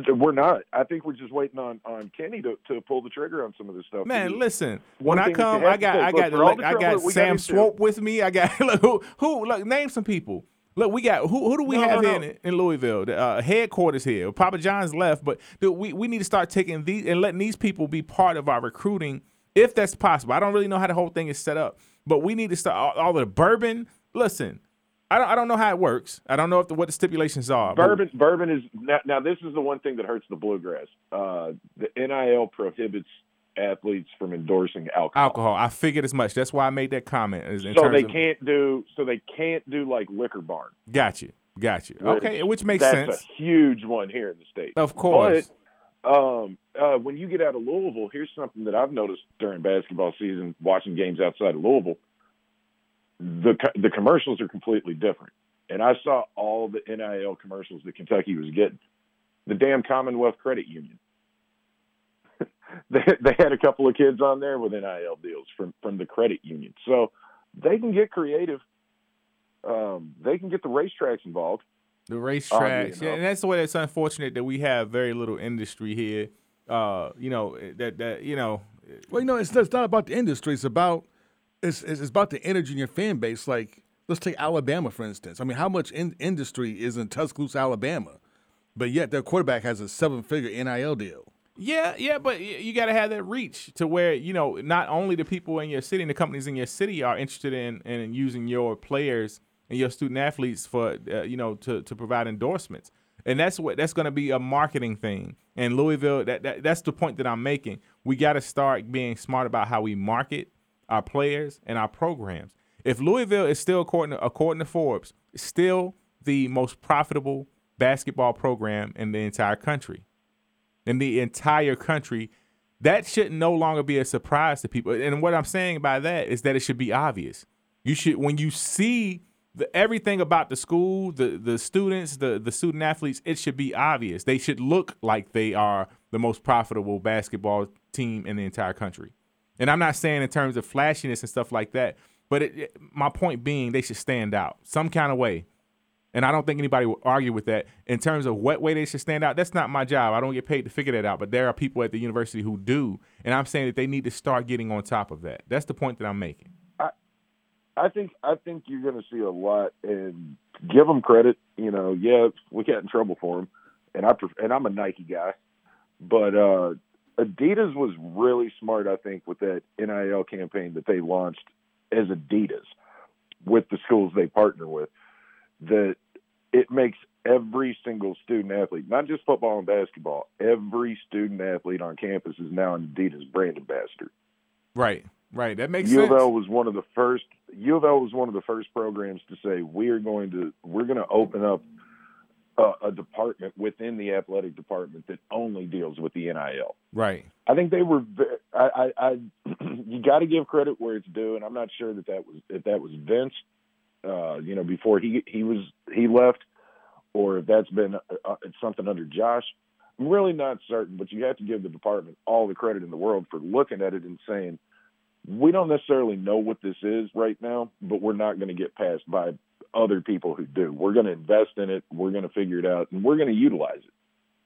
we're 0.08 0.32
not. 0.32 0.62
I 0.72 0.82
think 0.82 1.04
we're 1.04 1.12
just 1.12 1.32
waiting 1.32 1.58
on 1.60 1.80
on 1.84 2.10
Kenny 2.16 2.42
to, 2.42 2.58
to 2.66 2.80
pull 2.80 3.00
the 3.02 3.08
trigger 3.08 3.44
on 3.44 3.54
some 3.56 3.68
of 3.68 3.76
this 3.76 3.84
stuff. 3.86 4.06
Man, 4.06 4.38
listen. 4.38 4.80
one 4.98 5.16
When 5.16 5.18
I 5.20 5.24
thing 5.26 5.34
that 5.34 5.38
you 5.38 5.60
come, 5.60 5.64
I 5.64 5.76
got, 5.76 5.96
I 5.96 6.12
got, 6.12 6.30
the 6.32 6.64
I 6.64 6.72
got 6.72 6.80
that 6.80 7.02
we 7.02 7.12
Sam 7.12 7.38
Swope 7.38 7.78
with 7.78 8.00
me. 8.00 8.22
I 8.22 8.30
got 8.30 8.58
look, 8.60 8.80
who, 8.82 9.02
who, 9.18 9.44
look, 9.44 9.64
name 9.64 9.88
some 9.88 10.04
people. 10.04 10.44
Look, 10.80 10.92
we 10.92 11.02
got 11.02 11.28
who, 11.28 11.50
who 11.50 11.58
do 11.58 11.64
we 11.64 11.76
No, 11.76 11.82
have 11.86 12.02
no, 12.02 12.16
no. 12.16 12.22
in, 12.22 12.38
in 12.42 12.56
Louisville? 12.56 13.04
The 13.04 13.14
uh, 13.14 13.42
headquarters 13.42 14.02
here. 14.02 14.32
Papa 14.32 14.56
John's 14.56 14.94
left, 14.94 15.22
but 15.22 15.38
dude, 15.60 15.76
we 15.76 15.92
we 15.92 16.08
need 16.08 16.18
to 16.18 16.24
start 16.24 16.48
taking 16.48 16.84
these 16.84 17.04
and 17.04 17.20
letting 17.20 17.36
these 17.38 17.54
people 17.54 17.86
be 17.86 18.00
part 18.00 18.38
of 18.38 18.48
our 18.48 18.62
recruiting, 18.62 19.20
if 19.54 19.74
that's 19.74 19.94
possible. 19.94 20.32
I 20.32 20.40
don't 20.40 20.54
really 20.54 20.68
know 20.68 20.78
how 20.78 20.86
the 20.86 20.94
whole 20.94 21.10
thing 21.10 21.28
is 21.28 21.38
set 21.38 21.58
up, 21.58 21.78
but 22.06 22.20
we 22.20 22.34
need 22.34 22.48
to 22.48 22.56
start 22.56 22.76
all, 22.96 23.04
all 23.08 23.12
the 23.12 23.26
bourbon. 23.26 23.88
Listen, 24.14 24.60
I 25.10 25.18
don't, 25.18 25.28
I 25.28 25.34
don't 25.34 25.48
know 25.48 25.58
how 25.58 25.68
it 25.68 25.78
works. 25.78 26.22
I 26.26 26.36
don't 26.36 26.48
know 26.48 26.60
if 26.60 26.68
the, 26.68 26.74
what 26.74 26.88
the 26.88 26.92
stipulations 26.92 27.50
are. 27.50 27.74
Bourbon, 27.74 28.08
bourbon 28.14 28.48
is 28.48 28.62
now, 28.72 29.00
now. 29.04 29.20
This 29.20 29.36
is 29.44 29.52
the 29.52 29.60
one 29.60 29.80
thing 29.80 29.96
that 29.96 30.06
hurts 30.06 30.24
the 30.30 30.36
bluegrass. 30.36 30.86
Uh, 31.12 31.52
the 31.76 31.88
NIL 31.94 32.46
prohibits 32.46 33.08
athletes 33.56 34.08
from 34.18 34.32
endorsing 34.32 34.88
alcohol, 34.96 35.24
alcohol. 35.24 35.54
I 35.54 35.68
figured 35.68 36.04
as 36.04 36.14
much. 36.14 36.34
That's 36.34 36.52
why 36.52 36.66
I 36.66 36.70
made 36.70 36.90
that 36.90 37.04
comment. 37.04 37.44
in 37.44 37.74
so 37.74 37.88
they 37.90 38.04
of- 38.04 38.10
can't 38.10 38.44
do. 38.44 38.84
So 38.96 39.04
they 39.04 39.20
can't 39.36 39.68
do 39.68 39.88
like 39.90 40.08
liquor 40.10 40.40
barn. 40.40 40.70
Got 40.90 41.22
you. 41.22 41.32
Got 41.58 41.90
you. 41.90 41.96
Okay, 42.00 42.42
which 42.42 42.64
makes 42.64 42.82
that's 42.82 43.18
sense. 43.18 43.24
a 43.30 43.42
huge 43.42 43.84
one 43.84 44.08
here 44.08 44.30
in 44.30 44.38
the 44.38 44.44
state. 44.50 44.72
Of 44.76 44.94
course. 44.96 45.50
But 46.02 46.10
um, 46.10 46.56
uh, 46.80 46.96
when 46.96 47.16
you 47.16 47.28
get 47.28 47.42
out 47.42 47.54
of 47.54 47.62
Louisville, 47.62 48.08
here's 48.10 48.30
something 48.34 48.64
that 48.64 48.74
I've 48.74 48.92
noticed 48.92 49.22
during 49.38 49.60
basketball 49.60 50.14
season, 50.18 50.54
watching 50.62 50.94
games 50.94 51.20
outside 51.20 51.54
of 51.54 51.60
Louisville. 51.62 51.98
The 53.18 53.54
co- 53.60 53.80
the 53.80 53.90
commercials 53.90 54.40
are 54.40 54.48
completely 54.48 54.94
different, 54.94 55.34
and 55.68 55.82
I 55.82 55.92
saw 56.02 56.24
all 56.36 56.68
the 56.68 56.80
NIL 56.88 57.36
commercials 57.36 57.82
that 57.84 57.94
Kentucky 57.96 58.34
was 58.36 58.50
getting. 58.50 58.78
The 59.46 59.54
damn 59.54 59.82
Commonwealth 59.82 60.36
Credit 60.42 60.66
Union. 60.66 60.98
they 62.90 63.00
they 63.20 63.34
had 63.38 63.52
a 63.52 63.58
couple 63.58 63.88
of 63.88 63.94
kids 63.94 64.20
on 64.20 64.40
there 64.40 64.58
with 64.58 64.72
NIL 64.72 65.16
deals 65.22 65.46
from 65.56 65.74
from 65.82 65.98
the 65.98 66.06
credit 66.06 66.40
union, 66.42 66.74
so 66.86 67.12
they 67.54 67.78
can 67.78 67.92
get 67.92 68.10
creative. 68.10 68.60
Um, 69.62 70.14
they 70.22 70.38
can 70.38 70.48
get 70.48 70.62
the 70.62 70.68
racetracks 70.68 71.24
involved. 71.24 71.62
The 72.06 72.16
Oddly 72.16 72.40
racetracks, 72.40 73.00
yeah, 73.00 73.08
enough. 73.08 73.16
and 73.16 73.24
that's 73.24 73.40
the 73.40 73.46
way 73.46 73.58
that's 73.58 73.74
unfortunate 73.74 74.34
that 74.34 74.44
we 74.44 74.60
have 74.60 74.90
very 74.90 75.12
little 75.12 75.36
industry 75.38 75.94
here. 75.94 76.28
Uh, 76.68 77.10
you 77.18 77.30
know 77.30 77.58
that 77.76 77.98
that 77.98 78.22
you 78.22 78.36
know, 78.36 78.62
Well, 79.10 79.20
you 79.20 79.26
know, 79.26 79.36
it's, 79.36 79.54
it's 79.54 79.72
not 79.72 79.84
about 79.84 80.06
the 80.06 80.16
industry. 80.16 80.54
It's 80.54 80.64
about 80.64 81.04
it's, 81.62 81.82
it's 81.82 82.00
it's 82.00 82.10
about 82.10 82.30
the 82.30 82.42
energy 82.44 82.72
in 82.72 82.78
your 82.78 82.88
fan 82.88 83.18
base. 83.18 83.46
Like, 83.46 83.82
let's 84.08 84.20
take 84.20 84.36
Alabama 84.38 84.90
for 84.90 85.04
instance. 85.04 85.40
I 85.40 85.44
mean, 85.44 85.56
how 85.56 85.68
much 85.68 85.90
in, 85.90 86.16
industry 86.18 86.80
is 86.80 86.96
in 86.96 87.08
Tuscaloosa, 87.08 87.58
Alabama, 87.58 88.18
but 88.76 88.90
yet 88.90 89.10
their 89.10 89.22
quarterback 89.22 89.62
has 89.62 89.80
a 89.80 89.88
seven-figure 89.88 90.64
NIL 90.64 90.96
deal. 90.96 91.29
Yeah, 91.62 91.94
yeah, 91.98 92.16
but 92.16 92.40
you 92.40 92.72
got 92.72 92.86
to 92.86 92.94
have 92.94 93.10
that 93.10 93.22
reach 93.24 93.70
to 93.74 93.86
where 93.86 94.14
you 94.14 94.32
know 94.32 94.54
not 94.56 94.88
only 94.88 95.14
the 95.14 95.26
people 95.26 95.60
in 95.60 95.68
your 95.68 95.82
city 95.82 96.02
and 96.02 96.08
the 96.08 96.14
companies 96.14 96.46
in 96.46 96.56
your 96.56 96.64
city 96.64 97.02
are 97.02 97.18
interested 97.18 97.52
in 97.52 97.82
in 97.82 98.14
using 98.14 98.48
your 98.48 98.74
players 98.76 99.40
and 99.68 99.78
your 99.78 99.90
student 99.90 100.16
athletes 100.16 100.64
for 100.64 100.96
uh, 101.12 101.20
you 101.20 101.36
know 101.36 101.56
to 101.56 101.82
to 101.82 101.94
provide 101.94 102.26
endorsements. 102.26 102.90
And 103.26 103.38
that's 103.38 103.60
what 103.60 103.76
that's 103.76 103.92
going 103.92 104.06
to 104.06 104.10
be 104.10 104.30
a 104.30 104.38
marketing 104.38 104.96
thing. 104.96 105.36
And 105.54 105.76
Louisville, 105.76 106.24
that, 106.24 106.42
that 106.44 106.62
that's 106.62 106.80
the 106.80 106.94
point 106.94 107.18
that 107.18 107.26
I'm 107.26 107.42
making. 107.42 107.80
We 108.04 108.16
got 108.16 108.32
to 108.32 108.40
start 108.40 108.90
being 108.90 109.18
smart 109.18 109.46
about 109.46 109.68
how 109.68 109.82
we 109.82 109.94
market 109.94 110.48
our 110.88 111.02
players 111.02 111.60
and 111.66 111.76
our 111.76 111.88
programs. 111.88 112.52
If 112.86 113.00
Louisville 113.00 113.44
is 113.44 113.58
still 113.58 113.82
according 113.82 114.16
to, 114.16 114.24
according 114.24 114.60
to 114.60 114.64
Forbes, 114.64 115.12
still 115.36 115.94
the 116.24 116.48
most 116.48 116.80
profitable 116.80 117.48
basketball 117.76 118.32
program 118.32 118.94
in 118.96 119.12
the 119.12 119.18
entire 119.18 119.56
country, 119.56 120.04
in 120.86 120.98
the 120.98 121.20
entire 121.20 121.76
country, 121.76 122.30
that 122.80 123.06
should 123.06 123.32
no 123.32 123.52
longer 123.52 123.82
be 123.82 123.98
a 123.98 124.04
surprise 124.04 124.62
to 124.62 124.68
people. 124.68 124.92
And 124.92 125.20
what 125.20 125.34
I'm 125.34 125.44
saying 125.44 125.80
by 125.80 126.00
that 126.00 126.28
is 126.28 126.42
that 126.42 126.56
it 126.56 126.60
should 126.60 126.78
be 126.78 126.92
obvious. 126.92 127.44
You 127.84 127.94
should 127.94 128.16
when 128.16 128.38
you 128.38 128.50
see 128.50 129.22
the, 129.54 129.74
everything 129.76 130.20
about 130.20 130.48
the 130.50 130.56
school, 130.56 131.12
the 131.12 131.36
the 131.38 131.58
students, 131.58 132.16
the 132.18 132.38
the 132.38 132.52
student 132.52 132.82
athletes, 132.82 133.20
it 133.24 133.38
should 133.38 133.56
be 133.56 133.74
obvious. 133.74 134.24
They 134.24 134.38
should 134.38 134.60
look 134.60 134.96
like 135.02 135.32
they 135.32 135.54
are 135.54 135.88
the 136.10 136.18
most 136.18 136.42
profitable 136.42 137.00
basketball 137.00 137.68
team 137.92 138.26
in 138.26 138.36
the 138.36 138.44
entire 138.44 138.72
country. 138.72 139.12
And 139.58 139.70
I'm 139.70 139.78
not 139.78 139.96
saying 139.96 140.22
in 140.22 140.28
terms 140.28 140.56
of 140.56 140.64
flashiness 140.64 141.20
and 141.22 141.28
stuff 141.28 141.52
like 141.52 141.72
that, 141.72 141.96
but 142.30 142.42
it, 142.42 142.56
it- 142.58 142.76
my 142.92 143.10
point 143.10 143.44
being 143.44 143.72
they 143.72 143.82
should 143.82 143.96
stand 143.96 144.34
out 144.34 144.58
some 144.62 144.88
kind 144.88 145.12
of 145.12 145.18
way. 145.18 145.44
And 146.12 146.24
I 146.24 146.32
don't 146.32 146.44
think 146.44 146.58
anybody 146.58 146.86
will 146.86 147.00
argue 147.04 147.32
with 147.32 147.46
that. 147.46 147.66
In 147.86 147.98
terms 147.98 148.26
of 148.26 148.36
what 148.36 148.60
way 148.60 148.74
they 148.74 148.84
should 148.84 149.00
stand 149.00 149.22
out, 149.22 149.36
that's 149.36 149.54
not 149.54 149.70
my 149.70 149.84
job. 149.84 150.12
I 150.12 150.20
don't 150.20 150.34
get 150.34 150.46
paid 150.46 150.62
to 150.62 150.70
figure 150.70 150.92
that 150.92 151.04
out. 151.04 151.18
But 151.20 151.30
there 151.30 151.46
are 151.46 151.52
people 151.52 151.82
at 151.82 151.92
the 151.92 151.98
university 151.98 152.42
who 152.42 152.58
do. 152.58 152.98
And 153.24 153.32
I'm 153.32 153.46
saying 153.46 153.66
that 153.66 153.76
they 153.76 153.86
need 153.86 154.04
to 154.04 154.10
start 154.10 154.46
getting 154.46 154.72
on 154.72 154.82
top 154.82 155.10
of 155.10 155.22
that. 155.22 155.42
That's 155.46 155.66
the 155.66 155.74
point 155.74 155.98
that 155.98 156.06
I'm 156.06 156.18
making. 156.18 156.52
I 157.80 157.88
think 157.88 158.12
I 158.22 158.34
think 158.34 158.64
you're 158.66 158.82
going 158.82 159.02
to 159.02 159.08
see 159.10 159.20
a 159.20 159.30
lot, 159.30 159.72
and 159.82 160.36
give 160.68 160.86
them 160.86 161.00
credit. 161.00 161.38
You 161.56 161.70
know, 161.70 161.92
yeah, 161.92 162.28
we 162.50 162.64
got 162.64 162.82
in 162.82 162.88
trouble 162.88 163.16
for 163.20 163.38
them, 163.38 163.48
and 163.94 164.04
I 164.04 164.12
and 164.42 164.52
I'm 164.52 164.66
a 164.66 164.70
Nike 164.70 165.02
guy, 165.02 165.32
but 166.00 166.34
uh, 166.34 166.74
Adidas 167.18 167.74
was 167.74 167.94
really 167.98 168.52
smart. 168.60 168.86
I 168.86 168.96
think 168.96 169.22
with 169.26 169.38
that 169.40 169.62
NIL 169.78 170.24
campaign 170.24 170.74
that 170.74 170.86
they 170.86 171.00
launched 171.00 171.44
as 171.90 172.06
Adidas 172.08 172.66
with 173.46 173.68
the 173.70 173.78
schools 173.86 174.12
they 174.14 174.26
partner 174.26 174.66
with, 174.66 174.90
that 175.62 175.96
it 176.52 176.70
makes 176.70 176.98
every 177.24 177.76
single 177.84 178.16
student 178.24 178.52
athlete, 178.52 178.88
not 178.88 179.06
just 179.06 179.24
football 179.24 179.58
and 179.58 179.66
basketball, 179.66 180.28
every 180.40 180.98
student 181.06 181.40
athlete 181.40 181.82
on 181.82 181.96
campus 181.96 182.34
is 182.38 182.50
now 182.50 182.74
an 182.74 182.92
Adidas 182.94 183.30
brand 183.30 183.56
ambassador. 183.56 184.10
Right. 184.74 185.04
Right. 185.32 185.56
That 185.56 185.70
makes 185.70 185.90
U 185.90 186.02
of 186.02 186.08
sense. 186.08 186.20
L 186.20 186.32
was 186.32 186.48
one 186.48 186.66
of 186.66 186.74
the 186.74 186.82
first. 186.94 187.24
U 187.56 187.76
of 187.76 187.84
L 187.84 188.00
was 188.00 188.12
one 188.12 188.28
of 188.28 188.34
the 188.34 188.40
first 188.42 188.68
programs 188.74 189.20
to 189.28 189.36
say 189.44 189.62
we 189.62 189.88
are 189.90 190.00
going 190.00 190.32
to 190.32 190.52
we're 190.64 190.84
going 190.84 190.98
to 190.98 191.06
open 191.06 191.44
up 191.44 191.62
a, 192.58 192.88
a 192.88 192.92
department 192.92 193.56
within 193.56 193.96
the 193.96 194.14
athletic 194.14 194.56
department 194.56 195.06
that 195.06 195.18
only 195.30 195.66
deals 195.66 195.98
with 195.98 196.12
the 196.14 196.26
NIL. 196.26 196.74
Right. 196.92 197.24
I 197.46 197.54
think 197.54 197.70
they 197.70 197.82
were. 197.82 198.02
I, 198.52 198.68
I, 198.74 198.92
I 198.98 199.18
you 199.86 200.02
got 200.02 200.18
to 200.18 200.26
give 200.26 200.46
credit 200.46 200.80
where 200.80 200.96
it's 200.96 201.06
due, 201.06 201.36
and 201.36 201.44
I'm 201.44 201.54
not 201.54 201.68
sure 201.78 201.94
that 201.94 202.06
that 202.06 202.26
was 202.26 202.36
if 202.48 202.64
that 202.64 202.80
was 202.80 202.92
Vince, 202.92 203.34
uh, 204.04 204.38
you 204.38 204.54
know, 204.54 204.64
before 204.64 204.98
he 204.98 205.22
he 205.26 205.42
was 205.42 205.58
he 205.92 206.08
left, 206.08 206.40
or 207.12 207.38
if 207.38 207.46
that's 207.46 207.70
been 207.70 207.94
uh, 207.94 207.98
uh, 208.24 208.36
something 208.60 208.88
under 208.88 209.04
Josh. 209.04 209.44
I'm 209.98 210.08
really 210.08 210.32
not 210.32 210.58
certain, 210.66 210.96
but 210.96 211.12
you 211.12 211.24
have 211.24 211.36
to 211.36 211.44
give 211.44 211.62
the 211.62 211.68
department 211.68 212.16
all 212.24 212.48
the 212.48 212.54
credit 212.54 212.82
in 212.82 212.90
the 212.90 212.96
world 212.96 213.26
for 213.30 213.38
looking 213.38 213.82
at 213.82 213.92
it 213.92 214.02
and 214.02 214.18
saying, 214.26 214.58
we 215.28 215.52
don't 215.52 215.68
necessarily 215.68 216.16
know 216.16 216.38
what 216.38 216.62
this 216.62 216.76
is 216.82 217.10
right 217.14 217.36
now, 217.42 217.70
but 217.82 218.00
we're 218.00 218.14
not 218.14 218.38
going 218.38 218.48
to 218.48 218.54
get 218.54 218.74
passed 218.74 219.02
by 219.06 219.32
other 219.74 220.00
people 220.00 220.34
who 220.34 220.46
do. 220.46 220.72
We're 220.72 220.94
going 220.94 221.04
to 221.04 221.12
invest 221.12 221.50
in 221.58 221.68
it. 221.68 221.84
We're 221.92 222.12
going 222.12 222.22
to 222.22 222.30
figure 222.30 222.58
it 222.58 222.64
out, 222.64 222.90
and 222.90 223.04
we're 223.04 223.16
going 223.16 223.28
to 223.28 223.34
utilize 223.34 223.80
it. 223.80 223.92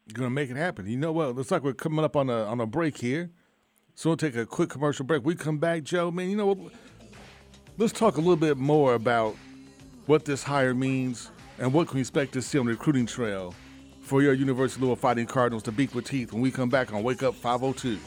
You're 0.07 0.19
gonna 0.19 0.31
make 0.31 0.51
it 0.51 0.57
happen. 0.57 0.87
You 0.87 0.99
know 0.99 1.13
what? 1.13 1.35
Looks 1.35 1.51
like 1.51 1.63
we're 1.63 1.73
coming 1.73 2.05
up 2.05 2.15
on 2.15 2.29
a 2.29 2.45
on 2.45 2.61
a 2.61 2.67
break 2.67 2.99
here, 2.99 3.31
so 3.95 4.11
we'll 4.11 4.19
take 4.19 4.37
a 4.37 4.45
quick 4.45 4.69
commercial 4.69 5.07
break. 5.07 5.25
We 5.25 5.35
come 5.35 5.57
back, 5.57 5.83
Joe. 5.83 6.11
Man, 6.11 6.29
you 6.29 6.37
know 6.37 6.47
what? 6.47 6.73
Let's 7.77 7.93
talk 7.93 8.19
a 8.19 8.21
little 8.21 8.37
bit 8.37 8.57
more 8.57 8.95
about 8.95 9.35
what 10.07 10.25
this 10.25 10.45
hire 10.45 10.75
means 10.75 11.33
and 11.59 11.73
what 11.73 11.89
can 11.89 11.97
we 11.97 12.03
expect 12.03 12.33
to 12.35 12.43
see 12.43 12.57
on 12.57 12.67
the 12.67 12.71
recruiting 12.73 13.05
trail 13.05 13.53
for 14.01 14.23
your 14.23 14.33
University 14.33 14.79
of 14.79 14.83
Louisville 14.83 14.95
Fighting 14.95 15.27
Cardinals 15.27 15.65
to 15.65 15.73
beat 15.73 15.93
with 15.93 16.05
teeth 16.05 16.33
when 16.33 16.41
we 16.41 16.53
come 16.53 16.69
back 16.69 16.93
on 16.93 17.03
Wake 17.03 17.25
Up 17.25 17.35
502. 17.35 17.99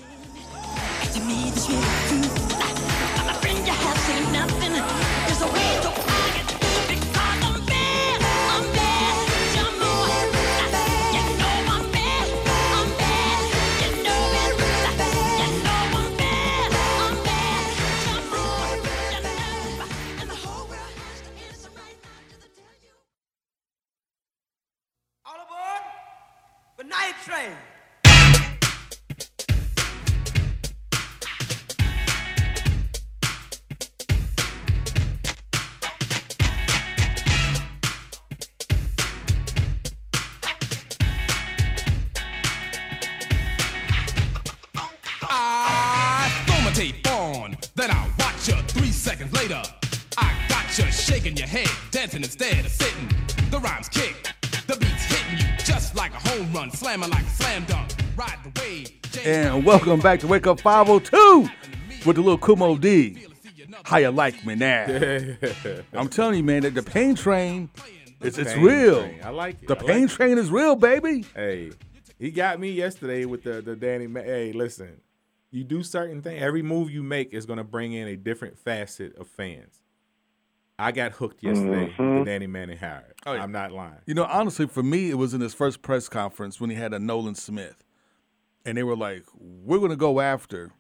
Welcome 59.68 60.00
back 60.00 60.22
to 60.22 60.28
Wake 60.28 60.48
Up 60.48 60.62
502 60.62 61.50
with 62.06 62.16
the 62.16 62.22
little 62.22 62.38
Kumo 62.38 62.78
D. 62.78 63.26
How 63.84 63.98
you 63.98 64.12
like 64.12 64.46
me 64.46 64.56
now? 64.56 64.86
I'm 65.94 66.08
telling 66.08 66.38
you, 66.38 66.44
man, 66.46 66.62
that 66.62 66.74
the 66.74 66.82
Payne 66.82 67.16
train, 67.16 67.70
it's, 68.22 68.38
it's 68.38 68.54
Pain 68.54 68.64
real. 68.64 69.02
train. 69.02 69.20
I 69.22 69.30
like 69.32 69.62
it. 69.62 69.68
The 69.68 69.78
I 69.78 69.84
pain 69.84 70.06
it. 70.06 70.10
train 70.12 70.38
is 70.38 70.50
real, 70.52 70.78
baby. 70.78 71.26
Hey, 71.36 71.72
he 72.18 72.32
got 72.32 72.62
me 72.62 72.72
yesterday 72.72 73.26
with 73.26 73.44
the 73.44 73.62
the 73.62 73.76
Danny. 73.76 74.08
Ma- 74.08 74.22
hey, 74.22 74.54
listen, 74.54 75.02
you 75.52 75.66
do 75.66 75.84
certain 75.84 76.22
things. 76.22 76.42
Every 76.42 76.62
move 76.62 76.90
you 76.90 77.04
make 77.04 77.34
is 77.34 77.46
gonna 77.46 77.66
bring 77.66 77.92
in 77.92 78.08
a 78.08 78.16
different 78.16 78.58
facet 78.58 79.18
of 79.18 79.28
fans. 79.28 79.82
I 80.80 80.94
got 80.94 81.12
hooked 81.12 81.44
yesterday 81.44 81.94
with 82.00 82.20
the 82.20 82.24
Danny 82.24 82.48
Manning 82.48 82.78
hire. 82.78 83.16
Oh, 83.26 83.34
yeah. 83.34 83.44
I'm 83.44 83.52
not 83.52 83.74
lying. 83.74 83.98
You 84.06 84.14
know, 84.14 84.24
honestly, 84.24 84.68
for 84.68 84.82
me, 84.84 85.10
it 85.10 85.16
was 85.16 85.34
in 85.34 85.42
his 85.42 85.54
first 85.54 85.82
press 85.82 86.08
conference 86.08 86.62
when 86.62 86.70
he 86.70 86.78
had 86.78 86.94
a 86.94 87.00
Nolan 87.00 87.36
Smith. 87.36 87.84
And 88.68 88.78
they 88.78 88.84
were 88.84 88.98
like, 88.98 89.24
we're 89.34 89.78
going 89.80 89.92
to 89.92 89.96
go 89.96 90.20
after 90.20 90.72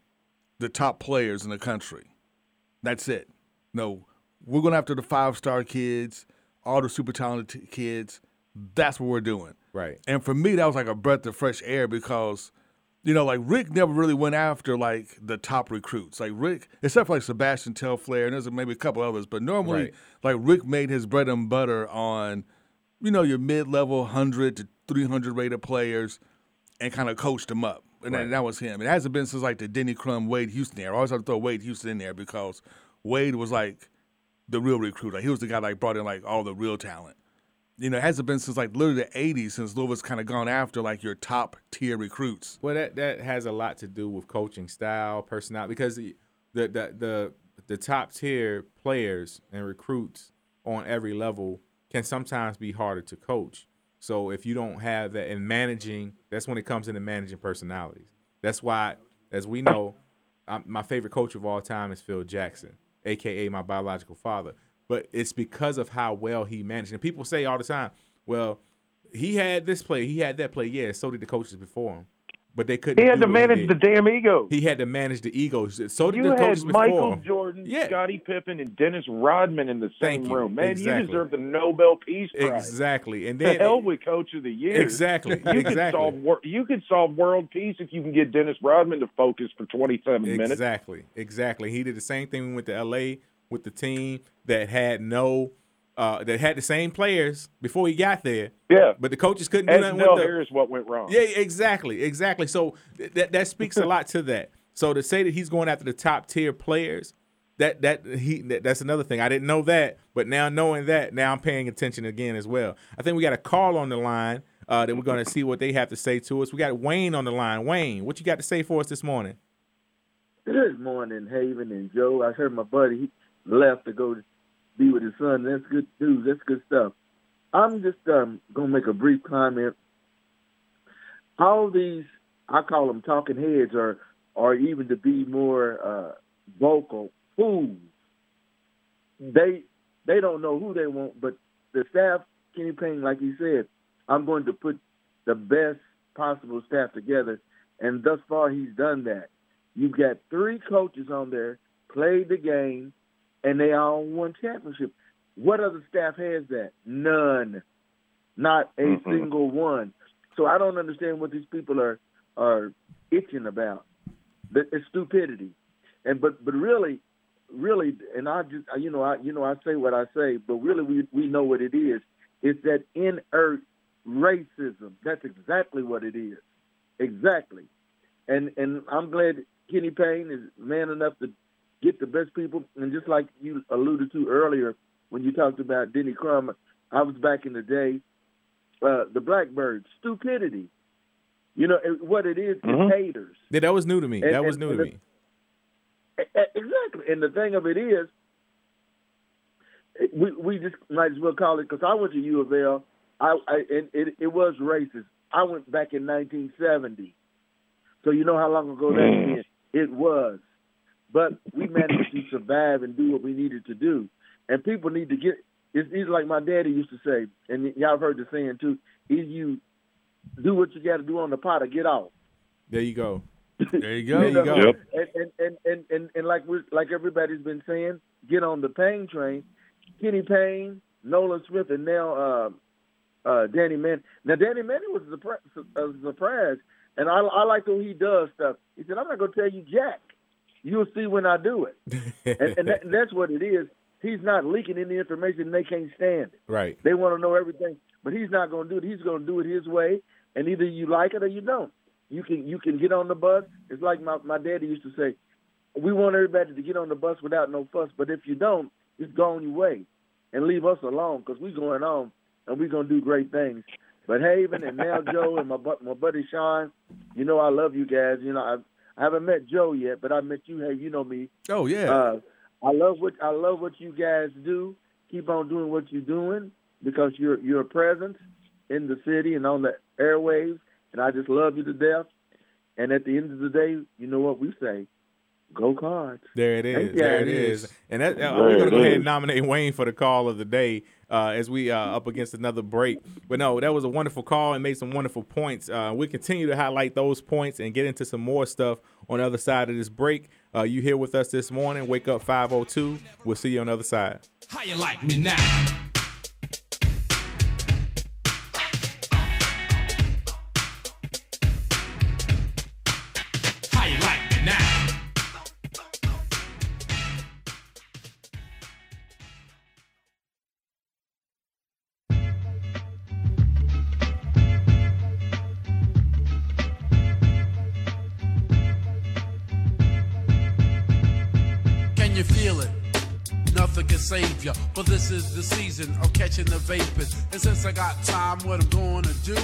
the 0.59 0.67
top 0.67 0.99
players 0.99 1.43
in 1.45 1.49
the 1.49 1.57
country. 1.57 2.11
That's 2.83 3.07
it. 3.07 3.29
No, 3.73 4.05
we're 4.45 4.61
going 4.61 4.73
after 4.73 4.93
the 4.93 5.01
five 5.01 5.37
star 5.37 5.63
kids, 5.63 6.25
all 6.65 6.81
the 6.81 6.89
super 6.89 7.13
talented 7.13 7.71
kids. 7.71 8.19
That's 8.75 8.99
what 8.99 9.07
we're 9.07 9.21
doing. 9.21 9.53
Right. 9.71 9.99
And 10.05 10.21
for 10.23 10.33
me, 10.33 10.55
that 10.55 10.65
was 10.65 10.75
like 10.75 10.87
a 10.87 10.95
breath 10.95 11.25
of 11.25 11.35
fresh 11.37 11.61
air 11.63 11.87
because, 11.87 12.51
you 13.03 13.13
know, 13.13 13.23
like 13.23 13.39
Rick 13.43 13.71
never 13.71 13.93
really 13.93 14.13
went 14.13 14.35
after 14.35 14.77
like 14.77 15.17
the 15.21 15.37
top 15.37 15.71
recruits. 15.71 16.19
Like 16.19 16.33
Rick, 16.35 16.67
except 16.83 17.07
for 17.07 17.13
like 17.13 17.23
Sebastian 17.23 17.73
Telfair 17.73 18.25
and 18.25 18.33
there's 18.33 18.51
maybe 18.51 18.73
a 18.73 18.75
couple 18.75 19.01
others, 19.01 19.25
but 19.25 19.41
normally 19.41 19.83
Right. 19.83 19.93
like 20.23 20.35
Rick 20.39 20.65
made 20.65 20.89
his 20.89 21.05
bread 21.05 21.29
and 21.29 21.49
butter 21.49 21.87
on, 21.87 22.43
you 22.99 23.11
know, 23.11 23.21
your 23.21 23.37
mid 23.37 23.67
level 23.69 23.99
100 23.99 24.57
to 24.57 24.67
300 24.89 25.37
rated 25.37 25.61
players 25.61 26.19
and 26.79 26.91
kind 26.93 27.09
of 27.09 27.17
coached 27.17 27.47
them 27.47 27.63
up. 27.63 27.83
And 28.03 28.13
that, 28.13 28.19
Right. 28.19 28.29
that 28.29 28.43
was 28.43 28.59
him. 28.59 28.81
It 28.81 28.85
hasn't 28.85 29.13
been 29.13 29.25
since 29.25 29.41
like 29.43 29.57
the 29.57 29.67
Denny 29.67 29.93
Crum, 29.95 30.27
Wade 30.27 30.49
Houston 30.51 30.79
era. 30.79 30.93
I 30.93 30.97
always 30.97 31.09
have 31.11 31.21
to 31.21 31.25
throw 31.25 31.37
Wade 31.37 31.61
Houston 31.63 31.89
in 31.91 31.97
there 31.97 32.13
because 32.13 32.61
Wade 33.03 33.35
was 33.35 33.51
like 33.51 33.89
the 34.47 34.61
real 34.61 34.79
recruit. 34.79 35.13
Like 35.13 35.23
he 35.23 35.29
was 35.29 35.39
the 35.39 35.47
guy 35.47 35.57
like 35.59 35.79
brought 35.79 35.97
in 35.97 36.05
like 36.05 36.23
all 36.25 36.43
the 36.43 36.53
real 36.53 36.77
talent. 36.77 37.17
You 37.79 37.89
know, 37.91 37.97
it 37.97 38.01
hasn't 38.03 38.25
been 38.25 38.39
since 38.39 38.57
like 38.57 38.75
literally 38.75 39.03
the 39.03 39.09
'80s 39.19 39.51
since 39.51 39.75
Louisville's 39.75 40.01
kind 40.01 40.19
of 40.19 40.25
gone 40.25 40.47
after 40.47 40.81
like 40.81 41.03
your 41.03 41.15
top 41.15 41.57
tier 41.71 41.97
recruits. 41.97 42.57
Well, 42.61 42.73
that 42.75 42.95
that 42.95 43.19
has 43.21 43.45
a 43.45 43.51
lot 43.51 43.77
to 43.79 43.87
do 43.87 44.07
with 44.09 44.27
coaching 44.27 44.67
style, 44.67 45.21
personality, 45.21 45.71
because 45.71 45.95
the 45.95 46.15
the 46.53 46.67
the 46.67 46.93
the, 46.97 47.33
the 47.67 47.77
top 47.77 48.13
tier 48.13 48.65
players 48.83 49.41
and 49.51 49.65
recruits 49.65 50.31
on 50.65 50.85
every 50.87 51.13
level 51.13 51.61
can 51.91 52.03
sometimes 52.03 52.57
be 52.57 52.71
harder 52.71 53.01
to 53.01 53.15
coach. 53.15 53.67
So 53.99 54.29
if 54.29 54.45
you 54.45 54.53
don't 54.53 54.79
have 54.79 55.13
that 55.13 55.29
in 55.29 55.47
managing, 55.47 56.13
that's 56.29 56.47
when 56.47 56.57
it 56.57 56.63
comes 56.65 56.87
into 56.87 56.99
managing 56.99 57.37
personalities. 57.39 58.07
That's 58.41 58.61
why, 58.61 58.95
as 59.31 59.47
we 59.47 59.61
know, 59.61 59.95
um, 60.47 60.63
my 60.67 60.83
favorite 60.83 61.11
coach 61.11 61.35
of 61.35 61.45
all 61.45 61.61
time 61.61 61.91
is 61.91 61.99
Phil 62.01 62.23
Jackson, 62.23 62.77
aka 63.05 63.49
my 63.49 63.61
biological 63.61 64.15
father. 64.15 64.53
But 64.87 65.07
it's 65.11 65.33
because 65.33 65.77
of 65.77 65.89
how 65.89 66.13
well 66.13 66.45
he 66.45 66.63
managed. 66.63 66.93
And 66.93 67.01
people 67.01 67.25
say 67.25 67.45
all 67.45 67.57
the 67.57 67.63
time, 67.63 67.91
"Well, 68.25 68.59
he 69.13 69.35
had 69.35 69.65
this 69.65 69.81
play, 69.81 70.05
he 70.05 70.19
had 70.19 70.37
that 70.37 70.51
play." 70.51 70.67
Yeah, 70.67 70.91
so 70.93 71.11
did 71.11 71.19
the 71.19 71.25
coaches 71.25 71.55
before 71.57 71.95
him, 71.95 72.05
but 72.57 72.65
they 72.67 72.75
couldn't. 72.75 73.01
He 73.01 73.07
had 73.07 73.21
to 73.21 73.27
manage 73.27 73.67
the 73.67 73.75
damn 73.75 74.09
ego. 74.09 74.47
He 74.49 74.61
had 74.61 74.79
to 74.79 74.85
manage 74.87 75.21
the 75.21 75.39
egos. 75.39 75.79
So 75.93 76.09
did 76.11 76.17
You 76.17 76.31
the 76.31 76.35
coaches 76.35 76.63
had 76.63 76.73
Michael 76.73 77.13
him. 77.13 77.23
Jordan, 77.23 77.63
Yeah. 77.67 77.85
Scottie 77.85 78.17
Pippen, 78.17 78.59
and 78.59 78.75
Dennis 78.75 79.05
Rodman 79.07 79.69
in 79.69 79.79
the 79.79 79.91
same 80.01 80.23
room. 80.23 80.55
Man, 80.55 80.71
Exactly. 80.71 81.01
you 81.01 81.07
deserve 81.07 81.31
the 81.31 81.37
Nobel 81.37 81.95
Peace 81.97 82.31
Prize. 82.37 82.67
Exactly, 82.67 83.27
and 83.27 83.39
The 83.39 83.45
then 83.45 83.59
hell 83.59 83.79
with 83.81 84.03
Coach 84.03 84.33
of 84.33 84.41
the 84.43 84.51
Year. 84.51 84.81
Exactly, 84.81 85.33
You 85.37 85.43
could 85.43 85.57
exactly. 85.67 85.99
solve 85.99 86.15
wor- 86.15 86.39
you 86.43 86.65
could 86.65 86.81
solve 86.89 87.15
world 87.15 87.49
peace 87.51 87.75
if 87.79 87.93
you 87.93 88.01
can 88.01 88.11
get 88.11 88.31
Dennis 88.31 88.57
Rodman 88.61 88.99
to 89.01 89.09
focus 89.15 89.49
for 89.55 89.67
27 89.67 90.23
minutes. 90.23 90.51
Exactly, 90.51 91.03
exactly. 91.15 91.69
He 91.71 91.83
did 91.83 91.95
the 91.95 92.01
same 92.01 92.27
thing 92.27 92.41
when 92.41 92.49
we 92.49 92.55
went 92.55 92.65
to 92.65 92.73
L.A. 92.75 93.19
with 93.51 93.63
the 93.65 93.71
team 93.71 94.21
that 94.45 94.67
had 94.69 94.99
no, 94.99 95.51
uh, 95.97 96.23
that 96.23 96.39
had 96.39 96.55
the 96.55 96.61
same 96.61 96.91
players 96.91 97.49
before 97.61 97.87
he 97.87 97.95
got 97.95 98.23
there. 98.23 98.51
Yeah. 98.69 98.93
but 98.99 99.11
the 99.11 99.17
coaches 99.17 99.47
couldn't 99.47 99.65
do 99.65 99.73
Ask 99.73 99.81
nothing 99.81 99.97
Del 99.97 100.13
with 100.13 100.23
the. 100.23 100.27
Harris 100.27 100.47
what 100.51 100.69
went 100.69 100.87
wrong. 100.87 101.07
Yeah, 101.11 101.21
exactly, 101.21 102.03
exactly. 102.03 102.47
So 102.47 102.75
th- 102.97 103.13
that 103.13 103.31
that 103.31 103.47
speaks 103.47 103.77
a 103.77 103.85
lot 103.85 104.07
to 104.09 104.21
that. 104.23 104.51
So 104.73 104.93
to 104.93 105.01
say 105.01 105.23
that 105.23 105.33
he's 105.33 105.49
going 105.49 105.67
after 105.67 105.83
the 105.83 105.93
top 105.93 106.27
tier 106.27 106.53
players, 106.53 107.13
that 107.57 107.81
that 107.81 108.05
he 108.05 108.41
that, 108.43 108.63
that's 108.63 108.81
another 108.81 109.03
thing. 109.03 109.19
I 109.19 109.27
didn't 109.27 109.47
know 109.47 109.63
that, 109.63 109.97
but 110.13 110.27
now 110.27 110.49
knowing 110.49 110.85
that, 110.85 111.13
now 111.13 111.31
I'm 111.31 111.39
paying 111.39 111.67
attention 111.67 112.05
again 112.05 112.35
as 112.35 112.47
well. 112.47 112.77
I 112.97 113.01
think 113.01 113.17
we 113.17 113.23
got 113.23 113.33
a 113.33 113.37
call 113.37 113.77
on 113.77 113.89
the 113.89 113.97
line 113.97 114.43
uh, 114.67 114.85
that 114.85 114.95
we're 114.95 115.01
going 115.01 115.23
to 115.23 115.29
see 115.29 115.43
what 115.43 115.59
they 115.59 115.73
have 115.73 115.89
to 115.89 115.95
say 115.95 116.19
to 116.19 116.43
us. 116.43 116.53
We 116.53 116.59
got 116.59 116.77
Wayne 116.77 117.15
on 117.15 117.25
the 117.25 117.31
line. 117.31 117.65
Wayne, 117.65 118.05
what 118.05 118.19
you 118.19 118.25
got 118.25 118.37
to 118.37 118.43
say 118.43 118.61
for 118.61 118.81
us 118.81 118.87
this 118.87 119.03
morning? 119.03 119.37
Good 120.45 120.79
morning, 120.79 121.27
Haven 121.29 121.71
and 121.71 121.91
Joe. 121.93 122.23
I 122.23 122.31
heard 122.31 122.53
my 122.53 122.63
buddy 122.63 122.97
he 122.97 123.11
left 123.45 123.85
to 123.85 123.93
go 123.93 124.15
be 124.77 124.91
with 124.91 125.03
his 125.03 125.13
son. 125.19 125.43
That's 125.43 125.63
good 125.71 125.87
news. 125.99 126.25
That's 126.27 126.39
good 126.45 126.61
stuff. 126.67 126.93
I'm 127.53 127.81
just 127.81 127.97
um, 128.07 128.41
gonna 128.53 128.67
make 128.67 128.87
a 128.87 128.93
brief 128.93 129.23
comment. 129.23 129.75
All 131.39 131.69
these, 131.71 132.05
I 132.49 132.61
call 132.61 132.87
them 132.87 133.01
talking 133.01 133.37
heads, 133.37 133.73
or 133.73 133.97
or 134.35 134.53
even 134.53 134.87
to 134.89 134.95
be 134.95 135.25
more 135.25 135.79
uh, 135.83 136.11
vocal, 136.59 137.11
fools. 137.35 137.77
They 139.19 139.63
they 140.05 140.21
don't 140.21 140.41
know 140.41 140.59
who 140.59 140.73
they 140.73 140.87
want, 140.87 141.19
but 141.19 141.35
the 141.73 141.83
staff, 141.89 142.21
Kenny 142.55 142.71
Payne, 142.71 143.01
like 143.01 143.19
he 143.19 143.33
said, 143.37 143.67
I'm 144.07 144.25
going 144.25 144.45
to 144.45 144.53
put 144.53 144.79
the 145.25 145.35
best 145.35 145.79
possible 146.15 146.61
staff 146.67 146.93
together, 146.93 147.41
and 147.79 148.03
thus 148.03 148.19
far 148.29 148.49
he's 148.49 148.75
done 148.75 149.03
that. 149.05 149.29
You've 149.75 149.97
got 149.97 150.17
three 150.29 150.59
coaches 150.59 151.07
on 151.11 151.29
there, 151.29 151.59
played 151.91 152.29
the 152.29 152.37
game, 152.37 152.93
and 153.47 153.59
they 153.59 153.71
all 153.71 154.03
won 154.03 154.33
championship. 154.41 154.91
What 155.35 155.61
other 155.61 155.83
staff 155.89 156.15
has 156.17 156.43
that? 156.49 156.71
None. 156.85 157.63
Not 158.35 158.71
a 158.77 158.81
Mhm. 158.81 159.03
single 159.05 159.49
one. 159.49 159.93
So 160.35 160.45
I 160.45 160.57
don't 160.57 160.77
understand 160.77 161.19
what 161.21 161.31
these 161.31 161.45
people 161.45 161.79
are 161.79 161.99
are 162.35 162.73
itching 163.09 163.47
about. 163.47 163.85
It's 164.53 164.85
stupidity. 164.87 165.51
And 166.05 166.19
but 166.19 166.43
but 166.43 166.53
really, 166.53 166.99
really, 167.49 167.97
and 168.15 168.27
I 168.27 168.43
just 168.43 168.65
you 168.77 168.91
know 168.91 169.01
I 169.01 169.15
you 169.15 169.31
know 169.31 169.43
I 169.43 169.55
say 169.63 169.75
what 169.75 169.93
I 169.93 170.05
say, 170.13 170.37
but 170.37 170.55
really 170.55 170.83
we 170.83 171.07
we 171.11 171.27
know 171.27 171.43
what 171.43 171.61
it 171.61 171.73
is. 171.73 172.01
It's 172.41 172.61
that 172.63 172.83
inert 172.93 173.61
racism. 174.05 174.91
That's 175.03 175.23
exactly 175.23 175.83
what 175.83 176.03
it 176.03 176.15
is. 176.15 176.37
Exactly. 176.99 177.63
And 178.27 178.51
and 178.57 178.83
I'm 178.89 179.09
glad 179.09 179.45
Kenny 179.71 179.91
Payne 179.91 180.31
is 180.31 180.41
man 180.57 180.89
enough 180.89 181.17
to 181.19 181.31
get 181.81 181.99
the 181.99 182.07
best 182.07 182.33
people. 182.33 182.63
And 182.75 182.91
just 182.91 183.07
like 183.07 183.27
you 183.41 183.63
alluded 183.69 184.11
to 184.13 184.27
earlier 184.27 184.75
when 185.09 185.23
you 185.23 185.31
talked 185.31 185.59
about 185.59 185.93
Denny 185.93 186.13
Crum, 186.13 186.51
I 186.91 187.01
was 187.03 187.15
back 187.15 187.45
in 187.45 187.53
the 187.53 187.61
day. 187.61 187.99
Uh, 188.81 189.05
the 189.13 189.21
Blackbirds, 189.21 189.85
stupidity. 189.99 190.67
You 191.55 191.67
know 191.67 191.79
what 192.01 192.27
it 192.27 192.37
is 192.37 192.57
Mhm. 192.61 192.85
is 192.87 192.91
haters. 192.93 193.35
Yeah, 193.49 193.61
that 193.61 193.73
was 193.73 193.87
new 193.87 193.99
to 193.99 194.07
me. 194.07 194.21
And- 194.21 194.33
that 194.33 194.45
was 194.45 194.55
and- 194.55 194.59
new 194.61 194.69
and 194.69 194.77
to 194.77 194.83
the- 194.83 194.89
me. 194.91 194.99
Exactly. 196.55 197.11
And 197.11 197.21
the 197.21 197.29
thing 197.29 197.55
of 197.55 197.65
it 197.67 197.77
is, 197.77 198.07
we 200.13 200.31
we 200.31 200.59
just 200.59 200.75
might 200.89 201.11
as 201.11 201.19
well 201.19 201.33
call 201.33 201.59
it 201.59 201.67
because 201.69 201.83
I 201.83 201.93
went 201.95 202.13
to 202.13 202.19
U 202.19 202.41
of 202.41 202.53
L. 202.53 202.83
I, 203.19 203.37
I 203.47 203.55
and 203.69 203.89
it, 203.93 204.15
it 204.19 204.27
was 204.27 204.55
racist. 204.61 205.05
I 205.31 205.43
went 205.43 205.69
back 205.71 205.93
in 205.93 206.05
1970, 206.05 207.15
so 208.03 208.11
you 208.11 208.23
know 208.23 208.37
how 208.37 208.49
long 208.51 208.69
ago 208.71 208.91
that 208.93 209.35
is. 209.39 209.45
It 209.73 209.91
was, 209.91 210.39
but 211.17 211.33
we 211.51 211.67
managed 211.67 212.11
to 212.11 212.21
survive 212.29 212.83
and 212.83 212.95
do 212.95 213.11
what 213.11 213.23
we 213.23 213.33
needed 213.33 213.65
to 213.65 213.73
do. 213.73 214.07
And 214.47 214.63
people 214.63 214.91
need 214.91 215.09
to 215.09 215.17
get. 215.17 215.33
It's, 215.73 216.07
like 216.07 216.27
my 216.27 216.39
daddy 216.39 216.69
used 216.69 216.91
to 216.91 216.97
say, 217.03 217.25
and 217.51 217.75
y'all 217.75 217.91
have 217.91 218.01
heard 218.01 218.17
the 218.17 218.27
saying 218.31 218.59
too. 218.61 218.77
Is 219.09 219.27
you 219.27 219.59
do 220.43 220.53
what 220.53 220.75
you 220.75 220.81
got 220.81 220.97
to 220.97 221.03
do 221.03 221.17
on 221.17 221.31
the 221.31 221.37
pot 221.37 221.63
or 221.63 221.67
get 221.67 221.87
off. 221.87 222.11
There 222.69 222.81
you 222.81 222.93
go. 222.93 223.23
There 223.71 223.97
you 223.97 224.07
go. 224.07 224.19
There 224.19 224.29
you 224.29 224.45
go. 224.45 224.73
And 224.93 225.07
and, 225.15 225.31
and, 225.39 225.57
and, 225.65 225.83
and 225.89 226.09
and 226.13 226.27
like 226.27 226.47
we 226.47 226.59
like 226.71 226.91
everybody's 226.91 227.41
been 227.41 227.63
saying, 227.65 227.99
get 228.29 228.43
on 228.43 228.61
the 228.61 228.69
Payne 228.69 229.07
train. 229.11 229.43
Kenny 229.99 230.21
Payne, 230.21 230.81
Nolan 231.03 231.41
Smith, 231.49 231.71
and 231.71 231.83
now 231.83 232.13
uh, 232.15 232.49
uh, 233.27 233.47
Danny 233.47 233.75
Manning. 233.75 234.03
Now 234.23 234.35
Danny 234.35 234.61
Manning 234.61 234.91
was 234.91 235.01
a, 235.11 235.17
surpri- 235.17 235.65
a 235.75 235.93
surprise, 236.03 236.57
and 236.95 237.09
I, 237.09 237.21
I 237.21 237.43
like 237.45 237.65
the 237.65 237.73
way 237.73 237.87
he 237.87 237.93
does 237.93 238.29
stuff. 238.35 238.57
He 238.75 238.83
said, 238.83 238.99
"I'm 238.99 239.07
not 239.07 239.17
going 239.17 239.33
to 239.33 239.39
tell 239.39 239.49
you 239.49 239.63
Jack. 239.63 240.01
You'll 240.67 240.85
see 240.93 241.07
when 241.07 241.25
I 241.25 241.37
do 241.37 241.65
it." 241.65 241.77
and 242.25 242.57
and, 242.57 242.67
that, 242.67 242.83
and 242.83 242.93
that's 242.93 243.13
what 243.13 243.31
it 243.31 243.41
is. 243.41 243.67
He's 244.01 244.19
not 244.21 244.45
leaking 244.45 244.77
any 244.77 244.97
information, 244.97 245.51
they 245.51 245.63
can't 245.63 245.89
stand 245.95 246.33
it. 246.33 246.41
Right. 246.47 246.77
They 246.83 246.93
want 246.93 247.15
to 247.15 247.21
know 247.21 247.35
everything, 247.35 247.77
but 248.03 248.13
he's 248.13 248.29
not 248.29 248.51
going 248.51 248.69
to 248.69 248.79
do 248.79 248.85
it. 248.85 248.89
He's 248.89 249.01
going 249.03 249.21
to 249.21 249.25
do 249.25 249.39
it 249.39 249.47
his 249.47 249.65
way, 249.65 250.01
and 250.35 250.47
either 250.47 250.65
you 250.65 250.85
like 250.85 251.13
it 251.13 251.23
or 251.23 251.27
you 251.27 251.41
don't. 251.41 251.71
You 252.09 252.23
can 252.23 252.47
you 252.47 252.59
can 252.59 252.77
get 252.77 252.91
on 252.91 253.07
the 253.07 253.15
bus. 253.15 253.45
It's 253.69 253.81
like 253.81 254.01
my 254.01 254.17
my 254.23 254.37
daddy 254.37 254.67
used 254.67 254.83
to 254.83 254.91
say, 254.97 255.15
we 255.81 255.93
want 255.93 256.15
everybody 256.15 256.53
to 256.53 256.61
get 256.61 256.77
on 256.77 256.89
the 256.89 256.95
bus 256.95 257.17
without 257.21 257.49
no 257.49 257.67
fuss. 257.71 257.89
But 257.97 258.09
if 258.09 258.21
you 258.25 258.35
don't, 258.35 258.71
just 258.99 259.15
go 259.15 259.35
on 259.35 259.43
your 259.43 259.53
way 259.53 259.83
and 260.33 260.47
leave 260.47 260.65
us 260.65 260.79
alone 260.83 261.23
because 261.25 261.41
we're 261.41 261.55
going 261.55 261.83
on 261.83 262.11
and 262.45 262.59
we're 262.59 262.69
gonna 262.69 262.87
do 262.87 263.01
great 263.01 263.31
things. 263.31 263.63
But 264.05 264.21
Haven 264.21 264.63
and 264.63 264.77
now 264.77 265.01
Joe 265.01 265.37
and 265.37 265.49
my 265.49 265.57
my 265.81 265.93
buddy 265.93 266.25
Sean, 266.29 266.71
you 267.15 267.25
know 267.25 267.39
I 267.39 267.49
love 267.49 267.75
you 267.75 267.85
guys. 267.85 268.19
You 268.21 268.33
know 268.33 268.63
I 268.97 269.01
I 269.01 269.03
haven't 269.03 269.25
met 269.25 269.47
Joe 269.47 269.73
yet, 269.73 270.01
but 270.01 270.11
I 270.11 270.21
met 270.21 270.39
you. 270.45 270.59
Hey, 270.59 270.73
you 270.73 270.89
know 270.89 271.03
me. 271.03 271.29
Oh 271.49 271.65
yeah. 271.65 271.91
Uh, 271.91 272.19
I 272.63 272.71
love 272.71 272.99
what 272.99 273.13
I 273.21 273.29
love 273.29 273.59
what 273.59 273.79
you 273.79 273.91
guys 273.91 274.29
do. 274.43 274.75
Keep 275.11 275.29
on 275.29 275.47
doing 275.47 275.69
what 275.69 275.91
you're 275.91 276.01
doing 276.01 276.51
because 276.83 277.13
you're 277.17 277.39
you're 277.39 277.61
a 277.61 277.65
presence 277.65 278.17
in 278.69 278.87
the 278.87 278.99
city 279.05 279.35
and 279.35 279.45
on 279.45 279.61
the 279.61 279.77
airwaves, 279.99 280.59
and 280.91 281.01
I 281.01 281.11
just 281.11 281.29
love 281.29 281.57
you 281.57 281.63
to 281.63 281.73
death. 281.73 282.07
And 282.77 282.91
at 282.91 283.05
the 283.05 283.17
end 283.17 283.31
of 283.31 283.39
the 283.39 283.49
day, 283.49 283.77
you 283.97 284.07
know 284.07 284.19
what 284.19 284.39
we 284.39 284.53
say: 284.59 284.87
Go 285.53 285.73
Cards. 285.73 286.23
There 286.35 286.57
it 286.57 286.65
is. 286.65 286.75
Thank 286.75 286.91
you. 286.91 286.97
There 286.99 287.21
it 287.21 287.27
is. 287.27 287.73
And 287.89 288.01
that, 288.01 288.21
uh, 288.21 288.35
we're 288.37 288.57
gonna 288.57 288.71
go 288.71 288.77
ahead 288.77 288.93
and 288.93 289.05
nominate 289.05 289.45
Wayne 289.45 289.73
for 289.73 289.85
the 289.85 289.93
call 289.93 290.27
of 290.27 290.37
the 290.37 290.45
day 290.45 290.83
uh, 291.09 291.29
as 291.29 291.49
we 291.49 291.71
uh, 291.71 291.77
up 291.77 292.07
against 292.07 292.33
another 292.33 292.61
break. 292.61 292.99
But 293.27 293.39
no, 293.39 293.59
that 293.59 293.73
was 293.73 293.83
a 293.83 293.89
wonderful 293.89 294.23
call 294.23 294.53
and 294.53 294.63
made 294.63 294.77
some 294.77 294.91
wonderful 294.91 295.23
points. 295.23 295.69
Uh, 295.69 295.93
we 295.95 296.07
continue 296.07 296.47
to 296.47 296.55
highlight 296.55 296.95
those 296.95 297.21
points 297.21 297.59
and 297.59 297.73
get 297.73 297.85
into 297.85 298.05
some 298.05 298.21
more 298.21 298.45
stuff 298.45 298.79
on 299.09 299.19
the 299.19 299.25
other 299.25 299.37
side 299.37 299.69
of 299.69 299.75
this 299.75 299.89
break. 299.89 300.29
Uh, 300.55 300.63
you 300.63 300.81
here 300.81 300.97
with 300.97 301.15
us 301.15 301.29
this 301.29 301.51
morning? 301.51 301.87
Wake 301.87 302.07
up 302.07 302.21
502. 302.21 302.99
We'll 303.23 303.35
see 303.35 303.49
you 303.49 303.61
on 303.61 303.67
the 303.67 303.73
other 303.73 303.83
side. 303.83 304.19
How 304.49 304.63
you 304.63 304.75
like 304.75 305.03
me 305.03 305.17
now? 305.17 305.86
This 335.09 335.25
is 335.25 335.35
the 335.35 335.55
season 335.55 335.95
of 336.01 336.11
catching 336.11 336.43
the 336.45 336.57
vapors. 336.57 337.15
And 337.31 337.39
since 337.39 337.65
I 337.65 337.71
got 337.71 338.01
time, 338.03 338.39
what 338.39 338.61
I'm 338.61 338.69
gonna 338.69 339.13
do? 339.23 339.35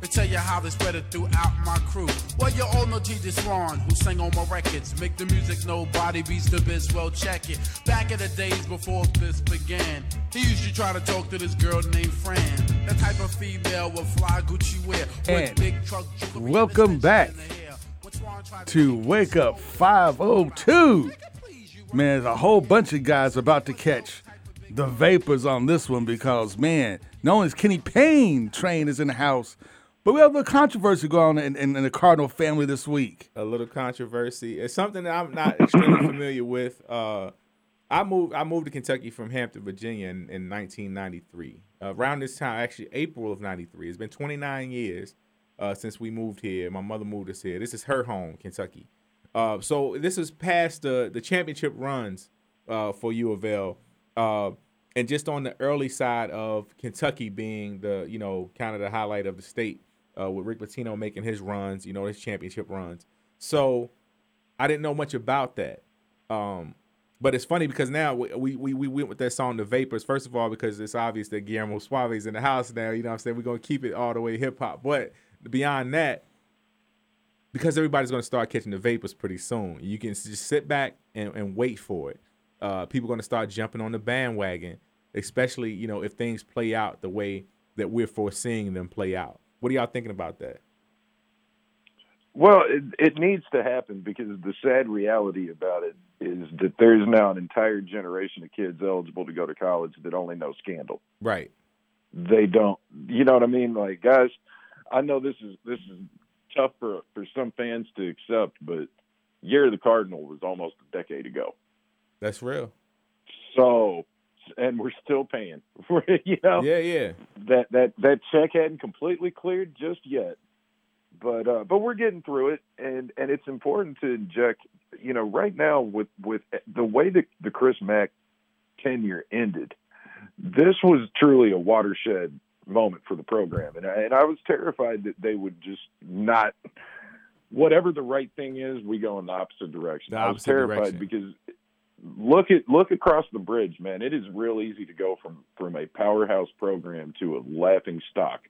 To 0.00 0.08
tell 0.08 0.26
you 0.26 0.38
how 0.38 0.58
they 0.58 0.70
spread 0.70 0.96
it 0.96 1.04
throughout 1.12 1.52
my 1.64 1.78
crew. 1.86 2.08
Well, 2.38 2.50
you 2.50 2.64
all 2.64 2.86
know 2.86 2.98
T.J. 2.98 3.30
Swan, 3.30 3.78
who 3.78 3.94
sang 3.94 4.18
on 4.18 4.32
my 4.34 4.42
records. 4.44 5.00
Make 5.00 5.16
the 5.16 5.26
music 5.26 5.64
nobody 5.64 6.22
beats 6.22 6.50
the 6.50 6.60
biz, 6.62 6.92
well, 6.92 7.10
check 7.10 7.48
it. 7.50 7.60
Back 7.86 8.10
in 8.10 8.18
the 8.18 8.28
days 8.30 8.66
before 8.66 9.04
this 9.20 9.40
began, 9.40 10.04
he 10.32 10.40
used 10.40 10.64
to 10.64 10.74
try 10.74 10.92
to 10.92 11.00
talk 11.00 11.30
to 11.30 11.38
this 11.38 11.54
girl 11.54 11.80
named 11.82 12.12
Fran. 12.12 12.56
The 12.88 12.94
type 12.94 13.20
of 13.20 13.32
female 13.32 13.90
with 13.92 14.08
fly 14.18 14.40
Gucci 14.40 14.84
wear. 14.84 15.06
With 15.06 15.28
And 15.28 15.56
big 15.56 15.84
truck. 15.84 16.06
Welcome 16.34 16.98
back 16.98 17.30
to 18.66 18.96
Wake 18.96 19.36
Up 19.36 19.60
502. 19.60 21.12
Man, 21.92 22.22
there's 22.22 22.24
a 22.24 22.36
whole 22.36 22.60
bunch 22.60 22.92
of 22.92 23.04
guys 23.04 23.36
about 23.36 23.66
to 23.66 23.72
catch 23.72 24.21
the 24.74 24.86
vapors 24.86 25.44
on 25.44 25.66
this 25.66 25.88
one 25.88 26.04
because, 26.04 26.56
man, 26.56 26.98
only 27.26 27.46
is 27.46 27.54
Kenny 27.54 27.78
Payne 27.78 28.48
train 28.48 28.88
is 28.88 29.00
in 29.00 29.08
the 29.08 29.14
house, 29.14 29.56
but 30.02 30.14
we 30.14 30.20
have 30.20 30.30
a 30.30 30.38
little 30.38 30.50
controversy 30.50 31.08
going 31.08 31.38
on 31.38 31.44
in, 31.44 31.56
in, 31.56 31.76
in 31.76 31.82
the 31.82 31.90
Cardinal 31.90 32.28
family 32.28 32.64
this 32.64 32.88
week. 32.88 33.30
a 33.36 33.44
little 33.44 33.66
controversy. 33.66 34.58
It's 34.58 34.72
something 34.72 35.04
that 35.04 35.14
I'm 35.14 35.34
not 35.34 35.60
extremely 35.60 35.98
familiar 36.06 36.44
with. 36.44 36.80
Uh, 36.88 37.32
I 37.90 38.04
moved 38.04 38.32
I 38.32 38.44
moved 38.44 38.64
to 38.64 38.70
Kentucky 38.70 39.10
from 39.10 39.28
Hampton, 39.28 39.62
Virginia 39.62 40.08
in, 40.08 40.30
in 40.30 40.48
1993. 40.48 41.62
Uh, 41.82 41.94
around 41.94 42.20
this 42.20 42.36
time, 42.38 42.58
actually 42.58 42.88
April 42.92 43.30
of 43.30 43.40
'93. 43.42 43.88
It's 43.88 43.98
been 43.98 44.08
29 44.08 44.70
years 44.70 45.14
uh, 45.58 45.74
since 45.74 46.00
we 46.00 46.10
moved 46.10 46.40
here. 46.40 46.70
My 46.70 46.80
mother 46.80 47.04
moved 47.04 47.28
us 47.28 47.42
here. 47.42 47.58
This 47.58 47.74
is 47.74 47.84
her 47.84 48.04
home, 48.04 48.38
Kentucky. 48.38 48.88
Uh, 49.34 49.60
so 49.60 49.96
this 50.00 50.16
is 50.16 50.30
past 50.30 50.82
the 50.82 51.10
the 51.12 51.20
championship 51.20 51.74
runs 51.76 52.30
uh, 52.66 52.92
for 52.92 53.12
U 53.12 53.30
of 53.32 53.44
L, 53.44 53.76
uh, 54.16 54.50
and 54.94 55.08
just 55.08 55.28
on 55.28 55.42
the 55.42 55.56
early 55.60 55.88
side 55.88 56.30
of 56.30 56.76
Kentucky 56.76 57.28
being 57.28 57.80
the 57.80 58.06
you 58.08 58.18
know 58.18 58.50
kind 58.58 58.74
of 58.74 58.80
the 58.80 58.90
highlight 58.90 59.26
of 59.26 59.36
the 59.36 59.42
state 59.42 59.80
uh, 60.20 60.30
with 60.30 60.46
Rick 60.46 60.58
Pitino 60.58 60.96
making 60.98 61.22
his 61.22 61.40
runs, 61.40 61.86
you 61.86 61.92
know 61.92 62.04
his 62.04 62.18
championship 62.18 62.68
runs. 62.68 63.06
So 63.38 63.90
I 64.58 64.66
didn't 64.66 64.82
know 64.82 64.94
much 64.94 65.14
about 65.14 65.56
that. 65.56 65.82
Um, 66.30 66.74
but 67.20 67.34
it's 67.36 67.44
funny 67.44 67.68
because 67.68 67.88
now 67.88 68.14
we, 68.14 68.34
we 68.34 68.56
we 68.56 68.74
we 68.74 68.88
went 68.88 69.08
with 69.08 69.18
that 69.18 69.32
song 69.32 69.56
"The 69.56 69.64
Vapors." 69.64 70.02
First 70.02 70.26
of 70.26 70.34
all, 70.34 70.50
because 70.50 70.80
it's 70.80 70.94
obvious 70.94 71.28
that 71.28 71.42
Guillermo 71.42 71.78
Suave 71.78 72.12
is 72.12 72.26
in 72.26 72.34
the 72.34 72.40
house 72.40 72.72
now. 72.72 72.90
You 72.90 73.02
know 73.04 73.10
what 73.10 73.12
I'm 73.14 73.18
saying? 73.20 73.36
We're 73.36 73.42
gonna 73.42 73.60
keep 73.60 73.84
it 73.84 73.94
all 73.94 74.12
the 74.12 74.20
way 74.20 74.36
hip 74.36 74.58
hop. 74.58 74.82
But 74.82 75.12
beyond 75.48 75.94
that, 75.94 76.24
because 77.52 77.78
everybody's 77.78 78.10
gonna 78.10 78.24
start 78.24 78.50
catching 78.50 78.72
the 78.72 78.78
vapors 78.78 79.14
pretty 79.14 79.38
soon, 79.38 79.78
you 79.80 79.98
can 79.98 80.10
just 80.10 80.46
sit 80.46 80.66
back 80.66 80.96
and, 81.14 81.32
and 81.36 81.56
wait 81.56 81.78
for 81.78 82.10
it. 82.10 82.20
Uh, 82.62 82.86
people 82.86 83.08
gonna 83.08 83.22
start 83.22 83.50
jumping 83.50 83.80
on 83.80 83.92
the 83.92 83.98
bandwagon, 83.98 84.78
especially 85.14 85.72
you 85.72 85.88
know 85.88 86.02
if 86.02 86.12
things 86.12 86.42
play 86.42 86.74
out 86.74 87.02
the 87.02 87.08
way 87.08 87.44
that 87.76 87.90
we're 87.90 88.06
foreseeing 88.06 88.72
them 88.72 88.88
play 88.88 89.16
out. 89.16 89.40
What 89.60 89.70
are 89.70 89.74
y'all 89.74 89.86
thinking 89.86 90.10
about 90.10 90.38
that? 90.38 90.60
Well, 92.34 92.62
it, 92.66 92.84
it 92.98 93.18
needs 93.18 93.44
to 93.52 93.62
happen 93.62 94.00
because 94.00 94.28
the 94.28 94.54
sad 94.62 94.88
reality 94.88 95.50
about 95.50 95.82
it 95.82 95.96
is 96.20 96.48
that 96.60 96.72
there's 96.78 97.06
now 97.06 97.30
an 97.30 97.36
entire 97.36 97.80
generation 97.80 98.42
of 98.42 98.52
kids 98.52 98.80
eligible 98.82 99.26
to 99.26 99.32
go 99.32 99.44
to 99.44 99.54
college 99.54 99.92
that 100.02 100.14
only 100.14 100.36
know 100.36 100.54
scandal. 100.58 101.02
Right. 101.20 101.50
They 102.14 102.46
don't, 102.46 102.78
you 103.06 103.24
know 103.24 103.34
what 103.34 103.42
I 103.42 103.46
mean? 103.46 103.74
Like, 103.74 104.00
guys, 104.00 104.30
I 104.90 105.00
know 105.00 105.20
this 105.20 105.34
is 105.42 105.56
this 105.64 105.78
is 105.90 105.98
tough 106.56 106.72
for 106.78 107.00
for 107.14 107.26
some 107.34 107.52
fans 107.56 107.86
to 107.96 108.08
accept, 108.08 108.56
but 108.62 108.88
year 109.42 109.66
of 109.66 109.72
the 109.72 109.78
Cardinal 109.78 110.22
was 110.22 110.38
almost 110.42 110.74
a 110.80 110.96
decade 110.96 111.26
ago. 111.26 111.54
That's 112.22 112.40
real. 112.40 112.72
So, 113.56 114.06
and 114.56 114.78
we're 114.78 114.92
still 115.04 115.24
paying. 115.24 115.60
you 116.24 116.38
know, 116.42 116.62
Yeah, 116.62 116.78
yeah. 116.78 117.12
that 117.48 117.66
that 117.72 117.92
that 117.98 118.20
check 118.32 118.50
hadn't 118.54 118.80
completely 118.80 119.30
cleared 119.30 119.74
just 119.78 120.00
yet 120.04 120.38
but 121.22 121.46
uh 121.46 121.62
but 121.64 121.78
we're 121.78 121.94
getting 121.94 122.22
through 122.22 122.48
it 122.48 122.60
and 122.78 123.12
and 123.18 123.30
it's 123.30 123.46
important 123.46 123.98
to 124.00 124.06
inject 124.12 124.62
you 125.00 125.12
know 125.12 125.20
right 125.22 125.54
now 125.54 125.80
with 125.82 126.08
with 126.24 126.40
the 126.74 126.82
way 126.82 127.10
that 127.10 127.26
the 127.42 127.50
chris 127.50 127.76
mack 127.82 128.10
tenure 128.82 129.24
ended 129.30 129.74
this 130.38 130.74
was 130.82 131.06
truly 131.14 131.52
a 131.52 131.58
watershed 131.58 132.40
moment 132.66 133.02
for 133.06 133.14
the 133.14 133.22
program 133.22 133.76
and 133.76 133.86
I, 133.86 133.92
and 134.02 134.14
I 134.14 134.24
was 134.24 134.38
terrified 134.46 135.04
that 135.04 135.14
they 135.20 135.34
would 135.34 135.60
just 135.60 135.82
not 136.00 136.54
whatever 137.50 137.92
the 137.92 138.02
right 138.02 138.30
thing 138.34 138.56
is 138.56 138.82
we 138.82 138.98
go 138.98 139.18
in 139.18 139.26
the 139.26 139.32
opposite 139.32 139.70
direction 139.70 140.12
The 140.12 140.18
i 140.18 140.30
was 140.30 140.42
terrified 140.42 140.98
direction. 140.98 140.98
because 140.98 141.34
look 142.02 142.50
at 142.50 142.68
look 142.68 142.90
across 142.90 143.24
the 143.32 143.38
bridge 143.38 143.78
man 143.78 144.02
it 144.02 144.12
is 144.12 144.24
real 144.34 144.60
easy 144.60 144.84
to 144.86 144.92
go 144.92 145.16
from 145.22 145.44
from 145.56 145.76
a 145.76 145.86
powerhouse 145.86 146.48
program 146.58 147.14
to 147.18 147.36
a 147.36 147.40
laughing 147.46 148.00
stock 148.10 148.40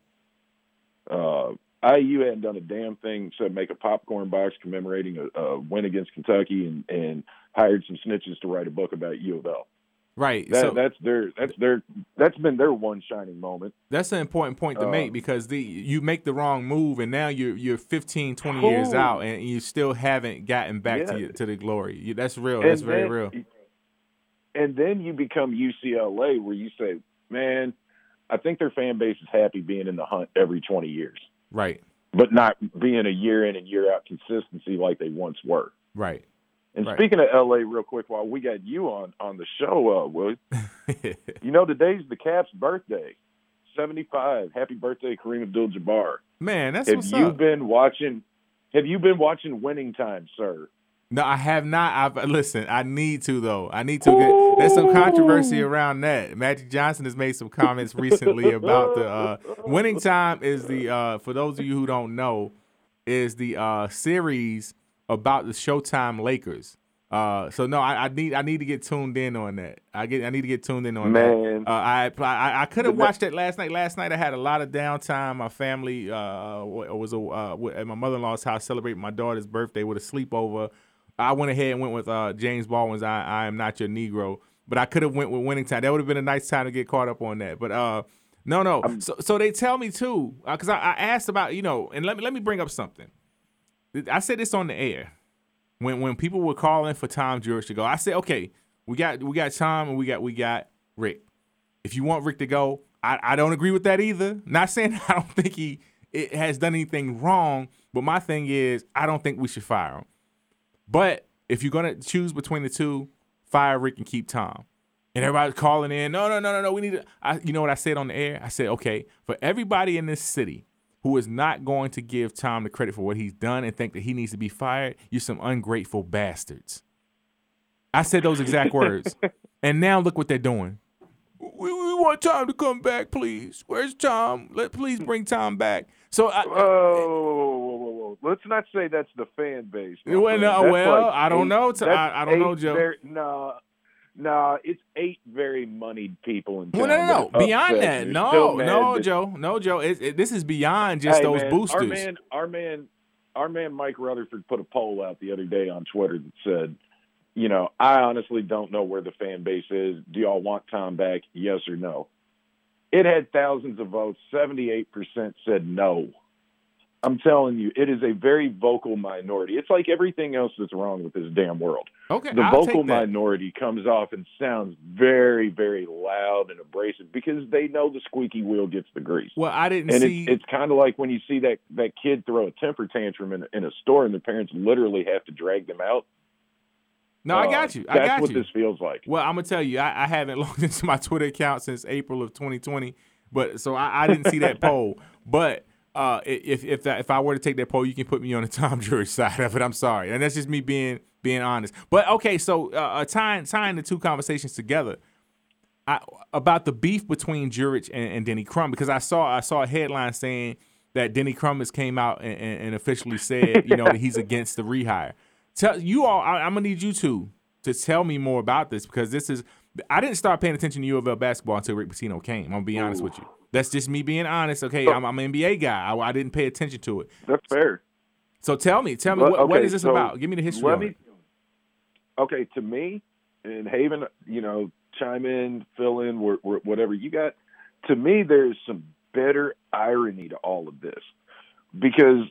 uh, 1.11 1.50
IU 1.84 2.20
hadn't 2.20 2.42
done 2.42 2.57
a 2.57 2.61
damn 2.61 2.96
thing 2.96 3.26
except 3.26 3.53
make 3.53 3.70
a 3.70 3.74
popcorn 3.74 4.28
box 4.28 4.55
commemorating 4.62 5.18
a, 5.18 5.40
a 5.40 5.59
win 5.59 5.84
against 5.84 6.12
Kentucky 6.12 6.66
and, 6.66 6.84
and 6.88 7.24
hired 7.55 7.84
some 7.86 7.98
snitches 8.07 8.38
to 8.40 8.48
write 8.48 8.68
a 8.68 8.70
book 8.70 8.92
about 8.92 9.20
U 9.20 9.38
of 9.38 9.46
L. 9.46 9.66
Right. 10.14 10.48
That, 10.50 10.60
so 10.60 10.70
that's 10.72 10.94
their 11.00 11.32
that's 11.38 11.52
their 11.58 11.82
that's 12.18 12.36
been 12.36 12.58
their 12.58 12.72
one 12.72 13.02
shining 13.08 13.40
moment. 13.40 13.72
That's 13.88 14.12
an 14.12 14.18
important 14.18 14.58
point 14.58 14.78
to 14.80 14.86
Uh, 14.86 14.90
make 14.90 15.12
because 15.12 15.46
the 15.48 15.58
you 15.58 16.02
make 16.02 16.24
the 16.24 16.34
wrong 16.34 16.64
move 16.66 16.98
and 16.98 17.10
now 17.10 17.28
you're 17.28 17.56
you're 17.56 17.78
15, 17.78 18.36
20 18.36 18.60
years 18.60 18.92
out 18.92 19.20
and 19.20 19.42
you 19.42 19.58
still 19.58 19.94
haven't 19.94 20.44
gotten 20.46 20.80
back 20.80 21.06
to 21.06 21.12
Yeah. 21.14 21.18
your, 21.18 21.28
to 21.32 21.46
the 21.46 21.56
glory. 21.56 21.96
You- 21.98 22.12
That's 22.14 22.36
real. 22.36 22.60
And 22.60 22.70
That's 22.70 22.82
very 22.82 23.08
real. 23.08 23.30
And 24.54 24.76
then 24.76 25.00
you 25.00 25.14
become 25.14 25.52
UCLA, 25.54 26.38
where 26.38 26.54
you 26.54 26.68
say, 26.78 27.00
"Man, 27.30 27.72
I 28.28 28.36
think 28.36 28.58
their 28.58 28.70
fan 28.70 28.98
base 28.98 29.16
is 29.22 29.28
happy 29.32 29.60
being 29.62 29.86
in 29.88 29.96
the 29.96 30.04
hunt 30.04 30.28
every 30.36 30.60
twenty 30.60 30.88
years, 30.88 31.18
Right. 31.50 31.80
but 32.12 32.32
not 32.34 32.58
being 32.78 33.06
a 33.06 33.10
year 33.10 33.46
in 33.46 33.56
and 33.56 33.66
year 33.66 33.90
out 33.90 34.04
consistency 34.04 34.76
like 34.76 34.98
they 34.98 35.08
once 35.08 35.38
were." 35.42 35.72
Right. 35.94 36.24
And 36.74 36.86
Right. 36.86 36.96
speaking 36.96 37.20
of 37.20 37.26
LA, 37.32 37.56
real 37.56 37.82
quick, 37.82 38.08
while 38.08 38.26
we 38.26 38.40
got 38.40 38.64
you 38.64 38.88
on 38.88 39.12
on 39.20 39.36
the 39.36 39.46
show, 39.58 40.04
uh, 40.04 40.08
Willie, 40.08 40.38
you 41.42 41.50
know 41.50 41.64
today's 41.66 42.02
the 42.08 42.16
Caps' 42.16 42.50
birthday, 42.54 43.14
seventy 43.76 44.08
five. 44.10 44.52
Happy 44.54 44.74
birthday, 44.74 45.16
Kareem 45.16 45.42
Abdul-Jabbar. 45.42 46.16
Man, 46.40 46.72
that's 46.72 46.88
have 46.88 46.96
what's 46.98 47.12
you 47.12 47.26
up. 47.26 47.36
been 47.36 47.68
watching? 47.68 48.22
Have 48.72 48.86
you 48.86 48.98
been 48.98 49.18
watching 49.18 49.60
Winning 49.60 49.92
Time, 49.92 50.26
sir? 50.36 50.68
No, 51.10 51.22
I 51.22 51.36
have 51.36 51.66
not. 51.66 52.16
I've 52.16 52.30
listen. 52.30 52.64
I 52.70 52.84
need 52.84 53.20
to 53.24 53.38
though. 53.40 53.68
I 53.70 53.82
need 53.82 54.00
to 54.02 54.10
get. 54.10 54.58
There's 54.58 54.72
some 54.72 54.94
controversy 54.94 55.60
around 55.60 56.00
that. 56.00 56.38
Magic 56.38 56.70
Johnson 56.70 57.04
has 57.04 57.14
made 57.14 57.36
some 57.36 57.50
comments 57.50 57.94
recently 57.94 58.50
about 58.52 58.94
the 58.94 59.06
uh, 59.06 59.36
winning 59.66 60.00
time. 60.00 60.42
Is 60.42 60.64
the 60.66 60.88
uh, 60.88 61.18
for 61.18 61.34
those 61.34 61.58
of 61.58 61.66
you 61.66 61.74
who 61.78 61.84
don't 61.84 62.16
know, 62.16 62.52
is 63.06 63.36
the 63.36 63.58
uh, 63.58 63.88
series 63.88 64.72
about 65.12 65.46
the 65.46 65.52
Showtime 65.52 66.20
Lakers. 66.20 66.76
Uh, 67.12 67.50
so 67.50 67.66
no, 67.66 67.78
I, 67.78 68.06
I 68.06 68.08
need 68.08 68.32
I 68.32 68.40
need 68.40 68.58
to 68.58 68.64
get 68.64 68.82
tuned 68.82 69.18
in 69.18 69.36
on 69.36 69.56
that. 69.56 69.80
I 69.92 70.06
get 70.06 70.24
I 70.24 70.30
need 70.30 70.40
to 70.40 70.48
get 70.48 70.62
tuned 70.62 70.86
in 70.86 70.96
on 70.96 71.12
Man. 71.12 71.64
that. 71.64 71.70
Uh, 71.70 71.74
I 71.74 72.10
I, 72.18 72.62
I 72.62 72.64
could 72.64 72.86
have 72.86 72.96
watched 72.96 73.22
it 73.22 73.34
last 73.34 73.58
night. 73.58 73.70
Last 73.70 73.98
night 73.98 74.12
I 74.12 74.16
had 74.16 74.32
a 74.32 74.38
lot 74.38 74.62
of 74.62 74.70
downtime. 74.70 75.36
My 75.36 75.50
family 75.50 76.10
uh 76.10 76.64
was 76.64 77.12
uh, 77.12 77.52
at 77.78 77.86
my 77.86 77.94
mother 77.94 78.16
in 78.16 78.22
law's 78.22 78.42
house 78.42 78.64
celebrating 78.64 79.00
my 79.00 79.10
daughter's 79.10 79.46
birthday 79.46 79.84
with 79.84 79.98
a 79.98 80.00
sleepover. 80.00 80.70
I 81.18 81.32
went 81.32 81.52
ahead 81.52 81.72
and 81.72 81.80
went 81.82 81.92
with 81.92 82.08
uh, 82.08 82.32
James 82.32 82.66
Baldwin's 82.66 83.02
I, 83.02 83.22
I 83.22 83.46
Am 83.46 83.58
Not 83.58 83.78
Your 83.78 83.90
Negro, 83.90 84.38
but 84.66 84.78
I 84.78 84.86
could 84.86 85.02
have 85.02 85.14
went 85.14 85.30
with 85.30 85.44
Winning 85.44 85.66
Time. 85.66 85.82
That 85.82 85.92
would 85.92 86.00
have 86.00 86.08
been 86.08 86.16
a 86.16 86.22
nice 86.22 86.48
time 86.48 86.64
to 86.64 86.72
get 86.72 86.88
caught 86.88 87.08
up 87.08 87.20
on 87.20 87.36
that. 87.38 87.58
But 87.58 87.72
uh, 87.72 88.04
no, 88.46 88.62
no. 88.62 88.82
so, 89.00 89.16
so 89.20 89.36
they 89.36 89.50
tell 89.50 89.76
me 89.76 89.90
too, 89.90 90.34
because 90.46 90.70
I, 90.70 90.78
I 90.78 90.92
asked 90.92 91.28
about 91.28 91.54
you 91.54 91.60
know, 91.60 91.90
and 91.92 92.06
let 92.06 92.16
me 92.16 92.24
let 92.24 92.32
me 92.32 92.40
bring 92.40 92.58
up 92.60 92.70
something. 92.70 93.10
I 94.11 94.20
said 94.20 94.38
this 94.38 94.55
on 94.55 94.68
the 94.68 94.74
air 94.74 95.12
when 95.78 96.01
when 96.01 96.16
people 96.16 96.40
were 96.40 96.55
calling 96.55 96.95
for 96.95 97.07
Tom 97.07 97.40
Jurich 97.40 97.66
to 97.66 97.74
go. 97.74 97.84
I 97.84 97.97
said, 97.97 98.14
okay, 98.14 98.53
we 98.86 98.97
got 98.97 99.22
we 99.22 99.34
got 99.34 99.53
Tom 99.53 99.90
and 99.90 99.99
we 99.99 100.07
got 100.07 100.22
we 100.22 100.32
got 100.32 100.68
Rick. 100.97 101.22
If 101.84 101.95
you 101.95 102.05
want 102.05 102.24
Rick 102.24 102.38
to 102.38 102.47
go, 102.47 102.82
I, 103.03 103.18
I 103.22 103.36
don't 103.36 103.53
agree 103.53 103.70
with 103.70 103.84
that 103.84 104.01
either. 104.01 104.40
Not 104.47 104.70
saying 104.70 104.99
I 105.09 105.14
don't 105.14 105.30
think 105.32 105.55
he 105.55 105.80
it 106.12 106.34
has 106.34 106.59
done 106.59 106.74
anything 106.74 107.20
wrong, 107.20 107.68
but 107.93 108.03
my 108.03 108.18
thing 108.18 108.47
is 108.49 108.84
I 108.95 109.07
don't 109.07 109.22
think 109.22 109.38
we 109.38 109.49
should 109.49 109.64
fire 109.64 109.99
him. 109.99 110.05
But 110.88 111.26
if 111.49 111.62
you're 111.62 111.70
gonna 111.70 111.97
choose 111.97 112.32
between 112.32 112.62
the 112.62 112.70
two, 112.70 113.09
fire 113.45 113.78
Rick 113.78 113.99
and 113.99 114.07
keep 114.07 114.28
Tom. 114.28 114.64
And 115.14 115.22
everybody's 115.22 115.55
calling 115.55 115.93
in. 115.93 116.11
No, 116.11 116.26
no, 116.26 116.40
no, 116.40 116.53
no, 116.53 116.62
no. 116.62 116.72
We 116.72 116.80
need 116.80 116.93
to. 116.93 117.05
I, 117.22 117.38
you 117.45 117.53
know 117.53 117.61
what 117.61 117.68
I 117.68 117.74
said 117.74 117.99
on 117.99 118.09
the 118.09 118.14
air? 118.14 118.40
I 118.43 118.49
said, 118.49 118.68
okay, 118.68 119.05
for 119.26 119.36
everybody 119.43 119.99
in 119.99 120.07
this 120.07 120.22
city 120.22 120.64
who 121.03 121.16
is 121.16 121.26
not 121.26 121.64
going 121.64 121.90
to 121.92 122.00
give 122.00 122.32
Tom 122.34 122.64
the 122.64 122.70
credit 122.70 122.94
for 122.94 123.03
what 123.03 123.16
he's 123.16 123.32
done 123.32 123.64
and 123.64 123.76
think 123.76 123.92
that 123.94 124.00
he 124.05 124.14
needs 124.14 124.30
to 124.32 124.38
be 124.38 124.48
fired, 124.48 124.96
you're 125.11 125.20
some 125.20 125.40
ungrateful 125.42 126.03
bastards. 126.03 126.82
I 127.94 128.03
said 128.03 128.22
those 128.22 128.40
exact 128.40 128.72
words. 128.74 129.16
And 129.62 129.80
now 129.80 130.00
look 130.00 130.16
what 130.16 130.28
they're 130.28 130.38
doing. 130.38 130.78
We, 131.38 131.72
we 131.72 131.94
want 131.94 132.20
Tom 132.22 132.46
to 132.46 132.53
come 132.55 132.80
back, 132.80 133.11
please. 133.11 133.64
Where's 133.66 133.94
Tom? 133.94 134.50
Let 134.55 134.72
please 134.72 135.00
bring 135.00 135.24
Tom 135.24 135.57
back. 135.57 135.88
So 136.11 136.28
I, 136.28 136.44
Oh, 136.46 136.48
whoa, 136.48 137.76
whoa, 137.76 137.90
whoa. 137.90 138.18
let's 138.22 138.42
not 138.46 138.64
say 138.74 138.86
that's 138.88 139.09
the 139.16 139.26
fan 139.36 139.64
base. 139.70 139.98
Well, 140.07 140.38
no, 140.38 140.70
well, 140.70 141.03
like 141.03 141.14
I 141.14 141.28
don't 141.28 141.46
eight- 141.46 141.48
know, 141.48 141.72
I- 141.90 142.22
I 142.22 142.24
don't 142.24 142.38
know, 142.38 142.55
Joe. 142.55 142.92
No, 143.03 143.55
no, 144.16 144.58
it's 144.62 144.80
eight 144.96 145.20
very 145.26 145.64
moneyed 145.66 146.16
people 146.22 146.62
in 146.62 146.72
town. 146.72 146.80
well, 146.80 146.88
no, 146.88 146.96
no, 146.96 147.06
no. 147.06 147.30
that 147.32 147.38
Beyond 147.46 147.76
that, 147.82 148.08
no, 148.08 148.56
no, 148.56 148.94
that- 148.94 149.02
Joe, 149.02 149.26
no, 149.36 149.58
Joe. 149.58 149.80
It, 149.80 150.02
it, 150.02 150.16
this 150.16 150.32
is 150.32 150.44
beyond 150.44 151.00
just 151.00 151.18
Hey, 151.18 151.24
those 151.24 151.42
man, 151.42 151.50
boosters. 151.50 151.82
Our 151.82 151.86
man, 151.88 152.16
our 152.30 152.46
man, 152.46 152.88
our 153.34 153.48
man, 153.48 153.72
Mike 153.72 153.98
Rutherford 153.98 154.46
put 154.46 154.60
a 154.60 154.64
poll 154.64 155.02
out 155.02 155.18
the 155.20 155.32
other 155.32 155.44
day 155.44 155.68
on 155.68 155.84
Twitter 155.90 156.18
that 156.18 156.32
said, 156.44 156.76
you 157.34 157.48
know, 157.48 157.70
I 157.80 158.00
honestly 158.00 158.42
don't 158.42 158.70
know 158.70 158.82
where 158.82 159.00
the 159.00 159.12
fan 159.12 159.42
base 159.42 159.64
is. 159.70 159.96
Do 160.10 160.20
y'all 160.20 160.42
want 160.42 160.64
Tom 160.70 160.96
back? 160.96 161.22
Yes 161.32 161.60
or 161.66 161.76
no? 161.76 162.08
It 162.92 163.06
had 163.06 163.32
thousands 163.32 163.80
of 163.80 163.86
votes. 163.88 164.18
Seventy-eight 164.30 164.92
percent 164.92 165.34
said 165.46 165.66
no. 165.66 166.10
I'm 167.02 167.18
telling 167.18 167.58
you, 167.58 167.72
it 167.74 167.88
is 167.88 168.02
a 168.02 168.12
very 168.12 168.48
vocal 168.48 168.96
minority. 168.96 169.54
It's 169.54 169.70
like 169.70 169.88
everything 169.88 170.36
else 170.36 170.52
that's 170.58 170.72
wrong 170.74 171.02
with 171.02 171.14
this 171.14 171.32
damn 171.34 171.58
world. 171.58 171.88
Okay, 172.12 172.32
the 172.34 172.42
I'll 172.42 172.50
vocal 172.64 172.84
minority 172.84 173.52
comes 173.58 173.86
off 173.86 174.12
and 174.12 174.26
sounds 174.38 174.76
very, 174.92 175.48
very 175.48 175.86
loud 175.88 176.50
and 176.50 176.58
abrasive 176.60 177.12
because 177.12 177.48
they 177.50 177.68
know 177.68 177.90
the 177.90 178.00
squeaky 178.04 178.42
wheel 178.42 178.66
gets 178.66 178.88
the 178.94 179.00
grease. 179.00 179.30
Well, 179.36 179.52
I 179.52 179.68
didn't 179.68 179.90
and 179.92 180.00
see. 180.02 180.22
it's, 180.24 180.32
it's 180.32 180.44
kind 180.50 180.70
of 180.70 180.76
like 180.78 180.98
when 180.98 181.10
you 181.10 181.18
see 181.28 181.40
that 181.40 181.58
that 181.76 181.92
kid 182.02 182.24
throw 182.26 182.46
a 182.46 182.50
temper 182.52 182.86
tantrum 182.86 183.32
in, 183.32 183.44
in 183.52 183.64
a 183.64 183.70
store 183.82 184.04
and 184.04 184.14
the 184.14 184.20
parents 184.20 184.52
literally 184.54 185.04
have 185.12 185.24
to 185.26 185.32
drag 185.32 185.66
them 185.66 185.80
out. 185.80 186.06
no, 187.24 187.36
I 187.36 187.46
Uh, 187.46 187.50
got 187.50 187.74
you. 187.74 187.84
I 187.88 187.94
that's 187.98 188.08
got 188.08 188.20
what 188.20 188.30
you. 188.30 188.36
this 188.42 188.50
feels 188.52 188.80
like. 188.80 189.02
Well, 189.06 189.22
I'm 189.22 189.34
gonna 189.36 189.42
tell 189.46 189.62
you, 189.62 189.78
I, 189.78 190.04
I 190.04 190.06
haven't 190.06 190.38
logged 190.40 190.62
into 190.62 190.84
my 190.84 190.96
Twitter 190.96 191.26
account 191.26 191.62
since 191.62 191.84
April 191.88 192.22
of 192.22 192.32
2020, 192.34 192.94
but 193.30 193.60
so 193.60 193.74
I, 193.74 194.04
I 194.04 194.06
didn't 194.06 194.30
see 194.30 194.38
that 194.40 194.60
poll. 194.60 194.98
But 195.24 195.64
uh, 195.95 196.20
if 196.24 196.64
if 196.64 196.82
that, 196.84 197.01
if 197.01 197.11
I 197.11 197.20
were 197.20 197.34
to 197.34 197.40
take 197.40 197.57
that 197.57 197.68
poll, 197.68 197.84
you 197.84 197.95
can 197.95 198.07
put 198.07 198.22
me 198.22 198.32
on 198.34 198.43
the 198.43 198.49
Tom 198.61 198.80
Jurich 198.80 199.09
side 199.09 199.40
of 199.40 199.55
it. 199.55 199.62
I'm 199.62 199.72
sorry, 199.72 200.11
and 200.11 200.22
that's 200.22 200.34
just 200.34 200.49
me 200.49 200.61
being 200.61 201.01
being 201.22 201.43
honest. 201.43 201.74
But 201.90 202.09
okay, 202.09 202.38
so 202.38 202.72
uh, 202.72 202.76
uh, 202.76 203.05
tying 203.05 203.45
tying 203.45 203.76
the 203.76 203.82
two 203.82 203.99
conversations 203.99 204.53
together. 204.53 204.97
I, 205.84 205.99
about 206.32 206.64
the 206.64 206.70
beef 206.70 207.09
between 207.09 207.51
Jurich 207.51 207.90
and, 207.93 208.12
and 208.12 208.24
Denny 208.24 208.45
Crum 208.45 208.70
because 208.70 208.88
I 208.88 208.99
saw 208.99 209.26
I 209.26 209.40
saw 209.40 209.62
a 209.62 209.66
headline 209.66 210.12
saying 210.12 210.57
that 210.95 211.12
Denny 211.12 211.32
Crum 211.32 211.59
has 211.59 211.72
came 211.72 211.99
out 211.99 212.22
and, 212.22 212.38
and, 212.38 212.62
and 212.66 212.74
officially 212.74 213.18
said 213.18 213.68
you 213.68 213.76
know 213.76 213.86
that 213.86 213.97
he's 213.97 214.16
against 214.16 214.57
the 214.57 214.62
rehire. 214.62 215.12
Tell 215.57 215.80
you 215.80 216.07
all, 216.07 216.20
I, 216.20 216.43
I'm 216.43 216.55
gonna 216.55 216.68
need 216.68 216.82
you 216.82 216.93
two 216.93 217.30
to 217.64 217.74
tell 217.74 218.05
me 218.05 218.16
more 218.16 218.38
about 218.38 218.70
this 218.70 218.86
because 218.86 219.11
this 219.11 219.28
is 219.28 219.43
I 219.90 220.01
didn't 220.01 220.16
start 220.16 220.40
paying 220.40 220.55
attention 220.55 220.82
to 220.82 220.88
U 220.88 220.99
of 220.99 221.09
L 221.09 221.16
basketball 221.16 221.57
until 221.57 221.74
Rick 221.74 221.88
Pitino 221.88 222.22
came. 222.22 222.47
I'm 222.47 222.51
gonna 222.53 222.64
be 222.64 222.78
honest 222.78 223.03
with 223.03 223.18
you. 223.18 223.26
That's 223.53 223.68
just 223.68 223.88
me 223.88 224.03
being 224.03 224.26
honest. 224.26 224.64
Okay, 224.64 224.86
I'm, 224.88 225.05
I'm 225.05 225.18
an 225.18 225.32
NBA 225.32 225.61
guy. 225.61 225.82
I, 225.90 225.96
I 225.96 226.12
didn't 226.12 226.32
pay 226.32 226.46
attention 226.46 226.80
to 226.80 227.03
it. 227.03 227.11
That's 227.26 227.42
fair. 227.48 227.82
So 228.40 228.57
tell 228.57 228.82
me, 228.82 228.96
tell 228.96 229.14
me 229.14 229.22
Well, 229.22 229.32
what, 229.32 229.48
what 229.48 229.64
is 229.64 229.72
this 229.72 229.82
so 229.82 229.90
about? 229.90 230.18
Give 230.18 230.28
me 230.30 230.36
the 230.36 230.42
history. 230.42 230.76
me- 230.76 230.94
Okay, 232.18 232.46
to 232.55 232.61
me, 232.61 233.03
and 233.44 233.66
Haven, 233.66 234.05
you 234.26 234.40
know, 234.42 234.70
chime 234.98 235.24
in, 235.26 235.64
fill 235.76 236.00
in, 236.00 236.16
wh- 236.18 236.40
wh- 236.46 236.64
whatever 236.66 236.92
you 236.92 237.11
got. 237.11 237.34
To 237.88 237.96
me, 237.96 238.22
there's 238.22 238.57
some 238.66 238.84
bitter 239.14 239.55
irony 239.72 240.28
to 240.28 240.36
all 240.36 240.68
of 240.68 240.80
this 240.80 241.03
because 241.78 242.26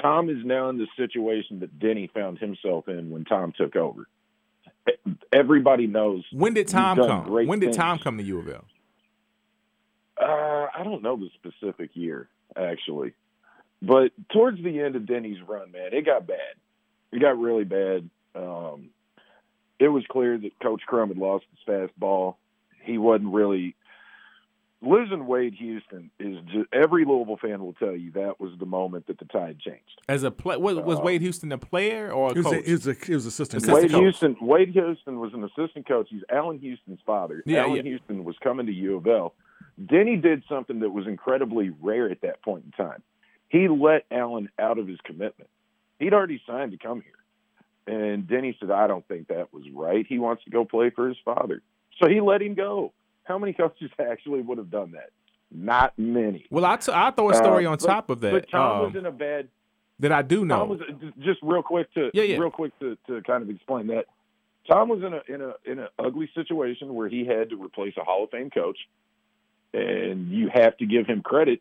Tom 0.00 0.30
is 0.30 0.38
now 0.44 0.68
in 0.70 0.78
the 0.78 0.86
situation 0.96 1.60
that 1.60 1.78
Denny 1.78 2.08
found 2.14 2.38
himself 2.38 2.88
in 2.88 3.10
when 3.10 3.24
Tom 3.24 3.52
took 3.56 3.74
over. 3.76 4.06
Everybody 5.32 5.86
knows. 5.86 6.24
When 6.32 6.54
did 6.54 6.68
Tom 6.68 6.96
come? 6.96 7.30
When 7.30 7.58
did 7.58 7.66
things. 7.66 7.76
Tom 7.76 7.98
come 7.98 8.18
to 8.18 8.22
U 8.24 8.38
of 8.38 8.48
L? 8.48 8.64
I 10.74 10.82
don't 10.84 11.02
know 11.02 11.16
the 11.16 11.30
specific 11.34 11.90
year 11.94 12.28
actually, 12.56 13.14
but 13.80 14.12
towards 14.32 14.62
the 14.62 14.80
end 14.80 14.96
of 14.96 15.06
Denny's 15.06 15.38
run, 15.46 15.72
man, 15.72 15.92
it 15.92 16.04
got 16.04 16.26
bad. 16.26 16.38
It 17.12 17.20
got 17.20 17.38
really 17.38 17.64
bad. 17.64 18.08
Um, 18.34 18.90
it 19.78 19.88
was 19.88 20.04
clear 20.10 20.36
that 20.38 20.50
Coach 20.60 20.82
Crum 20.86 21.08
had 21.08 21.18
lost 21.18 21.44
his 21.50 21.74
fastball. 21.74 22.36
He 22.82 22.98
wasn't 22.98 23.32
really 23.32 23.76
losing 24.82 25.26
Wade 25.26 25.54
Houston. 25.54 26.10
Is 26.18 26.36
just, 26.52 26.66
every 26.72 27.04
Louisville 27.04 27.38
fan 27.40 27.62
will 27.62 27.72
tell 27.74 27.96
you 27.96 28.10
that 28.12 28.40
was 28.40 28.52
the 28.58 28.66
moment 28.66 29.06
that 29.06 29.18
the 29.18 29.24
tide 29.26 29.58
changed. 29.60 30.00
As 30.08 30.22
a 30.22 30.30
play, 30.30 30.56
was, 30.56 30.76
was 30.78 30.98
Uh, 30.98 31.02
Wade 31.02 31.22
Houston 31.22 31.52
a 31.52 31.58
player 31.58 32.10
or 32.12 32.30
a 32.30 32.34
He 32.34 32.40
was, 32.40 32.46
a, 32.46 32.56
coach? 32.56 32.66
he 32.66 32.72
was, 32.72 32.86
a, 32.86 32.94
he 32.94 33.14
was 33.14 33.26
assistant. 33.26 33.62
Assistant 33.62 33.82
Wade 33.82 33.90
coach. 33.92 34.00
Houston. 34.00 34.36
Wade 34.40 34.68
Houston 34.70 35.20
was 35.20 35.32
an 35.34 35.44
assistant 35.44 35.86
coach. 35.88 36.08
He's 36.10 36.22
Allan 36.30 36.58
Houston's 36.58 37.00
father. 37.06 37.42
Yeah, 37.46 37.62
Allan 37.62 37.76
yeah. 37.76 37.82
Houston 37.82 38.24
was 38.24 38.36
coming 38.42 38.66
to 38.66 38.72
U 38.72 38.96
of 38.96 39.06
L. 39.06 39.34
Denny 39.84 40.16
did 40.16 40.42
something 40.48 40.80
that 40.80 40.90
was 40.90 41.06
incredibly 41.06 41.70
rare 41.82 42.10
at 42.10 42.20
that 42.22 42.42
point 42.42 42.64
in 42.64 42.70
time. 42.72 43.02
He 43.48 43.68
let 43.68 44.04
Allan 44.10 44.48
out 44.58 44.78
of 44.78 44.86
his 44.86 44.98
commitment. 45.04 45.48
He'd 45.98 46.12
already 46.12 46.40
signed 46.46 46.72
to 46.72 46.78
come 46.78 47.02
here, 47.02 47.94
and 48.02 48.26
Denny 48.26 48.56
said, 48.60 48.70
"I 48.70 48.86
don't 48.86 49.06
think 49.06 49.28
that 49.28 49.52
was 49.52 49.64
right. 49.72 50.04
He 50.08 50.18
wants 50.18 50.44
to 50.44 50.50
go 50.50 50.64
play 50.64 50.90
for 50.90 51.08
his 51.08 51.16
father." 51.24 51.62
So 52.00 52.08
he 52.08 52.20
let 52.20 52.42
him 52.42 52.54
go. 52.54 52.92
How 53.24 53.38
many 53.38 53.52
coaches 53.52 53.90
actually 53.98 54.42
would 54.42 54.58
have 54.58 54.70
done 54.70 54.92
that? 54.92 55.10
Not 55.50 55.92
many. 55.96 56.46
well, 56.50 56.64
I 56.64 56.76
t- 56.76 56.90
I'll 56.90 57.12
throw 57.12 57.30
a 57.30 57.34
story 57.34 57.66
Uh, 57.66 57.70
on 57.70 57.78
but- 57.80 57.86
top 57.86 58.10
of 58.10 58.20
that. 58.20 58.32
But 58.32 58.50
Tom 58.50 58.78
um, 58.78 58.86
was 58.86 58.96
in 58.96 59.06
a 59.06 59.12
bad 59.12 59.48
that 60.00 60.10
I 60.10 60.22
do 60.22 60.44
know. 60.44 60.58
Tom 60.58 60.68
was 60.70 60.80
just 61.20 61.38
real 61.42 61.62
quick 61.62 61.92
to 61.94 62.10
Yeah, 62.12 62.24
yeah. 62.24 62.38
real 62.38 62.50
quick 62.50 62.76
to, 62.80 62.96
to 63.06 63.22
kind 63.22 63.42
of 63.42 63.50
explain 63.50 63.86
that. 63.88 64.06
Tom 64.66 64.88
was 64.88 65.02
in 65.04 65.12
a 65.14 65.22
in 65.32 65.40
a 65.42 65.54
in 65.70 65.78
an 65.78 65.88
ugly 65.98 66.28
situation 66.34 66.94
where 66.94 67.08
he 67.08 67.24
had 67.24 67.50
to 67.50 67.62
replace 67.62 67.94
a 67.98 68.02
Hall 68.02 68.24
of 68.24 68.30
Fame 68.30 68.50
coach, 68.50 68.78
and 69.74 70.30
you 70.30 70.48
have 70.52 70.76
to 70.78 70.86
give 70.86 71.06
him 71.06 71.22
credit. 71.22 71.60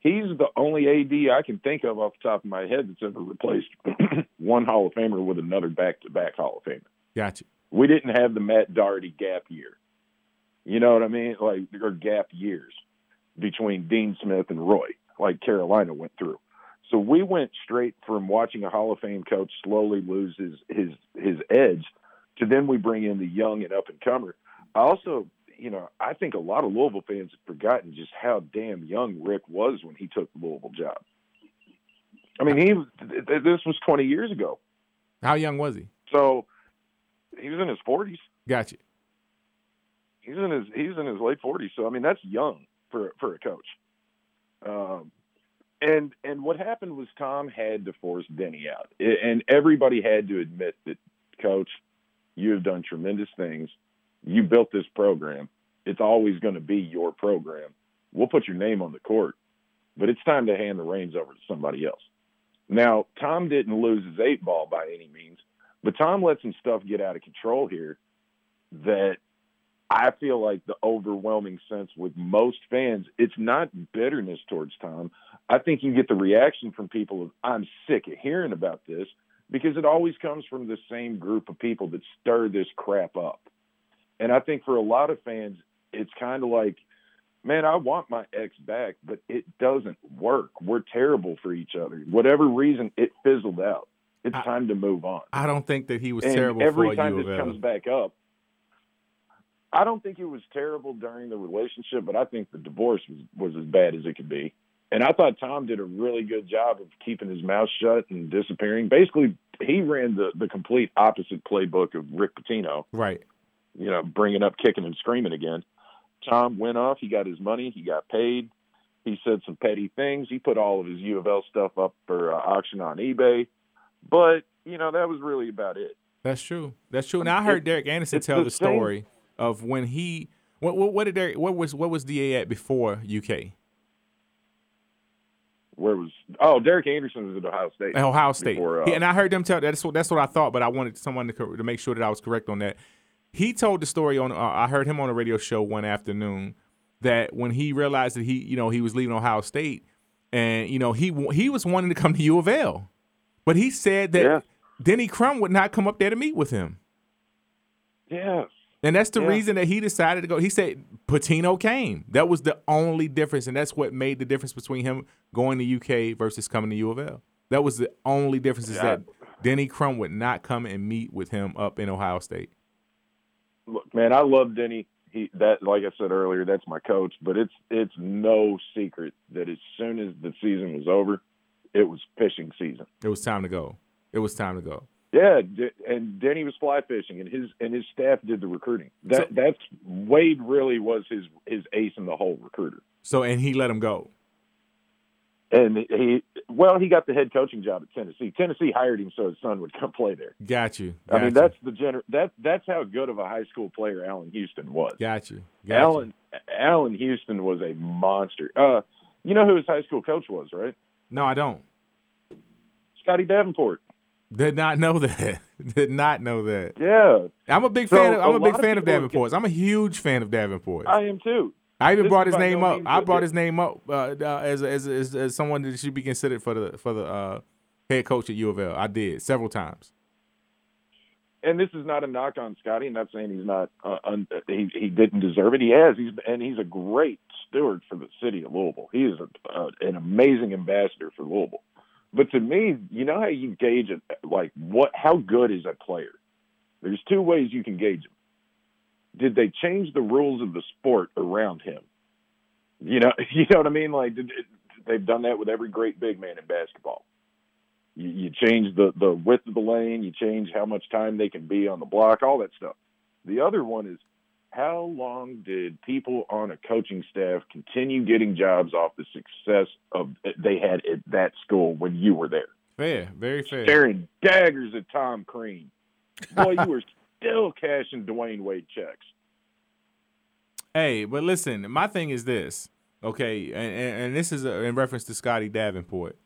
He's 0.00 0.24
the 0.38 0.46
only 0.56 0.88
AD 0.88 1.36
I 1.36 1.42
can 1.42 1.58
think 1.58 1.84
of 1.84 1.98
off 1.98 2.12
the 2.22 2.28
top 2.28 2.44
of 2.44 2.50
my 2.50 2.66
head 2.66 2.88
that's 2.88 3.02
ever 3.02 3.20
replaced 3.20 3.68
one 4.38 4.64
Hall 4.64 4.86
of 4.86 4.94
Famer 4.94 5.24
with 5.24 5.38
another 5.38 5.68
back 5.68 6.00
to 6.02 6.10
back 6.10 6.36
Hall 6.36 6.62
of 6.64 6.72
Famer. 6.72 6.82
Gotcha. 7.16 7.44
We 7.70 7.86
didn't 7.88 8.14
have 8.14 8.32
the 8.32 8.40
Matt 8.40 8.72
Doherty 8.72 9.10
gap 9.10 9.44
year. 9.48 9.76
You 10.64 10.80
know 10.80 10.92
what 10.92 11.02
I 11.02 11.08
mean? 11.08 11.36
Like 11.40 11.62
or 11.82 11.90
gap 11.90 12.28
years 12.30 12.72
between 13.38 13.88
Dean 13.88 14.16
Smith 14.22 14.46
and 14.50 14.66
Roy, 14.66 14.88
like 15.18 15.40
Carolina 15.40 15.92
went 15.92 16.12
through. 16.18 16.38
So 16.90 16.98
we 16.98 17.22
went 17.22 17.50
straight 17.64 17.94
from 18.06 18.28
watching 18.28 18.64
a 18.64 18.70
Hall 18.70 18.92
of 18.92 19.00
Fame 19.00 19.24
coach 19.24 19.50
slowly 19.64 20.00
lose 20.00 20.34
his 20.38 20.54
his 20.68 20.90
his 21.14 21.38
edge 21.50 21.84
to 22.38 22.46
then 22.46 22.66
we 22.66 22.76
bring 22.76 23.04
in 23.04 23.18
the 23.18 23.26
young 23.26 23.64
and 23.64 23.72
up 23.72 23.88
and 23.88 24.00
comer. 24.00 24.34
I 24.74 24.80
also, 24.80 25.26
you 25.58 25.70
know, 25.70 25.90
I 26.00 26.14
think 26.14 26.34
a 26.34 26.38
lot 26.38 26.64
of 26.64 26.72
Louisville 26.72 27.04
fans 27.06 27.32
have 27.32 27.40
forgotten 27.56 27.94
just 27.94 28.12
how 28.18 28.40
damn 28.52 28.84
young 28.84 29.22
Rick 29.22 29.42
was 29.48 29.80
when 29.82 29.94
he 29.96 30.06
took 30.06 30.32
the 30.32 30.46
Louisville 30.46 30.70
job. 30.70 30.98
I 32.40 32.44
mean, 32.44 32.56
he 32.56 32.72
was- 32.72 32.86
th- 33.00 33.26
th- 33.26 33.42
this 33.42 33.64
was 33.66 33.78
20 33.80 34.04
years 34.04 34.30
ago. 34.30 34.58
How 35.22 35.34
young 35.34 35.58
was 35.58 35.74
he? 35.74 35.88
So 36.12 36.46
he 37.38 37.50
was 37.50 37.60
in 37.60 37.68
his 37.68 37.78
40s. 37.80 38.18
Gotcha. 38.48 38.76
He's 40.20 40.36
in 40.36 40.50
his 40.50 40.66
he's 40.74 40.96
in 40.96 41.06
his 41.06 41.20
late 41.20 41.40
40s. 41.40 41.70
So 41.74 41.86
I 41.86 41.90
mean, 41.90 42.02
that's 42.02 42.22
young 42.24 42.66
for 42.90 43.12
for 43.18 43.34
a 43.34 43.38
coach. 43.38 43.66
Um, 44.64 45.10
and 45.80 46.12
and 46.22 46.42
what 46.42 46.58
happened 46.58 46.96
was 46.96 47.08
Tom 47.16 47.48
had 47.48 47.86
to 47.86 47.92
force 47.94 48.26
Denny 48.26 48.66
out, 48.68 48.92
and 49.00 49.42
everybody 49.48 50.00
had 50.02 50.28
to 50.28 50.38
admit 50.40 50.76
that, 50.84 50.98
Coach, 51.40 51.70
You 52.34 52.52
have 52.52 52.62
done 52.62 52.82
tremendous 52.82 53.28
things. 53.36 53.70
You 54.28 54.42
built 54.42 54.70
this 54.70 54.84
program. 54.94 55.48
It's 55.86 56.02
always 56.02 56.38
going 56.38 56.52
to 56.54 56.60
be 56.60 56.76
your 56.76 57.12
program. 57.12 57.70
We'll 58.12 58.26
put 58.26 58.46
your 58.46 58.58
name 58.58 58.82
on 58.82 58.92
the 58.92 59.00
court, 59.00 59.36
but 59.96 60.10
it's 60.10 60.22
time 60.24 60.46
to 60.46 60.56
hand 60.56 60.78
the 60.78 60.82
reins 60.82 61.16
over 61.16 61.32
to 61.32 61.38
somebody 61.48 61.86
else. 61.86 62.02
Now, 62.68 63.06
Tom 63.18 63.48
didn't 63.48 63.80
lose 63.80 64.04
his 64.04 64.20
eight 64.20 64.44
ball 64.44 64.68
by 64.70 64.84
any 64.94 65.08
means, 65.14 65.38
but 65.82 65.96
Tom 65.96 66.22
let 66.22 66.42
some 66.42 66.52
stuff 66.60 66.82
get 66.86 67.00
out 67.00 67.16
of 67.16 67.22
control 67.22 67.68
here 67.68 67.96
that 68.84 69.16
I 69.88 70.10
feel 70.10 70.38
like 70.38 70.60
the 70.66 70.76
overwhelming 70.82 71.58
sense 71.66 71.90
with 71.96 72.12
most 72.14 72.58
fans, 72.68 73.06
it's 73.16 73.32
not 73.38 73.70
bitterness 73.92 74.40
towards 74.50 74.72
Tom. 74.82 75.10
I 75.48 75.56
think 75.56 75.82
you 75.82 75.94
get 75.94 76.08
the 76.08 76.14
reaction 76.14 76.72
from 76.72 76.88
people 76.88 77.22
of, 77.22 77.30
I'm 77.42 77.66
sick 77.88 78.06
of 78.06 78.18
hearing 78.20 78.52
about 78.52 78.82
this 78.86 79.08
because 79.50 79.78
it 79.78 79.86
always 79.86 80.18
comes 80.20 80.44
from 80.50 80.68
the 80.68 80.76
same 80.90 81.18
group 81.18 81.48
of 81.48 81.58
people 81.58 81.88
that 81.88 82.02
stir 82.20 82.50
this 82.50 82.66
crap 82.76 83.16
up. 83.16 83.40
And 84.20 84.32
I 84.32 84.40
think 84.40 84.64
for 84.64 84.76
a 84.76 84.80
lot 84.80 85.10
of 85.10 85.22
fans, 85.22 85.58
it's 85.92 86.10
kind 86.18 86.42
of 86.42 86.50
like, 86.50 86.76
man, 87.44 87.64
I 87.64 87.76
want 87.76 88.10
my 88.10 88.24
ex 88.32 88.54
back, 88.58 88.96
but 89.04 89.20
it 89.28 89.44
doesn't 89.58 89.98
work. 90.18 90.50
We're 90.60 90.82
terrible 90.92 91.36
for 91.42 91.52
each 91.52 91.74
other. 91.74 91.96
Whatever 92.10 92.46
reason, 92.46 92.92
it 92.96 93.12
fizzled 93.22 93.60
out. 93.60 93.88
It's 94.24 94.34
time 94.34 94.68
to 94.68 94.74
move 94.74 95.04
on. 95.04 95.22
I 95.32 95.46
don't 95.46 95.66
think 95.66 95.86
that 95.86 96.00
he 96.00 96.12
was 96.12 96.24
And 96.24 96.34
terrible 96.34 96.62
every 96.62 96.90
for 96.90 96.96
time 96.96 97.16
this 97.16 97.38
comes 97.38 97.56
back 97.58 97.86
up, 97.86 98.12
I 99.72 99.84
don't 99.84 100.02
think 100.02 100.18
it 100.18 100.24
was 100.24 100.42
terrible 100.52 100.94
during 100.94 101.30
the 101.30 101.36
relationship, 101.36 102.04
but 102.04 102.16
I 102.16 102.24
think 102.24 102.50
the 102.50 102.58
divorce 102.58 103.02
was, 103.08 103.18
was 103.36 103.56
as 103.56 103.64
bad 103.64 103.94
as 103.94 104.04
it 104.06 104.16
could 104.16 104.28
be. 104.28 104.54
And 104.90 105.04
I 105.04 105.12
thought 105.12 105.38
Tom 105.38 105.66
did 105.66 105.80
a 105.80 105.84
really 105.84 106.22
good 106.22 106.48
job 106.48 106.80
of 106.80 106.86
keeping 107.04 107.28
his 107.28 107.42
mouth 107.42 107.68
shut 107.80 108.06
and 108.08 108.30
disappearing. 108.30 108.88
Basically, 108.88 109.36
he 109.60 109.82
ran 109.82 110.14
the, 110.16 110.32
the 110.34 110.48
complete 110.48 110.90
opposite 110.96 111.44
playbook 111.44 111.94
of 111.94 112.06
Rick 112.12 112.32
Pitino, 112.36 112.84
Right. 112.92 113.22
You 113.78 113.90
know, 113.90 114.02
bringing 114.02 114.42
up 114.42 114.56
kicking 114.58 114.84
and 114.84 114.96
screaming 114.98 115.32
again. 115.32 115.64
Tom 116.28 116.58
went 116.58 116.76
off. 116.76 116.98
He 117.00 117.08
got 117.08 117.26
his 117.26 117.38
money. 117.40 117.70
He 117.74 117.82
got 117.82 118.08
paid. 118.08 118.50
He 119.04 119.18
said 119.24 119.40
some 119.46 119.56
petty 119.56 119.90
things. 119.96 120.26
He 120.28 120.38
put 120.38 120.58
all 120.58 120.80
of 120.80 120.86
his 120.86 120.98
U 120.98 121.18
of 121.18 121.26
L 121.26 121.44
stuff 121.48 121.78
up 121.78 121.94
for 122.06 122.32
uh, 122.34 122.36
auction 122.36 122.80
on 122.80 122.98
eBay. 122.98 123.46
But, 124.10 124.40
you 124.64 124.76
know, 124.78 124.90
that 124.90 125.08
was 125.08 125.20
really 125.20 125.48
about 125.48 125.76
it. 125.76 125.96
That's 126.22 126.42
true. 126.42 126.74
That's 126.90 127.06
true. 127.06 127.22
Now 127.24 127.38
I 127.38 127.42
heard 127.42 127.64
Derek 127.64 127.86
Anderson 127.86 128.20
tell 128.20 128.38
the 128.38 128.44
the 128.44 128.50
story 128.50 129.06
of 129.38 129.62
when 129.62 129.86
he 129.86 130.28
what 130.58 130.76
what, 130.76 130.92
what 130.92 131.04
did 131.04 131.14
Derek 131.14 131.38
what 131.38 131.54
was 131.56 131.74
what 131.74 131.90
was 131.90 132.04
Da 132.04 132.34
at 132.34 132.48
before 132.48 132.94
UK? 133.04 133.52
Where 135.76 135.94
was, 135.94 136.10
oh, 136.40 136.58
Derek 136.58 136.88
Anderson 136.88 137.28
was 137.32 137.36
at 137.36 137.48
Ohio 137.48 137.70
State. 137.76 137.96
Ohio 137.96 138.32
State. 138.32 138.56
Before, 138.56 138.82
uh, 138.82 138.86
He- 138.86 138.94
and 138.94 139.04
I 139.04 139.14
heard 139.14 139.30
them 139.30 139.44
tell 139.44 139.60
that's 139.60 139.84
what 139.84 139.94
that's 139.94 140.10
what 140.10 140.18
I 140.18 140.26
thought, 140.26 140.52
but 140.52 140.60
I 140.60 140.68
wanted 140.68 140.98
someone 140.98 141.28
to 141.28 141.56
to 141.56 141.62
make 141.62 141.78
sure 141.78 141.94
that 141.94 142.02
I 142.02 142.08
was 142.08 142.20
correct 142.20 142.48
on 142.48 142.58
that. 142.58 142.76
He 143.32 143.52
told 143.52 143.80
the 143.82 143.86
story 143.86 144.18
on. 144.18 144.32
Uh, 144.32 144.36
I 144.36 144.68
heard 144.68 144.86
him 144.86 144.98
on 145.00 145.08
a 145.08 145.14
radio 145.14 145.36
show 145.36 145.62
one 145.62 145.84
afternoon 145.84 146.54
that 147.02 147.34
when 147.34 147.50
he 147.52 147.72
realized 147.72 148.16
that 148.16 148.24
he 148.24 148.42
you 148.44 148.56
know 148.56 148.70
he 148.70 148.80
was 148.80 148.94
leaving 148.96 149.14
Ohio 149.14 149.40
State, 149.42 149.84
and 150.32 150.68
you 150.68 150.78
know 150.78 150.92
he 150.92 151.12
he 151.32 151.48
was 151.48 151.64
wanting 151.66 151.88
to 151.90 151.94
come 151.94 152.14
to 152.14 152.22
U 152.22 152.38
of 152.38 152.48
L, 152.48 152.90
but 153.44 153.56
he 153.56 153.70
said 153.70 154.12
that 154.12 154.22
Yeah. 154.24 154.40
Denny 154.82 155.06
Crum 155.08 155.40
would 155.40 155.50
not 155.50 155.72
come 155.72 155.86
up 155.88 155.98
there 155.98 156.10
to 156.10 156.16
meet 156.16 156.34
with 156.36 156.50
him. 156.50 156.78
Yeah. 158.08 158.44
And 158.82 158.94
that's 158.94 159.10
the 159.10 159.20
Yeah. 159.20 159.26
reason 159.26 159.56
that 159.56 159.66
he 159.66 159.80
decided 159.80 160.20
to 160.22 160.26
go. 160.28 160.38
He 160.38 160.48
said 160.48 160.84
Pitino 161.08 161.58
came. 161.58 162.04
That 162.08 162.28
was 162.28 162.42
the 162.42 162.58
only 162.68 163.08
difference, 163.08 163.46
and 163.46 163.56
that's 163.56 163.76
what 163.76 163.92
made 163.92 164.18
the 164.20 164.24
difference 164.24 164.52
between 164.52 164.84
him 164.84 165.04
going 165.34 165.58
to 165.58 165.64
UK 165.64 166.14
versus 166.16 166.46
coming 166.48 166.70
to 166.70 166.76
U 166.76 166.90
of 166.90 166.98
L. 166.98 167.22
That 167.50 167.64
was 167.64 167.78
the 167.78 167.90
only 168.06 168.38
difference 168.38 168.68
is 168.68 168.76
Yeah. 168.76 168.82
that 168.82 169.00
Denny 169.42 169.66
Crum 169.66 169.98
would 169.98 170.12
not 170.12 170.42
come 170.42 170.64
and 170.64 170.88
meet 170.88 171.12
with 171.12 171.30
him 171.30 171.54
up 171.56 171.78
in 171.80 171.88
Ohio 171.88 172.18
State. 172.20 172.50
Look, 173.68 173.94
man, 173.94 174.12
I 174.12 174.20
love 174.20 174.56
Denny. 174.56 174.86
He 175.10 175.30
that 175.34 175.62
like 175.62 175.84
I 175.84 175.90
said 175.96 176.10
earlier, 176.10 176.44
that's 176.44 176.66
my 176.66 176.80
coach. 176.80 177.14
But 177.22 177.36
it's 177.36 177.52
it's 177.70 177.94
no 177.96 178.58
secret 178.76 179.14
that 179.32 179.48
as 179.48 179.58
soon 179.76 179.98
as 179.98 180.14
the 180.20 180.32
season 180.40 180.74
was 180.74 180.86
over, 180.86 181.22
it 181.72 181.84
was 181.84 182.00
fishing 182.18 182.52
season. 182.58 182.86
It 183.02 183.08
was 183.08 183.22
time 183.22 183.42
to 183.42 183.48
go. 183.48 183.76
It 184.12 184.18
was 184.18 184.34
time 184.34 184.56
to 184.56 184.62
go. 184.62 184.84
Yeah, 185.12 185.40
and 185.88 186.20
Denny 186.20 186.44
was 186.44 186.54
fly 186.60 186.82
fishing, 186.82 187.20
and 187.20 187.28
his 187.28 187.48
and 187.60 187.72
his 187.72 187.84
staff 187.92 188.18
did 188.26 188.42
the 188.42 188.46
recruiting. 188.46 188.90
That 189.04 189.34
that's 189.34 189.58
Wade 189.84 190.42
really 190.42 190.78
was 190.78 191.04
his 191.08 191.24
his 191.46 191.64
ace 191.72 191.92
in 191.96 192.04
the 192.04 192.16
hole 192.16 192.38
recruiter. 192.42 192.82
So 193.02 193.22
and 193.22 193.40
he 193.40 193.54
let 193.54 193.70
him 193.70 193.80
go. 193.80 194.10
And 195.50 195.78
he 195.78 196.22
well, 196.50 196.78
he 196.78 196.88
got 196.88 197.06
the 197.06 197.14
head 197.14 197.32
coaching 197.32 197.62
job 197.62 197.82
at 197.82 197.94
Tennessee. 197.94 198.32
Tennessee 198.36 198.70
hired 198.70 199.00
him 199.00 199.10
so 199.16 199.28
his 199.30 199.36
son 199.40 199.62
would 199.62 199.72
come 199.72 199.92
play 199.92 200.14
there. 200.14 200.34
Got 200.44 200.78
you. 200.78 200.94
I 201.10 201.20
mean, 201.22 201.32
Got 201.32 201.40
that's 201.40 201.54
the 201.62 201.70
gener- 201.70 202.02
that 202.10 202.32
that's 202.38 202.64
how 202.66 202.84
good 202.84 203.08
of 203.08 203.18
a 203.18 203.26
high 203.26 203.44
school 203.44 203.70
player 203.70 204.04
Allan 204.04 204.30
Houston 204.30 204.70
was. 204.72 204.94
Got 205.00 205.30
you. 205.30 205.42
Got 205.66 205.80
Allan 205.80 206.14
Allan 206.58 206.94
Houston 206.94 207.44
was 207.44 207.62
a 207.62 207.72
monster. 207.74 208.50
Uh, 208.54 208.82
you 209.24 209.32
know 209.32 209.46
who 209.46 209.56
his 209.56 209.64
high 209.66 209.82
school 209.84 210.02
coach 210.02 210.26
was, 210.28 210.48
right? 210.52 210.74
No, 211.10 211.24
I 211.24 211.32
don't. 211.32 211.62
Scotty 213.02 213.24
Davenport. 213.24 213.80
Did 214.30 214.54
not 214.56 214.78
know 214.78 214.98
that. 214.98 215.40
Did 215.74 215.90
not 215.90 216.20
know 216.20 216.42
that. 216.44 216.74
Yeah, 216.78 217.28
I'm 217.54 217.64
a 217.64 217.70
big 217.70 217.88
So, 217.88 217.96
fan. 217.96 218.12
Of, 218.14 218.20
I'm 218.20 218.30
a 218.32 218.36
a 218.36 218.40
big 218.52 218.60
fan 218.60 218.76
of 218.76 218.82
are 218.84 218.86
Davenport's. 218.86 219.32
I'm 219.32 219.46
a 219.46 219.48
huge 219.48 219.98
fan 220.00 220.22
of 220.22 220.30
Davenport. 220.30 220.86
I 220.86 221.06
am 221.08 221.18
too. 221.18 221.54
I 221.80 221.92
even 221.92 222.04
This 222.04 222.10
brought 222.10 222.26
his 222.26 222.36
name 222.36 222.64
up. 222.64 222.80
I 222.86 223.00
brought 223.00 223.22
his 223.22 223.32
name 223.32 223.60
up 223.60 223.82
uh, 223.88 224.14
uh, 224.20 224.40
as, 224.42 224.62
as 224.62 224.86
as 224.86 225.14
as 225.14 225.36
someone 225.36 225.62
that 225.62 225.78
should 225.78 225.94
be 225.94 226.02
considered 226.02 226.42
for 226.42 226.54
the 226.54 226.78
for 226.78 226.92
the 226.92 227.04
uh, 227.04 227.40
head 227.88 228.04
coach 228.04 228.28
at 228.28 228.36
U 228.36 228.50
of 228.50 228.58
L. 228.58 228.74
I 228.74 228.86
did 228.88 229.22
several 229.22 229.48
times. 229.48 229.92
And 231.40 231.58
this 231.58 231.68
is 231.72 231.86
not 231.86 232.02
a 232.02 232.08
knock 232.08 232.36
on 232.36 232.56
Scotty. 232.58 232.88
I'm 232.88 232.94
not 232.94 233.08
saying 233.14 233.30
he's 233.30 233.46
not 233.46 233.70
uh, 233.84 233.98
un- 234.02 234.26
he 234.48 234.68
he 234.74 234.88
didn't 234.88 235.20
deserve 235.20 235.54
it. 235.54 235.60
He 235.60 235.70
has. 235.70 235.96
He's 235.96 236.12
and 236.26 236.42
he's 236.42 236.58
a 236.58 236.64
great 236.64 237.20
steward 237.48 237.82
for 237.88 237.94
the 237.94 238.08
city 238.20 238.42
of 238.42 238.52
Louisville. 238.52 238.88
He 238.92 239.04
is 239.04 239.18
a, 239.20 239.56
uh, 239.56 239.70
an 239.80 239.94
amazing 239.94 240.52
ambassador 240.52 241.12
for 241.16 241.22
Louisville. 241.22 241.62
But 242.12 242.30
to 242.32 242.40
me, 242.40 242.76
you 242.90 243.04
know 243.04 243.20
how 243.20 243.28
you 243.28 243.54
gauge 243.54 243.90
it, 243.90 244.02
like 244.24 244.50
what 244.56 244.90
how 244.94 245.16
good 245.16 245.52
is 245.52 245.64
a 245.64 245.74
player? 245.74 246.10
There's 246.82 247.02
two 247.08 247.22
ways 247.22 247.52
you 247.52 247.62
can 247.62 247.76
gauge 247.76 248.04
him. 248.04 248.12
Did 249.18 249.34
they 249.34 249.52
change 249.62 249.92
the 249.92 250.00
rules 250.00 250.42
of 250.42 250.52
the 250.52 250.62
sport 250.78 251.10
around 251.16 251.62
him? 251.62 251.80
You 252.80 253.00
know, 253.00 253.12
you 253.32 253.46
know 253.50 253.58
what 253.58 253.66
I 253.66 253.70
mean. 253.70 253.92
Like 253.92 254.14
did, 254.14 254.30
they've 254.86 255.04
done 255.04 255.22
that 255.22 255.38
with 255.38 255.48
every 255.48 255.68
great 255.68 256.00
big 256.00 256.20
man 256.20 256.38
in 256.38 256.44
basketball. 256.46 257.04
You, 257.96 258.08
you 258.08 258.30
change 258.30 258.76
the 258.76 258.92
the 258.96 259.12
width 259.12 259.46
of 259.46 259.54
the 259.54 259.60
lane, 259.60 260.02
you 260.02 260.12
change 260.12 260.50
how 260.54 260.66
much 260.66 260.88
time 260.90 261.18
they 261.18 261.28
can 261.28 261.46
be 261.46 261.68
on 261.68 261.80
the 261.80 261.86
block, 261.86 262.22
all 262.22 262.38
that 262.38 262.50
stuff. 262.56 262.76
The 263.24 263.40
other 263.40 263.62
one 263.62 263.86
is 263.86 263.98
how 264.50 264.92
long 264.96 265.42
did 265.44 265.80
people 265.82 266.24
on 266.30 266.50
a 266.50 266.56
coaching 266.56 267.04
staff 267.10 267.42
continue 267.52 268.04
getting 268.04 268.36
jobs 268.36 268.72
off 268.72 268.92
the 268.96 269.04
success 269.12 269.66
of 269.92 270.14
they 270.38 270.58
had 270.58 270.82
at 270.86 271.00
that 271.08 271.32
school 271.44 271.74
when 271.74 271.96
you 271.96 272.14
were 272.14 272.28
there? 272.28 272.48
Fair, 272.76 273.10
very 273.18 273.42
fair. 273.42 273.64
Staring 273.64 274.08
daggers 274.22 274.74
at 274.74 274.90
Tom 274.90 275.24
Crean. 275.24 275.70
Boy, 276.34 276.52
you 276.52 276.68
were 276.68 276.82
still 277.18 277.52
cashing 277.52 278.04
Dwyane 278.04 278.40
Wade 278.40 278.66
checks. 278.74 279.04
Hey, 280.74 281.04
but 281.04 281.22
listen, 281.24 281.70
my 281.70 281.86
thing 281.86 282.10
is 282.10 282.24
this, 282.24 282.68
okay, 283.02 283.46
and, 283.52 283.56
and, 283.56 284.02
and 284.02 284.16
this 284.16 284.32
is 284.32 284.44
a, 284.44 284.62
in 284.64 284.74
reference 284.74 285.04
to 285.04 285.14
Scotty 285.14 285.48
Davenport. 285.48 286.16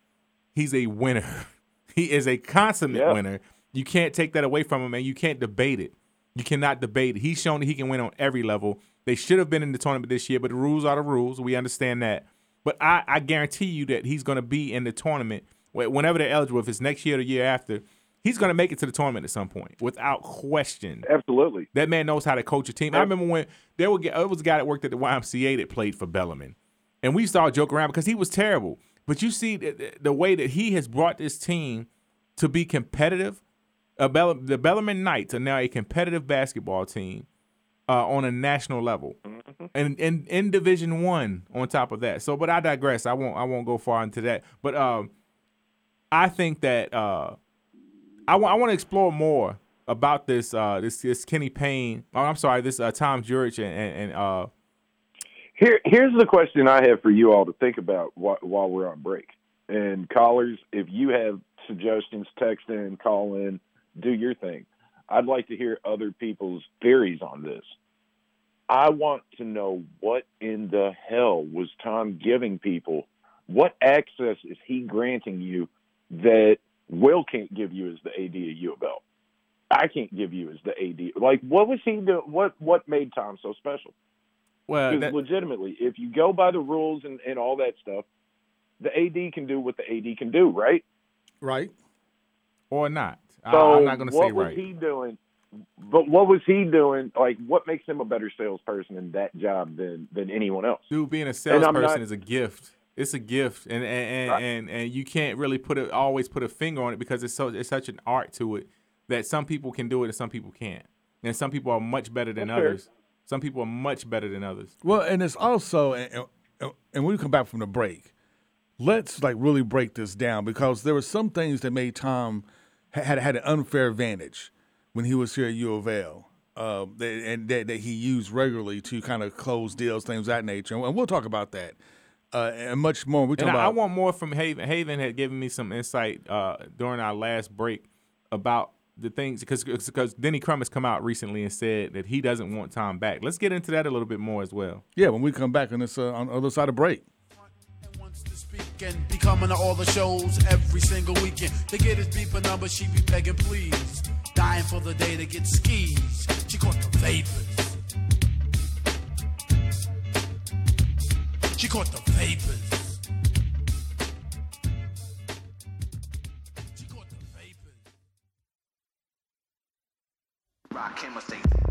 He's 0.54 0.74
a 0.74 0.86
winner. 0.86 1.46
He 1.94 2.10
is 2.10 2.26
a 2.26 2.38
consummate 2.38 3.02
Yeah. 3.02 3.12
winner. 3.12 3.40
You 3.74 3.84
can't 3.84 4.14
take 4.14 4.32
that 4.32 4.44
away 4.44 4.62
from 4.62 4.80
him, 4.80 4.94
and 4.94 5.04
you 5.04 5.12
can't 5.12 5.38
debate 5.38 5.78
it. 5.78 5.92
You 6.34 6.42
cannot 6.42 6.80
debate 6.80 7.16
it. 7.16 7.20
He's 7.20 7.38
shown 7.38 7.60
that 7.60 7.66
he 7.66 7.74
can 7.74 7.90
win 7.90 8.00
on 8.00 8.12
every 8.18 8.42
level. 8.42 8.80
They 9.04 9.14
should 9.14 9.38
have 9.38 9.50
been 9.50 9.62
in 9.62 9.72
the 9.72 9.78
tournament 9.78 10.08
this 10.08 10.30
year, 10.30 10.40
but 10.40 10.52
the 10.52 10.56
rules 10.56 10.86
are 10.86 10.96
the 10.96 11.02
rules. 11.02 11.38
We 11.38 11.54
understand 11.54 12.00
that. 12.02 12.24
But 12.64 12.78
I, 12.80 13.02
I 13.06 13.20
guarantee 13.20 13.66
you 13.66 13.84
that 13.86 14.06
he's 14.06 14.22
going 14.22 14.36
to 14.36 14.42
be 14.42 14.72
in 14.72 14.84
the 14.84 14.92
tournament 14.92 15.44
whenever 15.72 16.16
they're 16.16 16.30
eligible. 16.30 16.60
If 16.60 16.68
it's 16.70 16.80
next 16.80 17.04
year 17.04 17.16
or 17.16 17.18
the 17.18 17.24
year 17.24 17.44
after, 17.44 17.80
he's 18.24 18.38
going 18.38 18.50
to 18.50 18.54
make 18.54 18.72
it 18.72 18.78
to 18.78 18.86
the 18.86 18.92
tournament 18.92 19.24
at 19.24 19.30
some 19.30 19.48
point 19.48 19.74
without 19.80 20.22
question. 20.22 21.04
Absolutely. 21.08 21.68
That 21.74 21.88
man 21.88 22.06
knows 22.06 22.24
how 22.24 22.34
to 22.34 22.42
coach 22.42 22.68
a 22.68 22.72
team. 22.72 22.94
I 22.94 23.00
remember 23.00 23.26
when 23.26 23.46
there 23.76 23.90
was 23.90 24.00
a 24.40 24.44
guy 24.44 24.56
that 24.58 24.66
worked 24.66 24.84
at 24.84 24.90
the 24.90 24.98
YMCA 24.98 25.56
that 25.58 25.68
played 25.68 25.94
for 25.96 26.06
Bellarmine, 26.06 26.56
and 27.02 27.14
we 27.14 27.26
started 27.26 27.54
joking 27.54 27.76
around 27.76 27.88
because 27.88 28.06
he 28.06 28.14
was 28.14 28.28
terrible. 28.28 28.78
But 29.06 29.22
you 29.22 29.30
see 29.30 29.56
the, 29.56 29.92
the- 30.00 30.12
way 30.12 30.34
that 30.36 30.50
he 30.50 30.72
has 30.72 30.86
brought 30.88 31.18
this 31.18 31.38
team 31.38 31.88
to 32.36 32.48
be 32.48 32.64
competitive. 32.64 33.42
Uh, 33.98 34.08
Bell, 34.08 34.34
the 34.34 34.56
Bellarmine 34.56 35.02
Knights 35.02 35.34
are 35.34 35.40
now 35.40 35.58
a 35.58 35.68
competitive 35.68 36.26
basketball 36.26 36.86
team 36.86 37.26
uh, 37.88 38.06
on 38.06 38.24
a 38.24 38.30
national 38.32 38.80
level, 38.82 39.16
and 39.74 39.98
in 39.98 40.24
in 40.26 40.50
Division 40.50 41.02
One. 41.02 41.42
On 41.52 41.66
top 41.68 41.90
of 41.92 42.00
that, 42.00 42.22
so 42.22 42.36
but 42.36 42.48
I 42.48 42.60
digress. 42.60 43.04
I 43.06 43.12
won't 43.12 43.36
I 43.36 43.42
won't 43.44 43.66
go 43.66 43.76
far 43.76 44.02
into 44.04 44.20
that. 44.22 44.44
But 44.62 44.74
um, 44.76 45.10
I 46.10 46.28
think 46.28 46.60
that 46.60 46.94
uh, 46.94 47.34
I 48.28 48.36
want 48.36 48.52
I 48.52 48.56
want 48.56 48.70
to 48.70 48.74
explore 48.74 49.12
more 49.12 49.58
about 49.88 50.26
this 50.26 50.54
uh 50.54 50.80
this 50.80 50.98
this 50.98 51.24
Kenny 51.24 51.50
Payne. 51.50 52.04
Oh, 52.14 52.20
I'm 52.20 52.36
sorry, 52.36 52.60
this 52.60 52.80
uh, 52.80 52.92
Tom 52.92 53.22
Jurich 53.22 53.58
and 53.58 53.66
and, 53.66 53.96
and 53.96 54.12
uh 54.12 54.46
Here, 55.54 55.80
here's 55.84 56.16
the 56.16 56.26
question 56.26 56.68
I 56.68 56.86
have 56.88 57.02
for 57.02 57.10
you 57.10 57.32
all 57.32 57.44
to 57.46 57.52
think 57.54 57.78
about 57.78 58.12
wh- 58.14 58.42
while 58.42 58.68
we're 58.70 58.88
on 58.88 59.00
break. 59.00 59.28
And 59.68 60.08
callers, 60.08 60.58
if 60.72 60.86
you 60.90 61.10
have 61.10 61.40
suggestions, 61.66 62.26
text 62.38 62.68
in, 62.68 62.96
call 62.96 63.36
in, 63.36 63.60
do 63.98 64.10
your 64.10 64.34
thing. 64.34 64.66
I'd 65.08 65.26
like 65.26 65.48
to 65.48 65.56
hear 65.56 65.78
other 65.84 66.10
people's 66.12 66.62
theories 66.80 67.20
on 67.22 67.42
this. 67.42 67.64
I 68.68 68.90
want 68.90 69.22
to 69.36 69.44
know 69.44 69.84
what 70.00 70.24
in 70.40 70.68
the 70.68 70.92
hell 71.08 71.44
was 71.44 71.68
Tom 71.82 72.18
giving 72.22 72.58
people? 72.58 73.06
What 73.46 73.76
access 73.82 74.36
is 74.44 74.56
he 74.64 74.80
granting 74.80 75.40
you 75.40 75.68
that 76.10 76.58
Will 76.90 77.24
can't 77.24 77.52
give 77.52 77.72
you 77.72 77.92
as 77.92 77.98
the 78.04 78.10
AD 78.10 78.34
of 78.34 78.34
U 78.56 78.72
of 78.74 78.82
L? 78.82 79.02
I 79.70 79.88
can't 79.88 80.14
give 80.14 80.32
you 80.34 80.50
as 80.50 80.58
the 80.64 80.72
AD. 80.72 81.12
Like, 81.22 81.40
what 81.40 81.66
was 81.68 81.78
he 81.84 81.96
do? 81.96 82.22
What 82.26 82.54
what 82.60 82.86
made 82.86 83.12
Tom 83.14 83.38
so 83.42 83.54
special? 83.54 83.94
Well, 84.66 84.98
that- 85.00 85.14
legitimately, 85.14 85.76
if 85.80 85.98
you 85.98 86.10
go 86.10 86.32
by 86.32 86.50
the 86.50 86.58
rules 86.60 87.04
and, 87.04 87.20
and 87.26 87.38
all 87.38 87.56
that 87.56 87.74
stuff, 87.80 88.04
the 88.80 88.90
AD 88.96 89.32
can 89.32 89.46
do 89.46 89.58
what 89.58 89.76
the 89.76 89.82
AD 89.90 90.16
can 90.18 90.30
do, 90.30 90.50
right? 90.50 90.84
Right. 91.40 91.70
Or 92.70 92.88
not. 92.88 93.18
I- 93.44 93.52
So 93.52 93.74
I'm 93.78 93.84
not 93.84 93.96
going 93.96 94.08
to 94.08 94.14
say 94.14 94.20
right. 94.20 94.32
what 94.34 94.44
say 94.44 94.50
was 94.50 94.56
right. 94.56 94.66
he 94.66 94.72
doing? 94.72 95.18
But 95.78 96.08
what 96.08 96.28
was 96.28 96.40
he 96.46 96.64
doing? 96.64 97.12
Like, 97.18 97.36
what 97.46 97.66
makes 97.66 97.84
him 97.86 98.00
a 98.00 98.04
better 98.06 98.30
salesperson 98.38 98.96
in 98.96 99.12
that 99.12 99.36
job 99.36 99.76
than 99.76 100.08
than 100.12 100.30
anyone 100.30 100.64
else? 100.64 100.80
Dude, 100.90 101.10
being 101.10 101.28
a 101.28 101.34
salesperson 101.34 101.82
not- 101.82 102.00
is 102.00 102.10
a 102.10 102.16
gift. 102.16 102.70
It's 102.96 103.14
a 103.14 103.18
gift, 103.18 103.66
and 103.66 103.82
and 103.82 103.84
and, 103.84 104.30
Right. 104.30 104.42
and, 104.42 104.70
and 104.70 104.90
you 104.92 105.04
can't 105.04 105.38
really 105.38 105.58
put 105.58 105.78
it 105.78 105.90
always 105.90 106.28
put 106.28 106.42
a 106.42 106.48
finger 106.48 106.82
on 106.82 106.92
it 106.92 106.98
because 106.98 107.22
it's 107.22 107.34
so 107.34 107.48
it's 107.48 107.68
such 107.68 107.88
an 107.88 108.00
art 108.06 108.32
to 108.34 108.56
it 108.56 108.68
that 109.08 109.26
some 109.26 109.44
people 109.46 109.72
can 109.72 109.88
do 109.88 110.02
it 110.04 110.08
and 110.08 110.14
some 110.14 110.28
people 110.30 110.50
can't, 110.50 110.84
and 111.22 111.34
some 111.34 111.50
people 111.50 111.72
are 111.72 111.80
much 111.80 112.12
better 112.12 112.32
than 112.32 112.48
That's 112.48 112.58
fair. 112.58 112.68
others. 112.68 112.88
Some 113.24 113.40
people 113.40 113.62
are 113.62 113.66
much 113.66 114.08
better 114.10 114.28
than 114.28 114.42
others. 114.44 114.76
Well, 114.82 115.00
and 115.00 115.22
it's 115.22 115.36
also, 115.36 115.94
and, 115.94 116.24
and, 116.60 116.72
and 116.92 117.04
when 117.04 117.14
we 117.14 117.18
come 117.18 117.30
back 117.30 117.46
from 117.46 117.60
the 117.60 117.66
break, 117.66 118.12
let's 118.78 119.22
like 119.22 119.36
really 119.38 119.62
break 119.62 119.94
this 119.94 120.14
down 120.14 120.44
because 120.44 120.82
there 120.82 120.92
were 120.94 121.02
some 121.02 121.30
things 121.30 121.60
that 121.60 121.70
made 121.70 121.94
Tom 121.94 122.44
had 122.90 123.18
had 123.18 123.36
an 123.36 123.42
unfair 123.44 123.88
advantage 123.88 124.52
when 124.92 125.04
he 125.06 125.14
was 125.14 125.34
here 125.34 125.46
at 125.46 125.54
U 125.54 125.74
of 125.74 125.88
L, 125.88 126.28
uh, 126.56 126.84
that, 126.98 127.22
and 127.24 127.48
that, 127.48 127.68
that 127.68 127.80
he 127.80 127.92
used 127.92 128.30
regularly 128.30 128.80
to 128.82 129.00
kind 129.00 129.22
of 129.22 129.36
close 129.36 129.74
deals, 129.74 130.04
things 130.04 130.20
of 130.20 130.26
that 130.26 130.44
nature. 130.44 130.74
And 130.76 130.94
we'll 130.94 131.06
talk 131.06 131.24
about 131.24 131.52
that 131.52 131.72
uh, 132.32 132.52
and 132.54 132.80
much 132.80 133.06
more. 133.06 133.26
We 133.26 133.36
talk 133.36 133.48
And 133.48 133.56
I, 133.56 133.66
I 133.66 133.68
want 133.68 133.92
more 133.92 134.12
from 134.12 134.32
Haven. 134.32 134.66
Haven 134.66 134.98
had 135.00 135.16
given 135.16 135.38
me 135.38 135.48
some 135.48 135.72
insight 135.72 136.28
uh, 136.28 136.56
during 136.76 137.00
our 137.00 137.14
last 137.14 137.54
break 137.54 137.84
about 138.30 138.72
the 138.96 139.10
things 139.10 139.40
because 139.40 139.64
because 139.64 140.14
Denny 140.14 140.40
Crum 140.40 140.60
has 140.60 140.68
come 140.68 140.84
out 140.84 141.02
recently 141.02 141.42
and 141.42 141.52
said 141.52 141.94
that 141.94 142.06
he 142.06 142.20
doesn't 142.20 142.54
want 142.54 142.72
Tom 142.72 142.98
back. 142.98 143.20
Let's 143.22 143.38
get 143.38 143.52
into 143.52 143.70
that 143.72 143.86
a 143.86 143.90
little 143.90 144.06
bit 144.06 144.20
more 144.20 144.42
as 144.42 144.52
well. 144.52 144.84
yeah. 144.96 145.08
When 145.08 145.22
we 145.22 145.32
come 145.32 145.52
back 145.52 145.72
on 145.72 145.80
this 145.80 145.98
uh, 145.98 146.12
on 146.12 146.26
the 146.28 146.32
other 146.32 146.50
side 146.50 146.68
of 146.68 146.76
break. 146.76 147.02
and 148.82 149.08
be 149.08 149.16
coming 149.16 149.48
to 149.48 149.54
all 149.54 149.74
the 149.76 149.86
shows 149.86 150.38
every 150.50 150.80
single 150.80 151.14
weekend. 151.22 151.52
To 151.68 151.78
get 151.78 151.98
his 151.98 152.08
beeper 152.08 152.42
number, 152.42 152.68
she 152.68 152.86
be 152.88 153.00
begging 153.02 153.34
please. 153.34 154.02
Dying 154.34 154.64
for 154.64 154.80
the 154.80 154.94
day 154.94 155.16
to 155.16 155.26
get 155.26 155.46
skis. 155.46 156.41
She 161.62 161.68
caught 161.68 161.86
the 161.92 162.10
vapors. 162.10 162.98
Rock 170.72 170.98
him. 170.98 171.61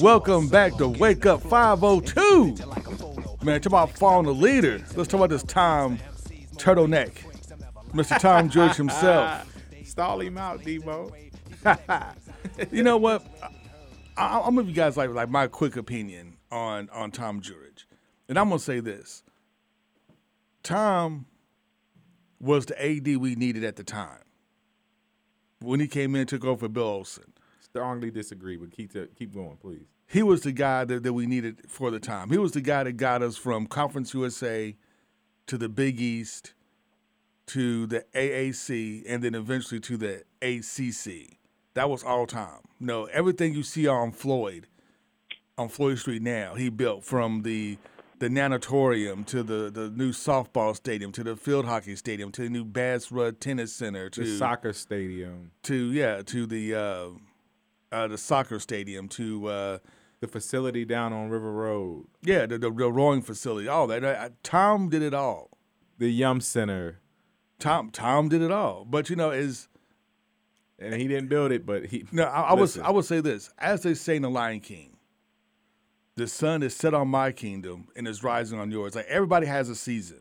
Welcome 0.00 0.48
back 0.48 0.76
to 0.76 0.86
Wake 0.86 1.26
Up 1.26 1.42
502. 1.42 2.54
Man, 3.44 3.60
talk 3.60 3.66
about 3.66 3.90
following 3.90 4.26
the 4.26 4.34
leader. 4.34 4.78
Let's 4.94 5.08
talk 5.08 5.14
about 5.14 5.30
this 5.30 5.42
Tom 5.42 5.98
Turtleneck. 6.54 7.24
Mr. 7.92 8.20
Tom 8.20 8.48
Jurich 8.50 8.76
himself. 8.76 9.44
Stall 9.84 10.20
him 10.20 10.38
out, 10.38 10.62
Debo. 10.62 11.12
you 12.72 12.84
know 12.84 12.96
what? 12.96 13.26
I, 14.16 14.38
I'm 14.38 14.54
gonna 14.54 14.62
give 14.62 14.68
you 14.68 14.74
guys 14.74 14.96
like 14.96 15.10
like 15.10 15.30
my 15.30 15.48
quick 15.48 15.76
opinion 15.76 16.36
on 16.52 16.88
on 16.92 17.10
Tom 17.10 17.40
Jurich, 17.40 17.84
and 18.28 18.38
I'm 18.38 18.50
gonna 18.50 18.60
say 18.60 18.78
this: 18.78 19.24
Tom 20.62 21.26
was 22.40 22.66
the 22.66 22.80
AD 22.80 23.16
we 23.16 23.34
needed 23.34 23.64
at 23.64 23.74
the 23.74 23.84
time 23.84 24.22
when 25.60 25.80
he 25.80 25.88
came 25.88 26.14
in 26.14 26.20
and 26.20 26.28
took 26.28 26.44
over 26.44 26.68
Bill 26.68 26.84
Olsen. 26.84 27.32
Strongly 27.78 28.10
disagree, 28.10 28.56
but 28.56 28.70
keep 28.70 28.92
to, 28.92 29.08
keep 29.18 29.32
going, 29.32 29.56
please. 29.56 29.86
He 30.06 30.22
was 30.22 30.42
the 30.42 30.52
guy 30.52 30.84
that, 30.84 31.02
that 31.02 31.12
we 31.12 31.26
needed 31.26 31.62
for 31.68 31.90
the 31.90 32.00
time. 32.00 32.30
He 32.30 32.38
was 32.38 32.52
the 32.52 32.60
guy 32.60 32.84
that 32.84 32.92
got 32.92 33.22
us 33.22 33.36
from 33.36 33.66
Conference 33.66 34.14
USA 34.14 34.74
to 35.46 35.58
the 35.58 35.68
Big 35.68 36.00
East 36.00 36.54
to 37.48 37.86
the 37.86 38.04
AAC 38.14 39.04
and 39.08 39.22
then 39.22 39.34
eventually 39.34 39.80
to 39.80 39.96
the 39.96 40.24
ACC. 40.42 41.38
That 41.74 41.90
was 41.90 42.04
all 42.04 42.26
time. 42.26 42.60
No, 42.80 43.04
everything 43.06 43.54
you 43.54 43.62
see 43.62 43.86
on 43.86 44.12
Floyd, 44.12 44.66
on 45.56 45.68
Floyd 45.68 45.98
Street 45.98 46.22
now, 46.22 46.54
he 46.54 46.68
built 46.68 47.04
from 47.04 47.42
the 47.42 47.78
the 48.18 48.28
nanatorium 48.28 49.22
to 49.22 49.44
the, 49.44 49.70
the 49.70 49.90
new 49.90 50.10
softball 50.10 50.74
stadium 50.74 51.12
to 51.12 51.22
the 51.22 51.36
field 51.36 51.64
hockey 51.66 51.94
stadium 51.94 52.32
to 52.32 52.42
the 52.42 52.48
new 52.48 52.64
Bass 52.64 53.12
Rudd 53.12 53.40
Tennis 53.40 53.72
Center 53.72 54.10
to 54.10 54.24
The 54.24 54.36
soccer 54.36 54.72
stadium, 54.72 55.52
to 55.64 55.92
yeah 55.92 56.22
to 56.22 56.46
the 56.46 56.74
uh, 56.74 57.08
uh, 57.92 58.06
the 58.08 58.18
soccer 58.18 58.58
stadium 58.58 59.08
to 59.08 59.46
uh, 59.46 59.78
the 60.20 60.26
facility 60.28 60.84
down 60.84 61.12
on 61.12 61.28
River 61.30 61.52
Road, 61.52 62.06
yeah 62.22 62.46
the, 62.46 62.58
the, 62.58 62.70
the 62.70 62.90
rowing 62.92 63.22
facility 63.22 63.68
all 63.68 63.86
that. 63.86 64.04
Uh, 64.04 64.30
Tom 64.42 64.88
did 64.88 65.02
it 65.02 65.14
all. 65.14 65.50
The 65.98 66.10
Yum 66.10 66.40
Center. 66.40 67.00
Tom 67.58 67.90
Tom 67.90 68.28
did 68.28 68.42
it 68.42 68.50
all. 68.52 68.84
But 68.84 69.10
you 69.10 69.16
know 69.16 69.30
is 69.30 69.68
and 70.78 70.94
he 70.94 71.08
didn't 71.08 71.28
build 71.28 71.50
it, 71.50 71.66
but 71.66 71.86
he. 71.86 72.04
no 72.12 72.24
I, 72.24 72.50
I 72.50 72.52
was 72.54 72.78
I 72.78 72.90
would 72.90 73.04
say 73.04 73.20
this. 73.20 73.50
As 73.58 73.82
they 73.82 73.94
say 73.94 74.16
in 74.16 74.22
the 74.22 74.30
Lion 74.30 74.60
King 74.60 74.94
the 76.16 76.26
sun 76.26 76.64
is 76.64 76.74
set 76.74 76.94
on 76.94 77.06
my 77.06 77.30
kingdom 77.30 77.86
and 77.94 78.08
is 78.08 78.24
rising 78.24 78.58
on 78.58 78.72
yours. 78.72 78.96
Like 78.96 79.06
everybody 79.06 79.46
has 79.46 79.68
a 79.68 79.76
season. 79.76 80.20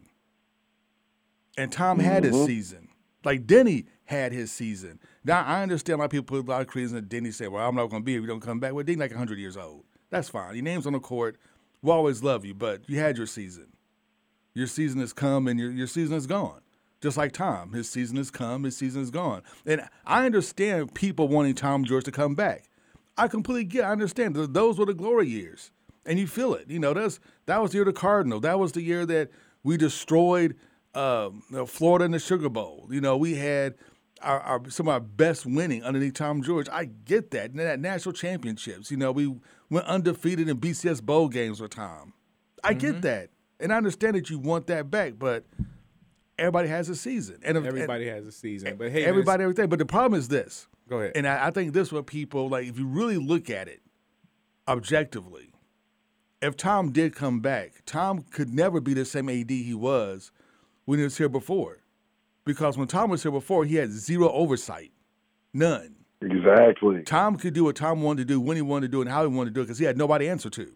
And 1.57 1.71
Tom 1.71 1.97
had 1.97 2.23
his 2.23 2.35
Mhm. 2.35 2.45
season. 2.45 2.87
Like 3.23 3.47
Denny 3.47 3.85
had 4.05 4.31
his 4.31 4.51
season 4.51 4.99
now 5.27 5.43
I 5.43 5.61
understand 5.61 6.01
of 6.01 6.09
people 6.09 6.25
put 6.25 6.47
a 6.47 6.49
lot 6.49 6.61
of 6.61 6.67
credence 6.67 6.93
in 6.93 7.07
Denny 7.07 7.31
say 7.31 7.47
well 7.47 7.67
I'm 7.67 7.75
not 7.75 7.87
going 7.87 8.01
to 8.01 8.05
be 8.05 8.13
here 8.13 8.19
if 8.19 8.23
you 8.23 8.27
don't 8.27 8.39
come 8.39 8.59
back 8.59 8.73
well 8.73 8.83
Denny 8.83 8.99
like 8.99 9.11
100 9.11 9.37
years 9.37 9.57
old 9.57 9.83
that's 10.09 10.29
fine 10.29 10.55
your 10.55 10.63
name's 10.63 10.87
on 10.87 10.93
the 10.93 10.99
court 10.99 11.37
we'll 11.81 11.95
always 11.95 12.23
love 12.23 12.45
you 12.45 12.55
but 12.55 12.89
you 12.89 12.97
had 12.99 13.17
your 13.17 13.27
season 13.27 13.67
your 14.57 14.65
season 14.65 14.99
has 15.01 15.13
come 15.13 15.47
and 15.47 15.59
your, 15.59 15.69
your 15.69 15.85
season 15.85 16.17
is 16.17 16.25
gone. 16.25 16.61
Just 16.99 17.15
like 17.15 17.31
Tom, 17.31 17.73
his 17.73 17.87
season 17.87 18.17
has 18.17 18.31
come, 18.31 18.63
his 18.63 18.75
season 18.75 19.03
is 19.03 19.11
gone. 19.11 19.43
And 19.67 19.87
I 20.03 20.25
understand 20.25 20.95
people 20.95 21.27
wanting 21.27 21.53
Tom 21.53 21.85
Jurich 21.85 22.05
to 22.05 22.11
come 22.11 22.33
back. 22.33 22.63
I 23.15 23.27
completely 23.27 23.65
get. 23.65 23.85
I 23.85 23.91
understand. 23.91 24.35
Those 24.35 24.79
were 24.79 24.87
the 24.87 24.95
glory 24.95 25.27
years, 25.27 25.69
and 26.07 26.17
you 26.17 26.25
feel 26.25 26.55
it. 26.55 26.71
You 26.71 26.79
know, 26.79 26.95
that's 26.95 27.19
that 27.45 27.61
was 27.61 27.69
the 27.69 27.77
year 27.77 27.85
the 27.85 27.93
Cardinal. 27.93 28.39
That 28.39 28.57
was 28.57 28.71
the 28.71 28.81
year 28.81 29.05
that 29.05 29.29
we 29.61 29.77
destroyed 29.77 30.55
um, 30.95 31.43
Florida 31.67 32.05
in 32.05 32.11
the 32.11 32.19
Sugar 32.19 32.49
Bowl. 32.49 32.87
You 32.89 32.99
know, 32.99 33.15
we 33.15 33.35
had 33.35 33.75
our, 34.21 34.39
our 34.39 34.69
some 34.69 34.87
of 34.87 34.93
our 34.93 34.99
best 34.99 35.45
winning 35.45 35.83
underneath 35.83 36.13
Tom 36.13 36.41
Jurich. 36.41 36.69
I 36.71 36.85
get 36.85 37.31
that. 37.31 37.51
And 37.51 37.59
that 37.59 37.79
national 37.79 38.13
championships. 38.13 38.91
You 38.91 38.97
know, 38.97 39.11
we 39.11 39.35
went 39.69 39.85
undefeated 39.85 40.49
in 40.49 40.57
BCS 40.57 41.01
bowl 41.01 41.29
games 41.29 41.61
with 41.61 41.71
Tom. 41.71 42.13
I 42.63 42.73
get 42.73 42.93
mm-hmm. 42.93 43.01
that, 43.01 43.29
and 43.59 43.71
I 43.71 43.77
understand 43.77 44.15
that 44.15 44.29
you 44.29 44.39
want 44.39 44.67
that 44.67 44.89
back, 44.89 45.13
but 45.17 45.45
everybody 46.37 46.67
has 46.67 46.89
a 46.89 46.95
season, 46.95 47.39
and 47.43 47.57
if- 47.57 47.65
Everybody 47.65 48.07
has 48.07 48.25
a 48.25 48.31
season, 48.31 48.75
but 48.77 48.91
hey, 48.91 49.05
everybody 49.05 49.43
everything. 49.43 49.69
But 49.69 49.79
the 49.79 49.85
problem 49.85 50.19
is 50.19 50.27
this. 50.27 50.67
Go 50.89 50.99
ahead. 50.99 51.13
And 51.15 51.27
I, 51.27 51.47
I 51.47 51.51
think 51.51 51.73
this 51.73 51.87
is 51.87 51.93
what 51.93 52.07
people 52.07 52.49
like. 52.49 52.67
If 52.67 52.79
you 52.79 52.87
really 52.87 53.17
look 53.17 53.49
at 53.49 53.67
it 53.67 53.81
objectively, 54.67 55.51
if 56.41 56.55
Tom 56.55 56.91
did 56.91 57.15
come 57.15 57.39
back, 57.39 57.83
Tom 57.85 58.23
could 58.31 58.53
never 58.53 58.79
be 58.79 58.93
the 58.93 59.05
same 59.05 59.29
AD 59.29 59.49
he 59.49 59.73
was 59.73 60.31
when 60.85 60.99
he 60.99 61.03
was 61.03 61.17
here 61.17 61.29
before, 61.29 61.79
because 62.47 62.77
when 62.77 62.87
Tom 62.87 63.11
was 63.11 63.21
here 63.21 63.31
before, 63.31 63.65
he 63.65 63.75
had 63.75 63.91
zero 63.91 64.31
oversight, 64.31 64.91
none. 65.53 65.95
Exactly. 66.21 67.03
Tom 67.03 67.37
could 67.37 67.53
do 67.53 67.65
what 67.65 67.75
Tom 67.75 68.01
wanted 68.01 68.27
to 68.27 68.33
do 68.33 68.41
when 68.41 68.55
he 68.55 68.63
wanted 68.63 68.87
to 68.87 68.91
do 68.91 68.99
it 68.99 69.05
and 69.05 69.11
how 69.11 69.21
he 69.21 69.27
wanted 69.27 69.51
to 69.51 69.53
do 69.53 69.61
it 69.61 69.65
because 69.65 69.77
he 69.77 69.85
had 69.85 69.97
nobody 69.97 70.25
to 70.25 70.31
answer 70.31 70.49
to. 70.49 70.73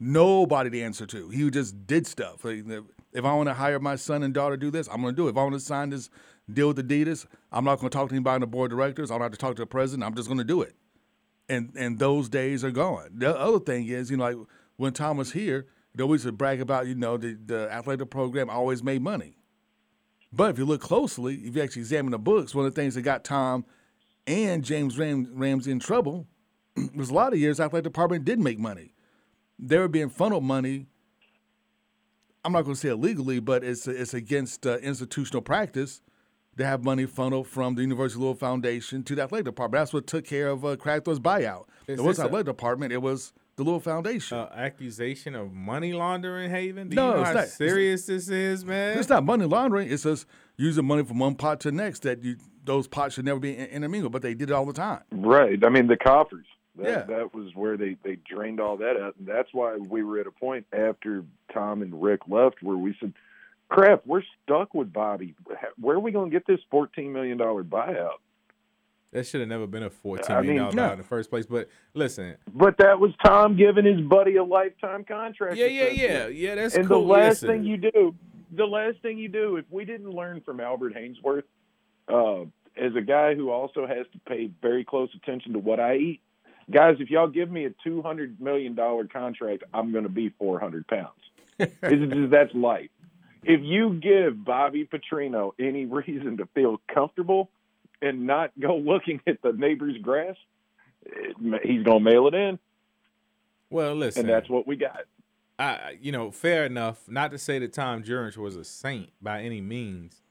Nobody 0.00 0.70
to 0.70 0.80
answer 0.80 1.06
to. 1.06 1.28
He 1.28 1.50
just 1.50 1.86
did 1.86 2.06
stuff. 2.06 2.44
Like, 2.44 2.64
if 3.12 3.24
I 3.24 3.34
want 3.34 3.48
to 3.48 3.54
hire 3.54 3.78
my 3.78 3.96
son 3.96 4.22
and 4.22 4.32
daughter 4.32 4.56
to 4.56 4.60
do 4.60 4.70
this, 4.70 4.88
I'm 4.88 5.02
going 5.02 5.14
to 5.14 5.16
do 5.16 5.26
it. 5.28 5.32
If 5.32 5.36
I 5.36 5.42
want 5.42 5.54
to 5.54 5.60
sign 5.60 5.90
this 5.90 6.08
deal 6.52 6.68
with 6.68 6.88
Adidas, 6.88 7.26
I'm 7.52 7.64
not 7.64 7.78
going 7.78 7.90
to 7.90 7.96
talk 7.96 8.08
to 8.08 8.14
anybody 8.14 8.34
on 8.36 8.40
the 8.40 8.46
board 8.46 8.72
of 8.72 8.78
directors. 8.78 9.10
I 9.10 9.14
don't 9.14 9.22
have 9.22 9.32
to 9.32 9.38
talk 9.38 9.56
to 9.56 9.62
the 9.62 9.66
president. 9.66 10.04
I'm 10.04 10.14
just 10.14 10.28
going 10.28 10.38
to 10.38 10.44
do 10.44 10.62
it. 10.62 10.74
And 11.48 11.72
and 11.76 11.98
those 11.98 12.30
days 12.30 12.64
are 12.64 12.70
gone. 12.70 13.10
The 13.14 13.38
other 13.38 13.60
thing 13.60 13.86
is, 13.86 14.10
you 14.10 14.16
know, 14.16 14.24
like 14.24 14.36
when 14.76 14.92
Tom 14.94 15.18
was 15.18 15.32
here, 15.32 15.66
they 15.94 16.02
always 16.02 16.24
would 16.24 16.38
brag 16.38 16.60
about, 16.60 16.86
you 16.86 16.94
know, 16.94 17.16
the, 17.16 17.34
the 17.34 17.70
athletic 17.70 18.10
program 18.10 18.48
always 18.48 18.82
made 18.82 19.02
money. 19.02 19.36
But 20.34 20.50
if 20.50 20.58
you 20.58 20.64
look 20.64 20.80
closely, 20.80 21.36
if 21.36 21.54
you 21.54 21.62
actually 21.62 21.82
examine 21.82 22.10
the 22.10 22.18
books, 22.18 22.54
one 22.54 22.66
of 22.66 22.74
the 22.74 22.80
things 22.80 22.94
that 22.96 23.02
got 23.02 23.24
Tom 23.24 23.64
and 24.26 24.64
James 24.64 24.98
Ram- 24.98 25.30
Ramsey 25.32 25.70
in 25.70 25.78
trouble 25.78 26.26
was 26.94 27.10
a 27.10 27.14
lot 27.14 27.32
of 27.32 27.38
years 27.38 27.60
athletic 27.60 27.84
department 27.84 28.24
did 28.24 28.40
make 28.40 28.58
money. 28.58 28.94
They 29.58 29.78
were 29.78 29.88
being 29.88 30.08
funneled 30.08 30.42
money. 30.42 30.86
I'm 32.44 32.52
not 32.52 32.62
going 32.62 32.74
to 32.74 32.80
say 32.80 32.88
illegally, 32.88 33.38
but 33.38 33.62
it's 33.62 33.86
it's 33.86 34.12
against 34.12 34.66
uh, 34.66 34.78
institutional 34.78 35.40
practice 35.40 36.02
to 36.58 36.66
have 36.66 36.84
money 36.84 37.06
funneled 37.06 37.46
from 37.46 37.76
the 37.76 37.82
University 37.82 38.18
of 38.18 38.22
Louisville 38.22 38.48
Foundation 38.48 39.02
to 39.04 39.14
the 39.14 39.22
athletic 39.22 39.46
department. 39.46 39.80
That's 39.80 39.92
what 39.94 40.06
took 40.06 40.26
care 40.26 40.48
of 40.48 40.64
uh, 40.64 40.76
Kragthorpe's 40.76 41.20
buyout. 41.20 41.66
Is 41.86 42.00
it 42.00 42.02
wasn't 42.02 42.26
athletic 42.26 42.46
department; 42.46 42.92
it 42.92 43.00
was 43.00 43.32
the 43.56 43.62
Louisville 43.62 43.80
Foundation. 43.80 44.38
Uh, 44.38 44.50
accusation 44.54 45.34
of 45.34 45.52
money 45.52 45.92
laundering, 45.92 46.50
Haven. 46.50 46.88
Do 46.88 46.96
No, 46.96 47.08
you 47.08 47.14
know 47.14 47.20
it's 47.20 47.28
how 47.28 47.34
not. 47.36 47.48
serious 47.48 48.06
this 48.06 48.28
is, 48.28 48.64
man? 48.64 48.98
It's 48.98 49.08
not 49.08 49.24
money 49.24 49.44
laundering. 49.46 49.90
It's 49.90 50.02
just 50.04 50.26
using 50.56 50.84
money 50.84 51.04
from 51.04 51.18
one 51.18 51.34
pot 51.34 51.60
to 51.60 51.70
the 51.70 51.76
next. 51.76 52.02
That 52.02 52.22
you 52.22 52.36
those 52.64 52.86
pots 52.88 53.14
should 53.14 53.24
never 53.26 53.38
be 53.40 53.54
intermingled, 53.54 54.12
but 54.12 54.22
they 54.22 54.34
did 54.34 54.50
it 54.50 54.52
all 54.54 54.64
the 54.64 54.72
time. 54.72 55.02
Right. 55.12 55.62
I 55.64 55.68
mean, 55.68 55.86
the 55.86 55.96
coffers. 55.98 56.46
That, 56.76 56.86
Yeah. 56.88 57.02
that 57.16 57.34
was 57.34 57.54
where 57.54 57.76
they, 57.76 57.96
they 58.02 58.16
drained 58.28 58.58
all 58.58 58.78
that 58.78 58.96
out. 59.00 59.14
And 59.18 59.28
that's 59.28 59.50
why 59.52 59.76
we 59.76 60.02
were 60.02 60.18
at 60.18 60.26
a 60.26 60.30
point 60.30 60.66
after 60.72 61.24
Tom 61.52 61.82
and 61.82 62.02
Rick 62.02 62.22
left 62.26 62.62
where 62.62 62.76
we 62.78 62.96
said, 62.98 63.12
crap, 63.68 64.02
we're 64.06 64.22
stuck 64.42 64.72
with 64.74 64.92
Bobby. 64.94 65.34
Where 65.78 65.96
are 65.96 66.00
we 66.00 66.10
going 66.10 66.30
to 66.30 66.34
get 66.34 66.46
this 66.46 66.60
$14 66.72 67.12
million 67.12 67.36
buyout? 67.38 68.14
That 69.14 69.24
should 69.26 69.38
have 69.40 69.48
never 69.48 69.68
been 69.68 69.84
a 69.84 69.90
fourteen 69.90 70.34
I 70.36 70.40
million 70.40 70.56
dollar 70.56 70.70
mean, 70.72 70.76
no. 70.86 70.92
in 70.92 70.98
the 70.98 71.04
first 71.04 71.30
place. 71.30 71.46
But 71.46 71.68
listen, 71.94 72.34
But 72.52 72.76
that 72.78 72.98
was 72.98 73.12
Tom 73.24 73.56
giving 73.56 73.84
his 73.86 74.00
buddy 74.00 74.36
a 74.36 74.44
lifetime 74.44 75.04
contract. 75.04 75.56
Yeah, 75.56 75.66
yeah, 75.66 75.86
yeah. 75.88 76.26
Yeah, 76.26 76.54
that's 76.56 76.74
and 76.74 76.88
cool. 76.88 77.00
the 77.00 77.06
last 77.12 77.42
Listen. 77.42 77.48
thing 77.48 77.64
you 77.64 77.76
do, 77.76 78.14
the 78.56 78.64
last 78.64 78.98
thing 79.02 79.16
you 79.18 79.28
do, 79.28 79.56
if 79.56 79.66
we 79.70 79.84
didn't 79.84 80.10
learn 80.10 80.40
from 80.40 80.58
Albert 80.58 80.94
Haynesworth, 80.94 81.44
uh, 82.08 82.40
as 82.76 82.96
a 82.96 83.00
guy 83.00 83.36
who 83.36 83.50
also 83.50 83.86
has 83.86 84.04
to 84.12 84.18
pay 84.28 84.50
very 84.60 84.84
close 84.84 85.08
attention 85.14 85.52
to 85.52 85.60
what 85.60 85.78
I 85.78 85.94
eat, 85.94 86.20
guys, 86.68 86.96
if 86.98 87.08
y'all 87.08 87.28
give 87.28 87.48
me 87.48 87.66
a 87.66 87.70
two 87.84 88.02
hundred 88.02 88.40
million 88.40 88.74
dollar 88.74 89.06
contract, 89.06 89.62
I'm 89.72 89.92
going 89.92 90.02
to 90.04 90.10
be 90.10 90.30
four 90.40 90.58
hundred 90.58 90.88
pounds. 90.88 91.10
It's 91.60 92.12
just- 92.12 92.30
that's 92.32 92.52
life. 92.52 92.90
If 93.44 93.60
you 93.62 94.00
give 94.02 94.44
Bobby 94.44 94.88
Petrino 94.92 95.52
any 95.60 95.84
reason 95.86 96.38
to 96.38 96.46
feel 96.54 96.80
comfortable 96.92 97.48
and 98.02 98.26
not 98.26 98.50
go 98.60 98.76
looking 98.84 99.20
at 99.26 99.40
the 99.42 99.52
neighbor's 99.52 99.96
grass, 100.02 100.36
it, 101.04 101.36
he's 101.64 101.82
going 101.82 102.04
to 102.04 102.10
mail 102.10 102.26
it 102.28 102.34
in, 102.34 102.58
well, 103.70 103.94
listen, 103.94 104.20
and 104.20 104.28
that's 104.28 104.48
what 104.48 104.66
we 104.66 104.76
got. 104.76 105.00
I, 105.58 105.64
I- 105.64 105.98
you 106.00 106.12
know, 106.12 106.30
fair 106.30 106.64
enough. 106.66 107.08
Not 107.08 107.30
to 107.32 107.38
say 107.38 107.58
that 107.58 107.72
Tom 107.72 108.02
Jurich 108.02 108.36
was 108.36 108.56
a 108.56 108.64
saint 108.64 109.10
by 109.20 109.42
any 109.42 109.60
means, 109.60 110.22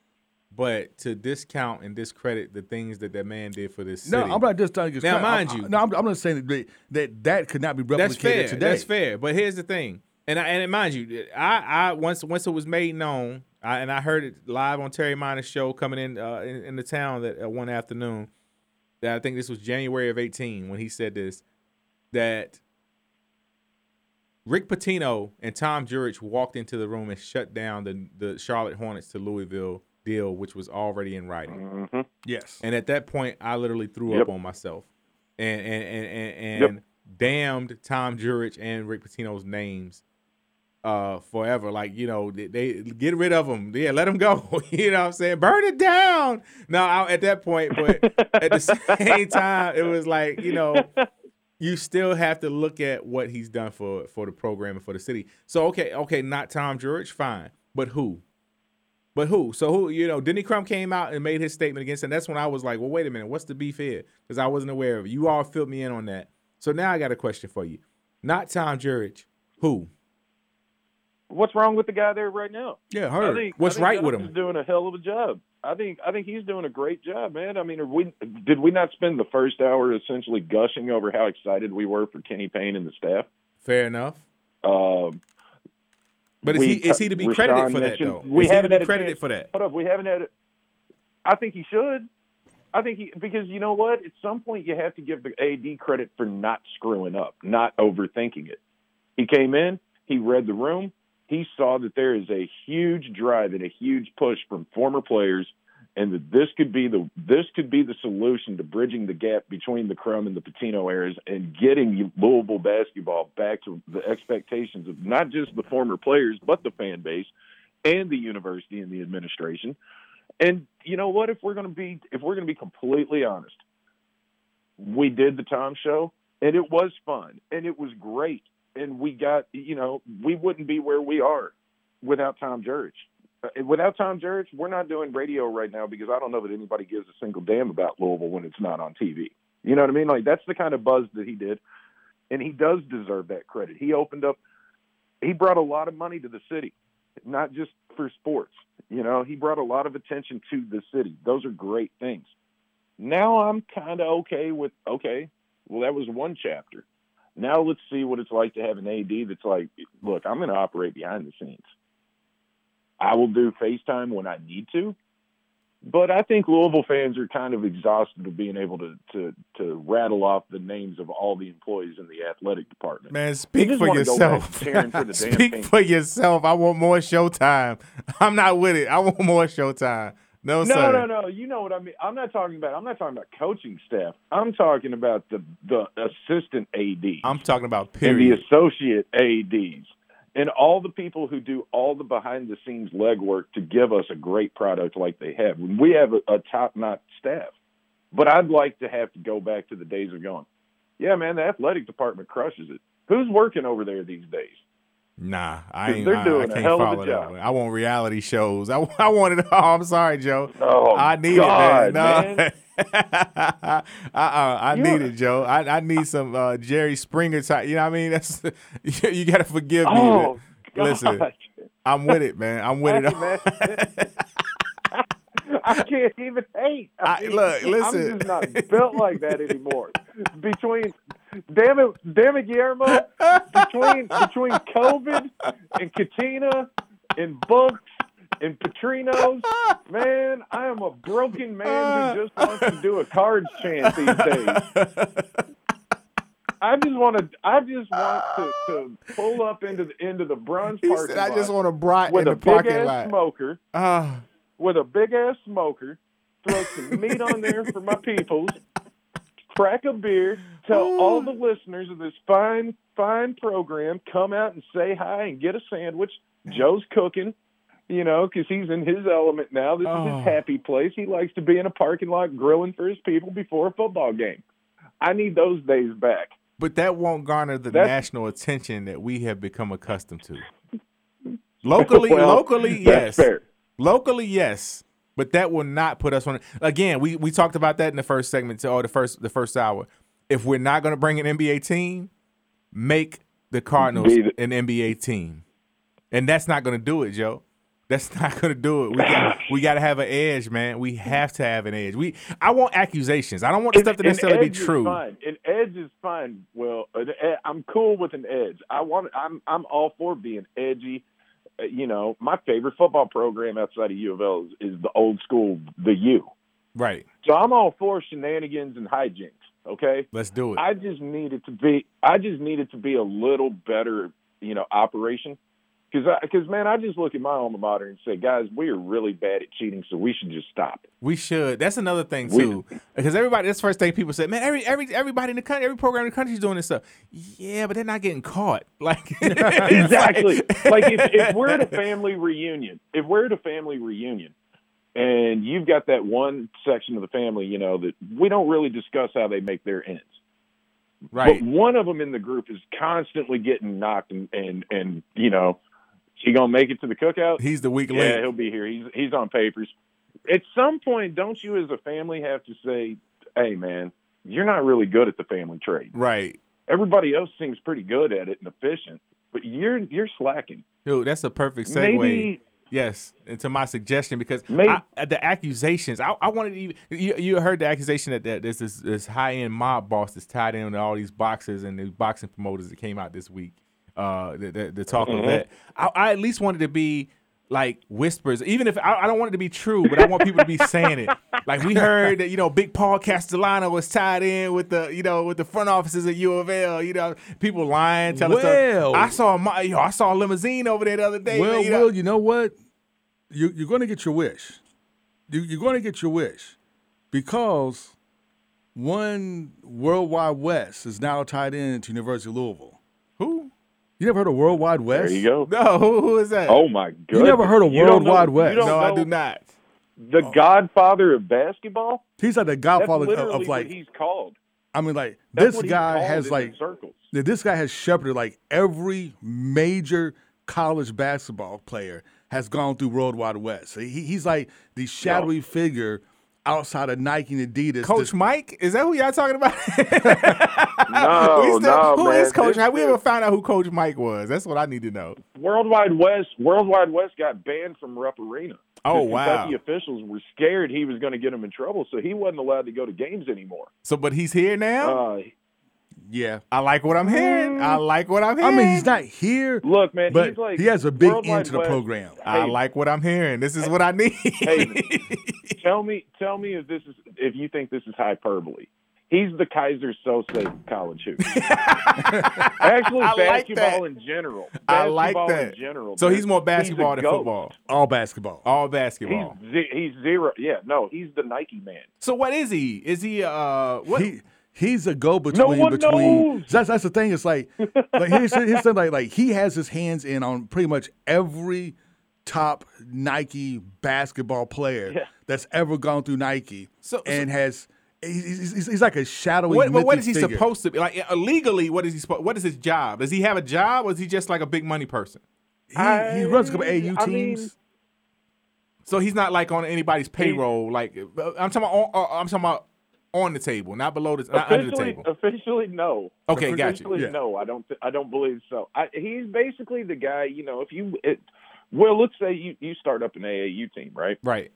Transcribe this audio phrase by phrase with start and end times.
[0.56, 4.24] but to discount and discredit the things that that man did for this No.
[4.24, 5.02] I'm not just telling you.
[5.02, 7.84] Now, I'm- mind you, no, I'm, I'm not saying that, that that could not be
[7.84, 8.48] replicated That's fair.
[8.48, 8.70] today.
[8.70, 9.18] That's fair.
[9.18, 11.58] But here's the thing, and I, and mind you, I,
[11.90, 15.16] I once once it was made known, I, and I heard it live on Terry
[15.16, 18.28] Meiners show coming in uh, in, in the town that uh, one afternoon.
[19.02, 21.44] That I think this was January of 18 when he said this,
[22.14, 22.60] that
[24.46, 28.76] Rick Pitino and Tom Jurich walked into the room and shut down the the Charlotte
[28.76, 31.88] Hornets to Louisville deal, which was already in writing.
[32.26, 32.60] Yes.
[32.64, 34.24] And at that point, I literally threw Yep.
[34.24, 34.84] up on myself,
[35.38, 36.70] and and and and, Yep.
[36.70, 36.82] and
[37.18, 40.04] damned Tom Jurich and Rick Pitino's names
[40.84, 41.72] uh forever.
[41.72, 43.72] Like you know, they, they get rid of them.
[43.76, 44.62] Yeah, let them go.
[44.72, 45.40] you know what I'm saying?
[45.40, 46.42] Burn it down.
[46.68, 48.04] No, I, at that point, but
[48.34, 50.90] at the same time, it was like you know.
[51.60, 54.92] You still have to look at what he's done for for the program and for
[54.92, 55.28] the city.
[55.46, 58.22] So okay, okay, not Tom Jurich, fine, but who?
[59.16, 59.54] But who?
[59.54, 59.90] So who?
[59.90, 62.48] You know, Denny Crum came out and made his statement against, and that's when I
[62.48, 64.04] was like, well, wait a minute, what's the beef here?
[64.28, 65.10] Because I wasn't aware of it.
[65.10, 66.32] You all filled me in on that.
[66.60, 67.80] So now I got a question for you.
[68.24, 69.26] Not Tom Jurich.
[69.60, 69.90] Who?
[71.34, 72.78] What's wrong with the guy there right now?
[72.92, 74.34] Yeah, I think, What's I think right with him?
[74.34, 75.40] Doing a hell of a job.
[75.64, 77.58] I think I think he's doing a great job, man.
[77.58, 78.14] I mean, are we
[78.46, 82.22] did we not spend the first hour essentially gushing over how excited we were for
[82.22, 83.26] Kenny Payne and the staff?
[83.62, 84.16] Fair enough.
[84.64, 85.22] Um,
[86.44, 88.24] But is we- he is he to be Rashawn credited for that though?
[88.26, 89.50] We is haven't be had a credited chance- for that?
[89.54, 90.22] Hold up, we haven't had.
[90.24, 90.28] A,
[91.26, 92.10] I think he should.
[92.74, 94.04] I think he because you know what?
[94.06, 97.76] At some point, you have to give the AD credit for not screwing up, not
[97.78, 98.60] overthinking it.
[99.16, 100.92] He came in, he read the room,
[101.28, 105.48] he saw that there is a huge drive and a huge push from former players,
[105.96, 109.48] and that this could be the this could be the solution to bridging the gap
[109.50, 114.88] between the Crum and the Pitino eras and getting Louisville basketball back to the expectations
[114.88, 117.28] of not just the former players but the fan base
[117.86, 119.76] and the university and the administration.
[120.40, 121.30] And you know what?
[121.30, 123.56] If we're going to be if we're going to be completely honest,
[124.78, 126.12] we did the Tom show
[126.42, 128.44] and it was fun and it was great
[128.76, 131.52] and we got you know we wouldn't be where we are
[132.02, 132.94] without Tom Jurich.
[133.44, 136.54] Uh, Without Tom Jurich, we're not doing radio right now because I don't know that
[136.54, 139.32] anybody gives a single damn about Louisville when it's not on TV.
[139.64, 140.08] You know what I mean?
[140.08, 141.60] Like that's the kind of buzz that he did,
[142.32, 143.78] and he does deserve that credit.
[143.78, 144.38] He opened up,
[145.22, 146.74] he brought a lot of money to the city,
[147.26, 148.54] not just for sports.
[148.90, 151.16] You know, he brought a lot of attention to the city.
[151.26, 152.26] Those are great things.
[152.98, 155.30] Now I'm kind of okay with okay.
[155.68, 156.84] Well, that was one chapter.
[157.36, 159.70] Now let's see what it's like to have an AD that's like,
[160.02, 161.64] look, I'm going to operate behind the scenes.
[163.00, 164.96] I will do FaceTime when I need to,
[165.84, 169.84] but I think Louisville fans are kind of exhausted of being able to to to
[169.86, 173.14] rattle off the names of all the employees in the athletic department.
[173.14, 174.60] Man, speak for wanna go back yourself.
[174.62, 176.46] tearing through the damn speak for yourself.
[176.46, 177.80] I want more showtime.
[178.22, 178.88] I'm not with it.
[178.88, 180.14] I want more showtime.
[180.44, 181.06] No, No, sir.
[181.06, 181.28] no, no.
[181.28, 181.94] You know what I mean.
[182.02, 182.74] I'm not talking about.
[182.74, 184.16] I'm not talking about coaching staff.
[184.32, 187.06] I'm talking about the the assistant AD.
[187.24, 189.88] I'm talking about and the associate ADs
[190.36, 194.06] and all the people who do all the behind the scenes legwork to give us
[194.10, 195.60] a great product like they have.
[195.60, 197.50] We have a, a top notch staff,
[198.12, 200.46] but I'd like to have to go back to the days of going,
[200.98, 202.82] yeah, man, the athletic department crushes it.
[203.08, 204.56] Who's working over there these days?
[205.18, 206.06] Nah, I ain't.
[206.06, 207.40] they're I, doing I can't hell of a follow that one.
[207.40, 208.70] I want reality shows.
[208.72, 209.76] I, I want it all.
[209.76, 210.52] I'm sorry, Joe.
[210.60, 212.26] Oh, I need God, it, man.
[212.26, 212.36] No.
[212.36, 212.52] man.
[212.94, 213.84] uh-uh,
[214.16, 215.44] I You- need it, Joe.
[215.44, 217.68] I, I need some uh, Jerry Springer type.
[217.68, 218.12] You know what I mean?
[218.12, 218.42] That's
[218.84, 219.94] you, you got to forgive me.
[219.96, 220.40] Oh,
[220.76, 221.22] Listen,
[221.86, 222.64] I'm with it, man.
[222.66, 224.14] I'm with it.
[225.66, 226.90] I can't even hate.
[227.00, 228.12] I- mean, look, listen.
[228.14, 229.92] I'm just not built like that anymore.
[230.40, 230.92] Between,
[231.54, 233.06] damn it, damn it, Guillermo.
[233.54, 235.30] Between between COVID
[235.80, 236.70] and Katina
[237.18, 237.82] and books
[238.42, 239.42] and Petrinos,
[239.90, 244.06] man, I am a broken man who just wants to do a cards chant these
[244.16, 244.48] days.
[246.62, 247.30] I just want to.
[247.44, 251.36] I just want to, to pull up into the into the brunch parking said, "I
[251.36, 254.22] just want to brat with in a big ass lot." smoker, Ah.
[254.58, 255.98] with a big ass smoker,
[256.48, 258.50] throw some meat on there for my peoples,
[259.58, 264.64] crack a beer, tell all the listeners of this fine fine program come out and
[264.76, 266.12] say hi and get a sandwich.
[266.50, 267.34] Joe's cooking.
[267.90, 269.76] You know, because he's in his element now.
[269.76, 270.18] This is Oh.
[270.18, 270.94] his happy place.
[270.96, 274.14] He likes to be in a parking lot grilling for his people before a football
[274.14, 274.42] game.
[275.02, 276.30] I need those days back.
[276.58, 280.38] But that won't garner the That's- national attention that we have become accustomed to.
[281.64, 283.16] Locally, Well, locally, yes.
[283.18, 283.42] fair.
[283.78, 284.84] Locally, yes.
[285.16, 286.40] But that will not put us on.
[286.62, 289.56] Again, we, we talked about that in the first segment, or the first the first
[289.56, 289.88] hour.
[290.34, 292.10] If we're not going to bring an NBA team,
[292.72, 293.20] make
[293.52, 295.44] the Cardinals an NBA team,
[296.12, 297.44] and that's not going to do it, Joe.
[297.88, 298.90] That's not going to do it.
[298.92, 300.80] We got we got to have an edge, man.
[300.80, 301.94] We have to have an edge.
[301.96, 303.44] We I want accusations.
[303.44, 304.86] I don't want the stuff to necessarily be true.
[304.86, 305.18] fine.
[305.24, 306.48] An edge is fine.
[306.56, 307.10] Well, an
[307.46, 308.58] I'm cool with an edge.
[308.72, 309.12] I want.
[309.14, 309.40] I'm.
[309.46, 311.04] I'm all for being edgy.
[311.60, 314.90] Uh, You know, my favorite football program outside of U of L is, is the
[314.96, 316.28] old school, the U.
[316.74, 317.06] Right.
[317.28, 319.43] So I'm all for shenanigans and hijinks.
[319.66, 320.08] Okay.
[320.12, 320.60] Let's do it.
[320.60, 321.86] I just needed to be.
[322.02, 324.12] I just needed to be a little better.
[324.42, 325.38] You know, operation.
[325.94, 328.76] Because, because man, I just look at my alma mater and say, guys, we are
[328.76, 330.88] really bad at cheating, so we should just stop.
[331.02, 331.60] We should.
[331.60, 332.66] That's another thing too,
[332.96, 333.48] because everybody.
[333.48, 334.26] That's the first thing people say.
[334.26, 336.66] Man, every every everybody in the country, every program in the country is doing this
[336.66, 336.82] stuff.
[337.12, 338.64] Yeah, but they're not getting caught.
[338.80, 340.38] Like exactly.
[340.66, 344.34] like if, if we're at a family reunion, if we're at a family reunion,
[344.96, 348.70] and you've got that one section of the family, you know, that we don't really
[348.70, 350.04] discuss how they make their ends.
[351.12, 351.40] Right.
[351.40, 355.30] But one of them in the group is constantly getting knocked, and and and you
[355.30, 355.60] know,
[356.16, 357.42] he gonna make it to the cookout.
[357.42, 358.02] He's the weak link.
[358.02, 358.66] yeah, he'll be here.
[358.66, 359.68] He's he's on papers.
[360.32, 362.98] At some point, don't you as a family have to say,
[363.36, 363.92] "Hey, man,
[364.24, 366.40] you're not really good at the family trade." Right.
[366.70, 369.02] Everybody else seems pretty good at it and efficient,
[369.34, 370.64] but you're you're slacking.
[370.86, 372.00] Dude, that's a perfect segue.
[372.00, 372.42] Maybe-
[372.74, 376.00] yes, and to my suggestion because I, the accusations.
[376.00, 376.76] I, I wanted to even.
[376.90, 380.26] You, you heard the accusation that, that there's this, this high end mob boss that's
[380.26, 383.54] tied in with all these boxers and the boxing promoters that came out this week.
[383.96, 385.20] Uh, the, the, the talk Mhm.
[385.20, 385.48] of that.
[385.78, 387.10] I, I at least wanted to be
[387.50, 390.24] like whispers, even if I, I don't want it to be true, but I want
[390.24, 391.10] people to be saying it.
[391.46, 395.04] Like we heard that you know Big Paul Castellano was tied in with the you
[395.04, 396.82] know with the front offices at U of L.
[396.82, 399.04] You know people lying, telling Well- stuff.
[399.04, 401.40] I saw my you know, I saw a limousine over there the other day.
[401.40, 401.80] well, you know.
[401.82, 402.54] Will, you know what?
[403.34, 404.60] You, you're going to get your wish.
[405.30, 406.58] You, you're going to get your wish
[407.12, 407.96] because
[408.74, 412.80] one Worldwide Wes is now tied into University of Louisville.
[413.20, 413.52] Who?
[414.00, 415.10] You never heard of Worldwide Wes?
[415.10, 415.48] There you go.
[415.50, 416.50] No, who, who is that?
[416.50, 417.18] Oh my god!
[417.18, 418.56] You never heard of Worldwide Wes?
[418.56, 419.42] no, I do not.
[419.98, 420.32] The oh.
[420.32, 422.06] Godfather of basketball.
[422.18, 423.48] He's like the godfather That's of, of like.
[423.48, 424.36] what he's called.
[424.74, 426.96] I mean, like That's this guy has like circles.
[427.12, 430.16] that this guy has shepherded like every major
[430.48, 432.04] college basketball player
[432.34, 433.74] has gone through World Wide Wes.
[433.76, 436.02] He, he's like the shadowy figure
[436.46, 437.84] outside of Nike and Adidas.
[437.84, 438.58] Coach that's- Mike?
[438.60, 439.54] Is that who y'all talking about?
[440.90, 442.20] No, We still- no, Who man.
[442.26, 442.48] is Coach?
[442.56, 444.30] This- Have we ever found out who Coach Mike was?
[444.30, 445.16] That's what I need to know.
[445.40, 446.26] World Wide Wes.
[446.40, 448.56] World Wide Wes got banned from Rupp Arena.
[448.86, 449.26] Oh, The wow.
[449.46, 452.40] Kentucky officials were scared he was going to get him in trouble, so he wasn't
[452.40, 453.68] allowed to go to games anymore.
[453.84, 455.14] So, but he's here now.
[455.16, 455.22] Uh,
[456.14, 457.60] yeah, I like what I'm hearing.
[457.60, 458.54] I like what I'm hearing.
[458.54, 459.60] I mean, he's not here.
[459.64, 461.70] Look, man, but he's like he has a big end to the West.
[461.70, 462.12] program.
[462.24, 463.40] I like what I'm hearing.
[463.40, 464.14] This is what I need.
[464.24, 464.68] Hey,
[465.64, 468.68] tell me, tell me if this is if you think this is hyperbole.
[469.10, 471.24] He's the Keyser Söze of college hoops.
[471.38, 473.86] Actually, I like basketball that.
[473.86, 474.50] in general.
[474.68, 475.54] I like that.
[475.54, 475.98] In general.
[475.98, 477.18] So he's more a basketball than goat.
[477.18, 477.54] football.
[477.70, 478.42] All basketball.
[478.46, 479.38] All basketball.
[479.52, 480.32] ze- he's zero.
[480.38, 481.84] Yeah, no, he's the Nike man.
[482.00, 482.78] So what is he?
[482.78, 484.02] Is he uh what?
[484.02, 484.22] He
[484.54, 486.38] he's a go between one between.
[486.40, 486.44] knows.
[486.50, 487.12] That's that's the thing.
[487.12, 490.48] It's like like here's here's the thing, like like he has his hands in on
[490.48, 491.76] pretty much every
[492.26, 495.06] top Nike basketball player Yeah.
[495.28, 497.68] that's ever gone through Nike So- and has
[498.06, 499.56] He's, he's, he's like a shadowy.
[499.56, 500.36] What, but what mythic is he figure.
[500.38, 501.70] supposed to be like uh, legally?
[501.70, 502.00] What is he?
[502.00, 502.22] supposed?
[502.22, 503.00] What is his job?
[503.00, 505.22] Does he have a job, or is he just like a big money person?
[505.70, 507.56] He, he runs a couple AU I mean- teams.
[508.84, 510.70] So he's not like on anybody's payroll.
[510.70, 511.92] Like uh, I'm talking about.
[511.94, 512.66] Uh, I'm talking about
[513.14, 515.04] on the table, not below the, not under the officially, table.
[515.08, 516.12] officially, no.
[516.28, 516.88] Okay, got you.
[516.88, 517.10] officially, Yeah.
[517.10, 517.36] no.
[517.36, 517.66] I don't.
[517.82, 518.70] I don't believe so.
[518.76, 520.26] I, he's basically the guy.
[520.26, 521.20] You know, if you, it,
[521.72, 524.18] well, let's say you you start up an AAU team, right?
[524.24, 524.52] Right.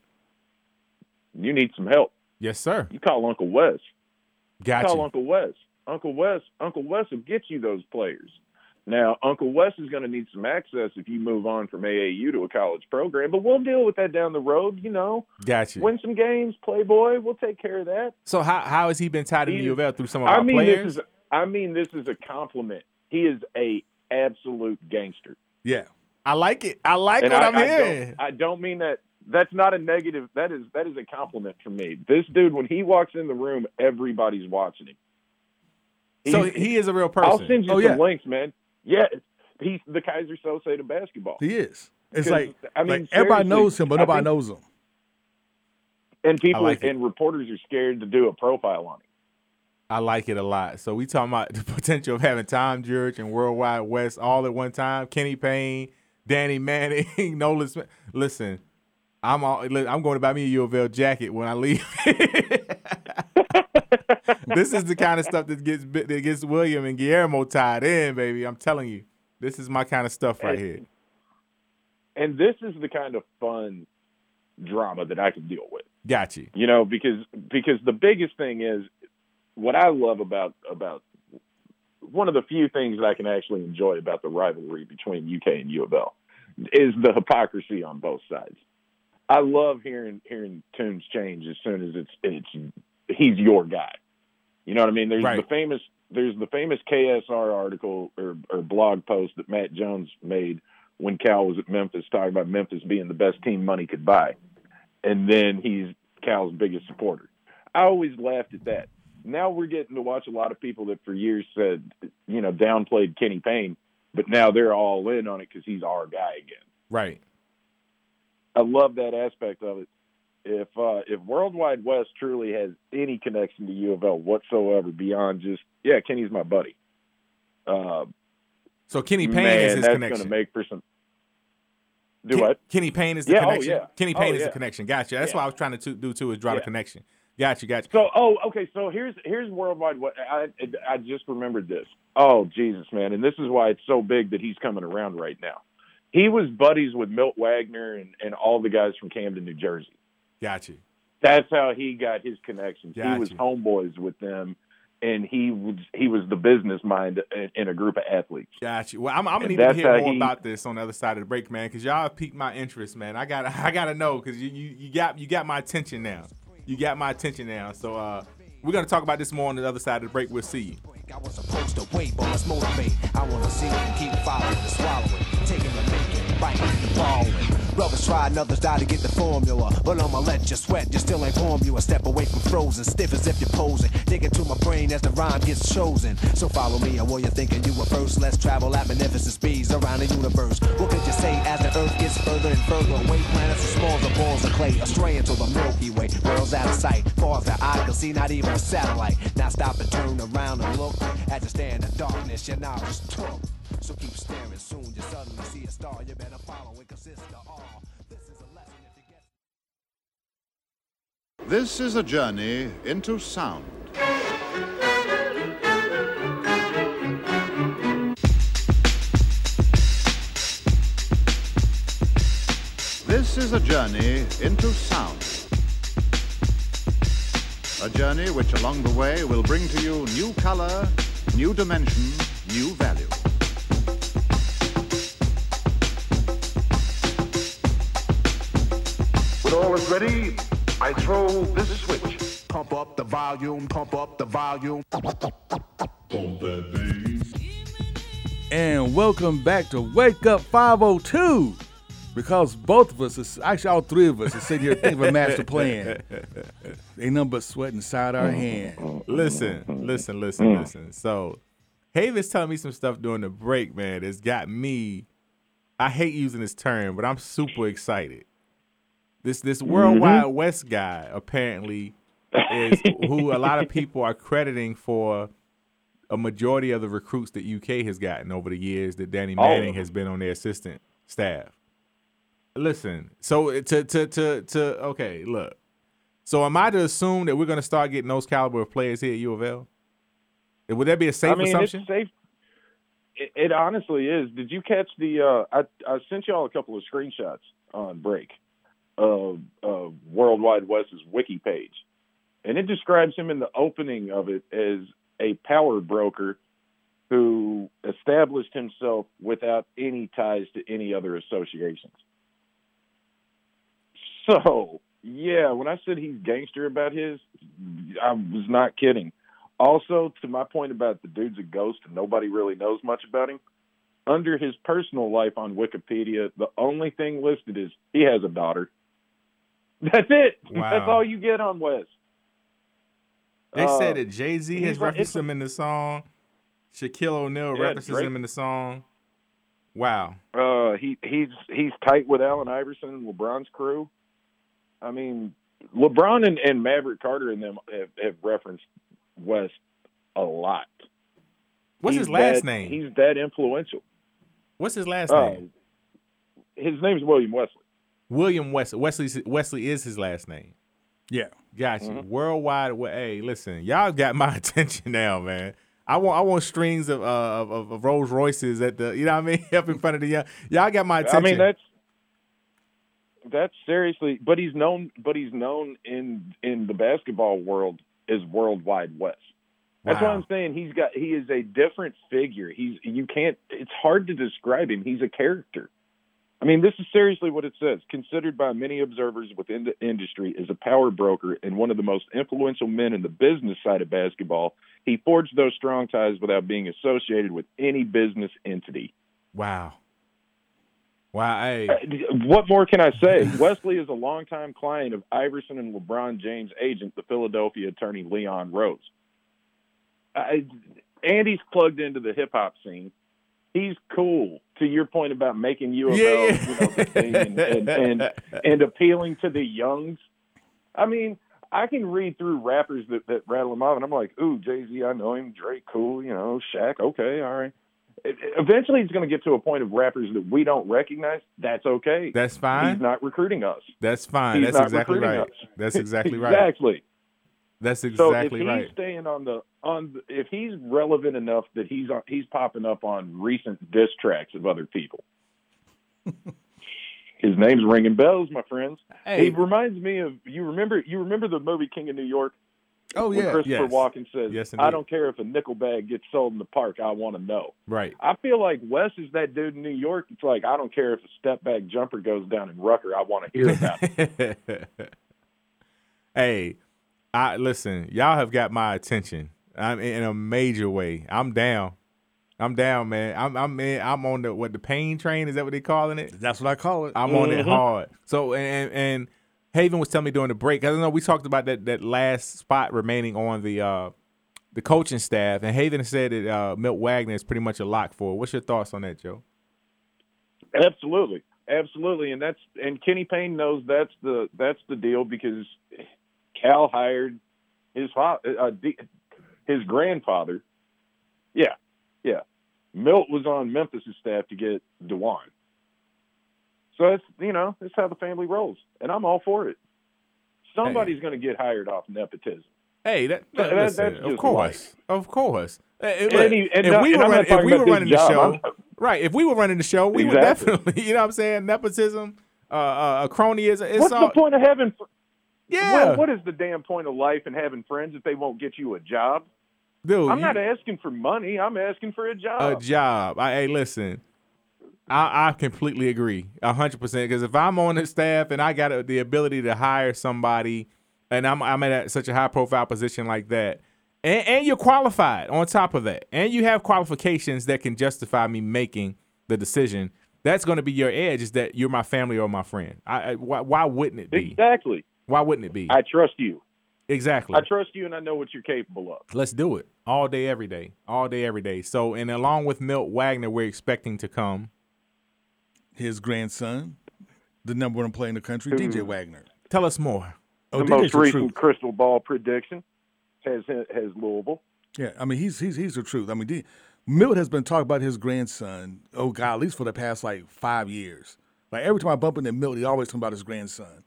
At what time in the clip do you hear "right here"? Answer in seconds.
70.42-70.80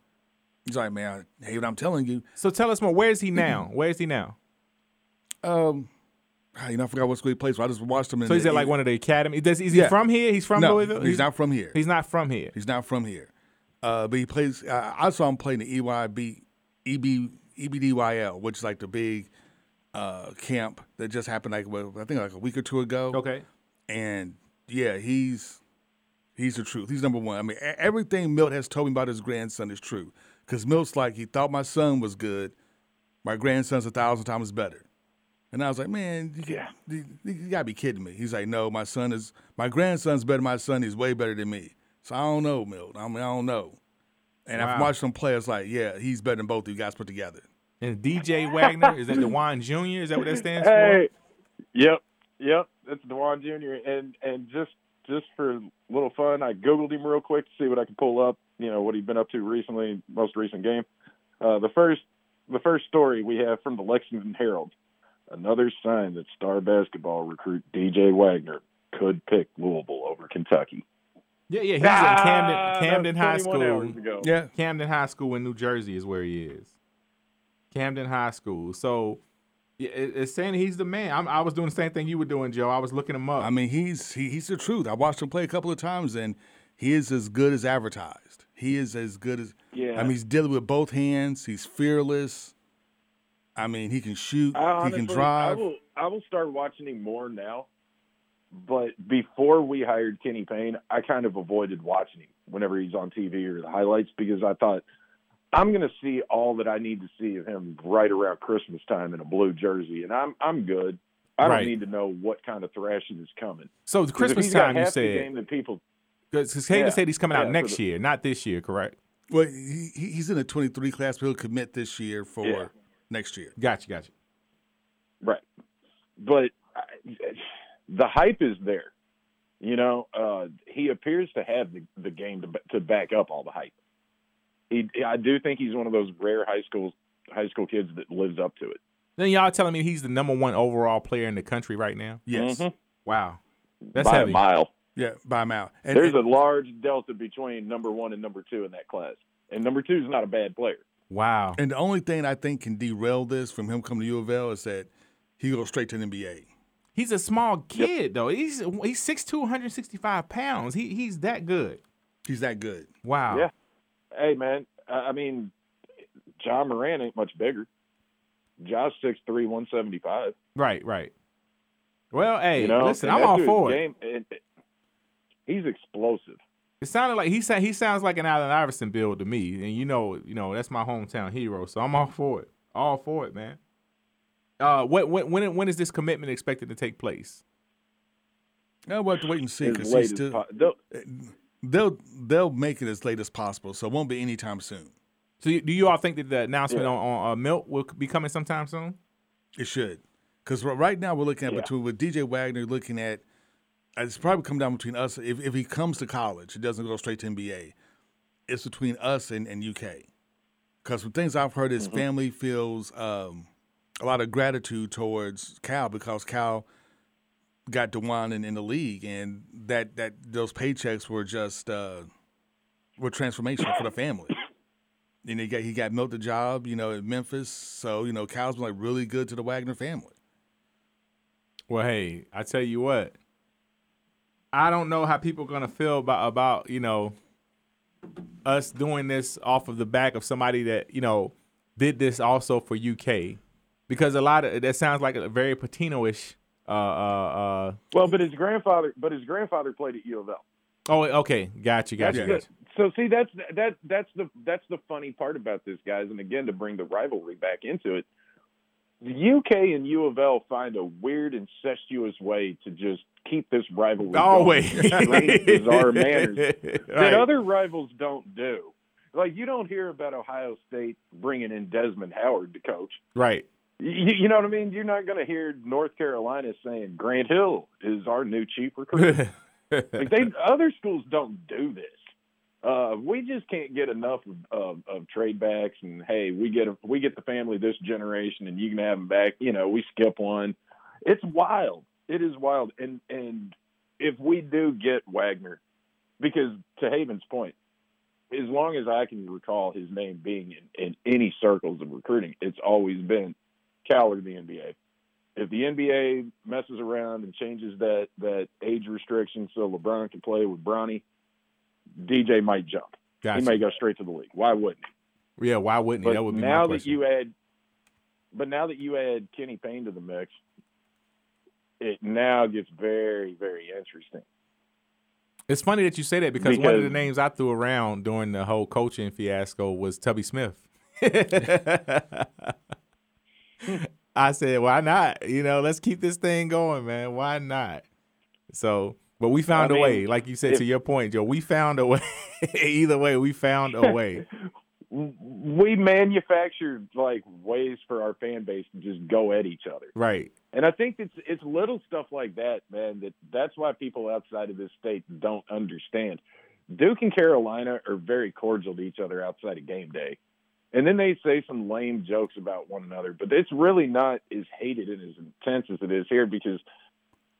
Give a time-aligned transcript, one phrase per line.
[0.65, 2.23] He's like, man, hey, what I'm telling you.
[2.35, 2.93] So tell us more.
[2.93, 3.69] Where is he now?
[3.73, 4.38] Where is he now?
[5.43, 5.89] Um,
[6.69, 7.55] you know, I forgot what school he plays.
[7.55, 7.63] for.
[7.63, 8.21] I just watched him.
[8.21, 9.41] In So he's the, at like one of the academy.
[9.41, 9.89] Does is he Yeah.
[9.89, 10.31] from here?
[10.31, 11.01] He's from no, Louisville.
[11.01, 11.71] He's not from here.
[11.73, 12.51] He's not from here.
[12.53, 13.29] He's not from here.
[13.81, 14.63] Uh, but he plays.
[14.63, 16.41] Uh, I saw him playing the E EYB,
[16.85, 19.29] EB, EBDYL, which is like the big
[19.93, 23.11] uh, camp that just happened like well, I think like a week or two ago.
[23.15, 23.41] Okay.
[23.89, 24.35] And
[24.67, 25.61] yeah, he's
[26.35, 26.89] he's the truth.
[26.89, 27.39] He's number one.
[27.39, 30.13] I mean, everything Milt has told me about his grandson is true.
[30.52, 32.52] Because Milt's like he thought my son was good.
[33.23, 34.84] My grandson's a thousand times better.
[35.53, 36.68] And I was like, man, you, yeah.
[36.90, 38.11] you, you gotta be kidding me.
[38.11, 40.84] He's like, no, my son is my grandson's better my son.
[40.84, 41.76] is way better than me.
[42.03, 42.98] So I don't know, Milt.
[42.98, 43.78] I mean, I don't know.
[44.45, 44.88] And I've Wow.
[44.88, 47.44] watched some players like, yeah, he's better than both of you guys put together.
[47.80, 50.03] And DJ Wagner is that Dajuan Jr.
[50.03, 50.73] Is that what that stands for?
[50.76, 51.10] Hey,
[51.73, 52.03] yep,
[52.40, 53.90] yep, that's Dajuan Jr.
[53.90, 54.72] And and just
[55.07, 57.98] just for a little fun, I googled him real quick to see what I could
[57.98, 58.38] pull up.
[58.61, 60.83] You know what he'd been up to recently, most recent game.
[61.39, 62.01] Uh, the first
[62.51, 64.71] the first story we have from the Lexington Herald.
[65.31, 68.61] Another sign that star basketball recruit DJ Wagner
[68.91, 70.85] could pick Louisville over Kentucky.
[71.49, 71.75] Yeah, yeah.
[71.77, 73.99] He's Ah, at Camden Camden High 21 hours School.
[74.01, 74.21] ago.
[74.25, 74.47] Yeah.
[74.55, 76.67] Camden High School in New Jersey is where he is.
[77.73, 78.73] Camden High School.
[78.73, 79.19] So
[79.79, 81.11] it's saying he's the man.
[81.11, 82.69] I'm, I was doing the same thing you were doing, Joe.
[82.69, 83.43] I was looking him up.
[83.43, 84.88] I mean, he's he, he's the truth.
[84.88, 86.35] I watched him play a couple of times, and
[86.75, 88.30] he is as good as advertised.
[88.61, 89.55] He is as good as.
[89.73, 89.99] Yeah.
[89.99, 91.45] I mean, he's dealing with both hands.
[91.47, 92.53] He's fearless.
[93.55, 94.55] I mean, he can shoot.
[94.55, 95.57] I he can drive.
[95.57, 97.65] I will, I will start watching him more now.
[98.67, 103.09] But before we hired Kenny Payne, I kind of avoided watching him whenever he's on
[103.09, 104.83] TV or the highlights because I thought
[105.53, 108.81] I'm going to see all that I need to see of him right around Christmas
[108.88, 110.99] time in a blue jersey, and I'm I'm good.
[111.39, 111.65] I don't Right.
[111.67, 113.69] need to know what kind of thrashing is coming.
[113.85, 115.81] So the 'Cause if Christmas time, you half the game that people
[116.31, 118.61] Because Hayden Yeah, said he's coming out yeah, for next the- year, not this year,
[118.61, 118.95] correct?
[119.29, 122.67] Well, he, he- he's in a 23 class, but he'll commit this year for Yeah.
[123.09, 123.53] next year.
[123.59, 124.11] Gotcha, gotcha.
[125.21, 125.41] Right.
[126.17, 126.81] But I,
[127.89, 128.85] the hype is there.
[129.59, 133.43] You know, uh, he appears to have the, the game to, to back up all
[133.43, 133.73] the hype.
[134.69, 136.93] He, I do think he's one of those rare high school
[137.29, 138.77] high school kids that lives up to it.
[139.17, 142.19] Then y'all telling me he's the number one overall player in the country right now?
[142.25, 142.57] Yes.
[142.59, 142.73] Mhm.
[143.05, 143.39] Wow.
[143.93, 144.31] That's by heavy.
[144.31, 144.71] a mile.
[144.95, 145.72] Yeah, by a mile.
[145.84, 149.15] And, There's and- a large delta between number one and number two in that class,
[149.49, 150.80] and number two is not a bad player.
[151.09, 151.55] Wow.
[151.57, 154.30] And the only thing I think can derail this from him coming to U of
[154.30, 154.88] L is that
[155.38, 156.45] he goes straight to the NBA.
[156.93, 158.27] He's a small kid though.
[158.30, 160.73] He's he's 6'2", 165 pounds.
[160.73, 161.80] He he's that good.
[162.27, 162.88] He's that good.
[163.03, 163.38] Wow.
[163.38, 163.49] Yeah.
[164.18, 165.51] Hey man, I I mean,
[166.45, 167.65] Ja Morant ain't much bigger.
[168.63, 170.34] Josh six three, one seventy five.
[170.55, 171.11] Right, right.
[172.11, 173.76] Well, hey, you know, listen, I'm all for it.
[173.76, 174.43] game- it- it-
[175.56, 176.38] He's explosive.
[176.82, 179.76] It sounded like he said he sounds like an Allen Iverson build to me, and
[179.76, 182.49] you know, you know that's my hometown hero, so I'm all for it.
[182.73, 183.57] All for it, man.
[184.60, 187.44] Uh, what when when when is this commitment expected to take place?
[188.88, 190.32] Yeah, we'll have to wait and see because he's still.
[190.32, 190.76] po- they'll-
[191.64, 194.90] they'll they'll make it as late as possible, so it won't be anytime soon.
[195.40, 196.90] So you, do you all think that the announcement Yeah.
[196.90, 198.95] on, on uh, Milt will be coming sometime soon?
[199.57, 199.99] It should,
[200.44, 201.61] because right now we're looking at Yeah.
[201.61, 203.22] between with DJ Wagner looking at.
[203.97, 205.18] It's probably come down between us.
[205.18, 207.73] If if he comes to college, it doesn't go straight to NBA.
[208.47, 210.03] It's between us and, and UK.
[210.84, 211.97] Because from things I've heard, his Mm-hmm.
[211.97, 213.47] family feels um,
[213.99, 216.65] a lot of gratitude towards Cal because Cal
[217.69, 222.03] got Dajuan in, in the league, and that that those paychecks were just uh,
[222.97, 224.30] were transformational for the family.
[225.27, 227.49] And he got he got Milt the job, you know, at Memphis.
[227.49, 230.15] So you know, Cal's been like really good to the Wagner family.
[231.69, 233.15] Well, hey, I tell you what,
[234.53, 237.14] I don't know how people are gonna feel about about you know
[238.45, 241.32] us doing this off of the back of somebody that you know
[241.78, 243.38] did this also for UK,
[243.88, 246.36] because a lot of that sounds like a very Pitino-ish.
[246.68, 250.45] Uh, uh, uh, Well, but his grandfather, but his grandfather played at U of L.
[250.90, 252.56] oh, okay, got you, got That's you, the- got you.
[252.78, 256.07] So see, that's that that's the that's the funny part about this, guys.
[256.10, 258.06] And again, to bring the rivalry back into it,
[259.02, 263.64] the UK and U of L find a weird, incestuous way to just keep this
[263.76, 264.72] rivalry Always.
[264.90, 266.88] going bizarre manners Right.
[266.88, 268.73] that other rivals don't do.
[269.14, 272.91] Like you don't hear about Ohio State bringing in Desmond Howard to coach.
[273.15, 273.45] Right.
[273.80, 274.72] You, you know what I mean?
[274.72, 279.18] You're not going to hear North Carolina saying Grant Hill is our new chief recruit.
[279.72, 281.86] like they other schools don't do this.
[282.63, 286.67] Uh, we just can't get enough of, of, of trade backs, and hey, we get
[286.67, 289.33] a, we get the family this generation, and you can have them back.
[289.39, 290.55] You know, we skip one.
[291.01, 291.83] It's wild.
[292.07, 293.55] It is wild, and and
[293.99, 295.59] if we do get Wagner,
[296.19, 297.55] because to Haven's point,
[298.31, 302.35] as long as I can recall his name being in, in any circles of recruiting,
[302.41, 303.33] it's always been
[303.89, 304.75] Cal or the NBA.
[305.35, 310.45] If the NBA messes around and changes that that age restriction so LeBron can play
[310.45, 311.01] with Bronny,
[311.99, 312.95] DJ might jump.
[313.23, 313.41] Gotcha.
[313.41, 314.30] He may go straight to the league.
[314.34, 314.85] Why wouldn't
[315.39, 315.49] he?
[315.49, 316.09] Yeah, why wouldn't he?
[316.09, 317.34] But That would be now that you add,
[318.34, 320.31] but now that you add Kenny Payne to the mix,
[321.80, 324.22] it now gets very, very interesting.
[325.47, 328.31] It's funny that you say that because, one of the names I threw around during
[328.31, 330.55] the whole coaching fiasco was Tubby Smith.
[334.15, 335.27] I said, why not?
[335.27, 337.15] You know, let's keep this thing going, man.
[337.15, 337.84] Why not?
[338.53, 340.07] So, but we found I a way.
[340.07, 342.02] Like you said, to your point, Joe, we found a way.
[342.61, 344.26] Either way, we found a way.
[344.93, 349.85] We manufactured like ways for our fan base to just go at each other.
[349.95, 350.34] Right.
[350.52, 352.99] And I think it's it's little stuff like that, man.
[352.99, 356.19] That that's why people outside of this state don't understand.
[356.76, 360.18] Duke and Carolina are very cordial to each other outside of game day,
[360.73, 363.15] and then they say some lame jokes about one another.
[363.18, 366.60] But it's really not as hated and as intense as it is here because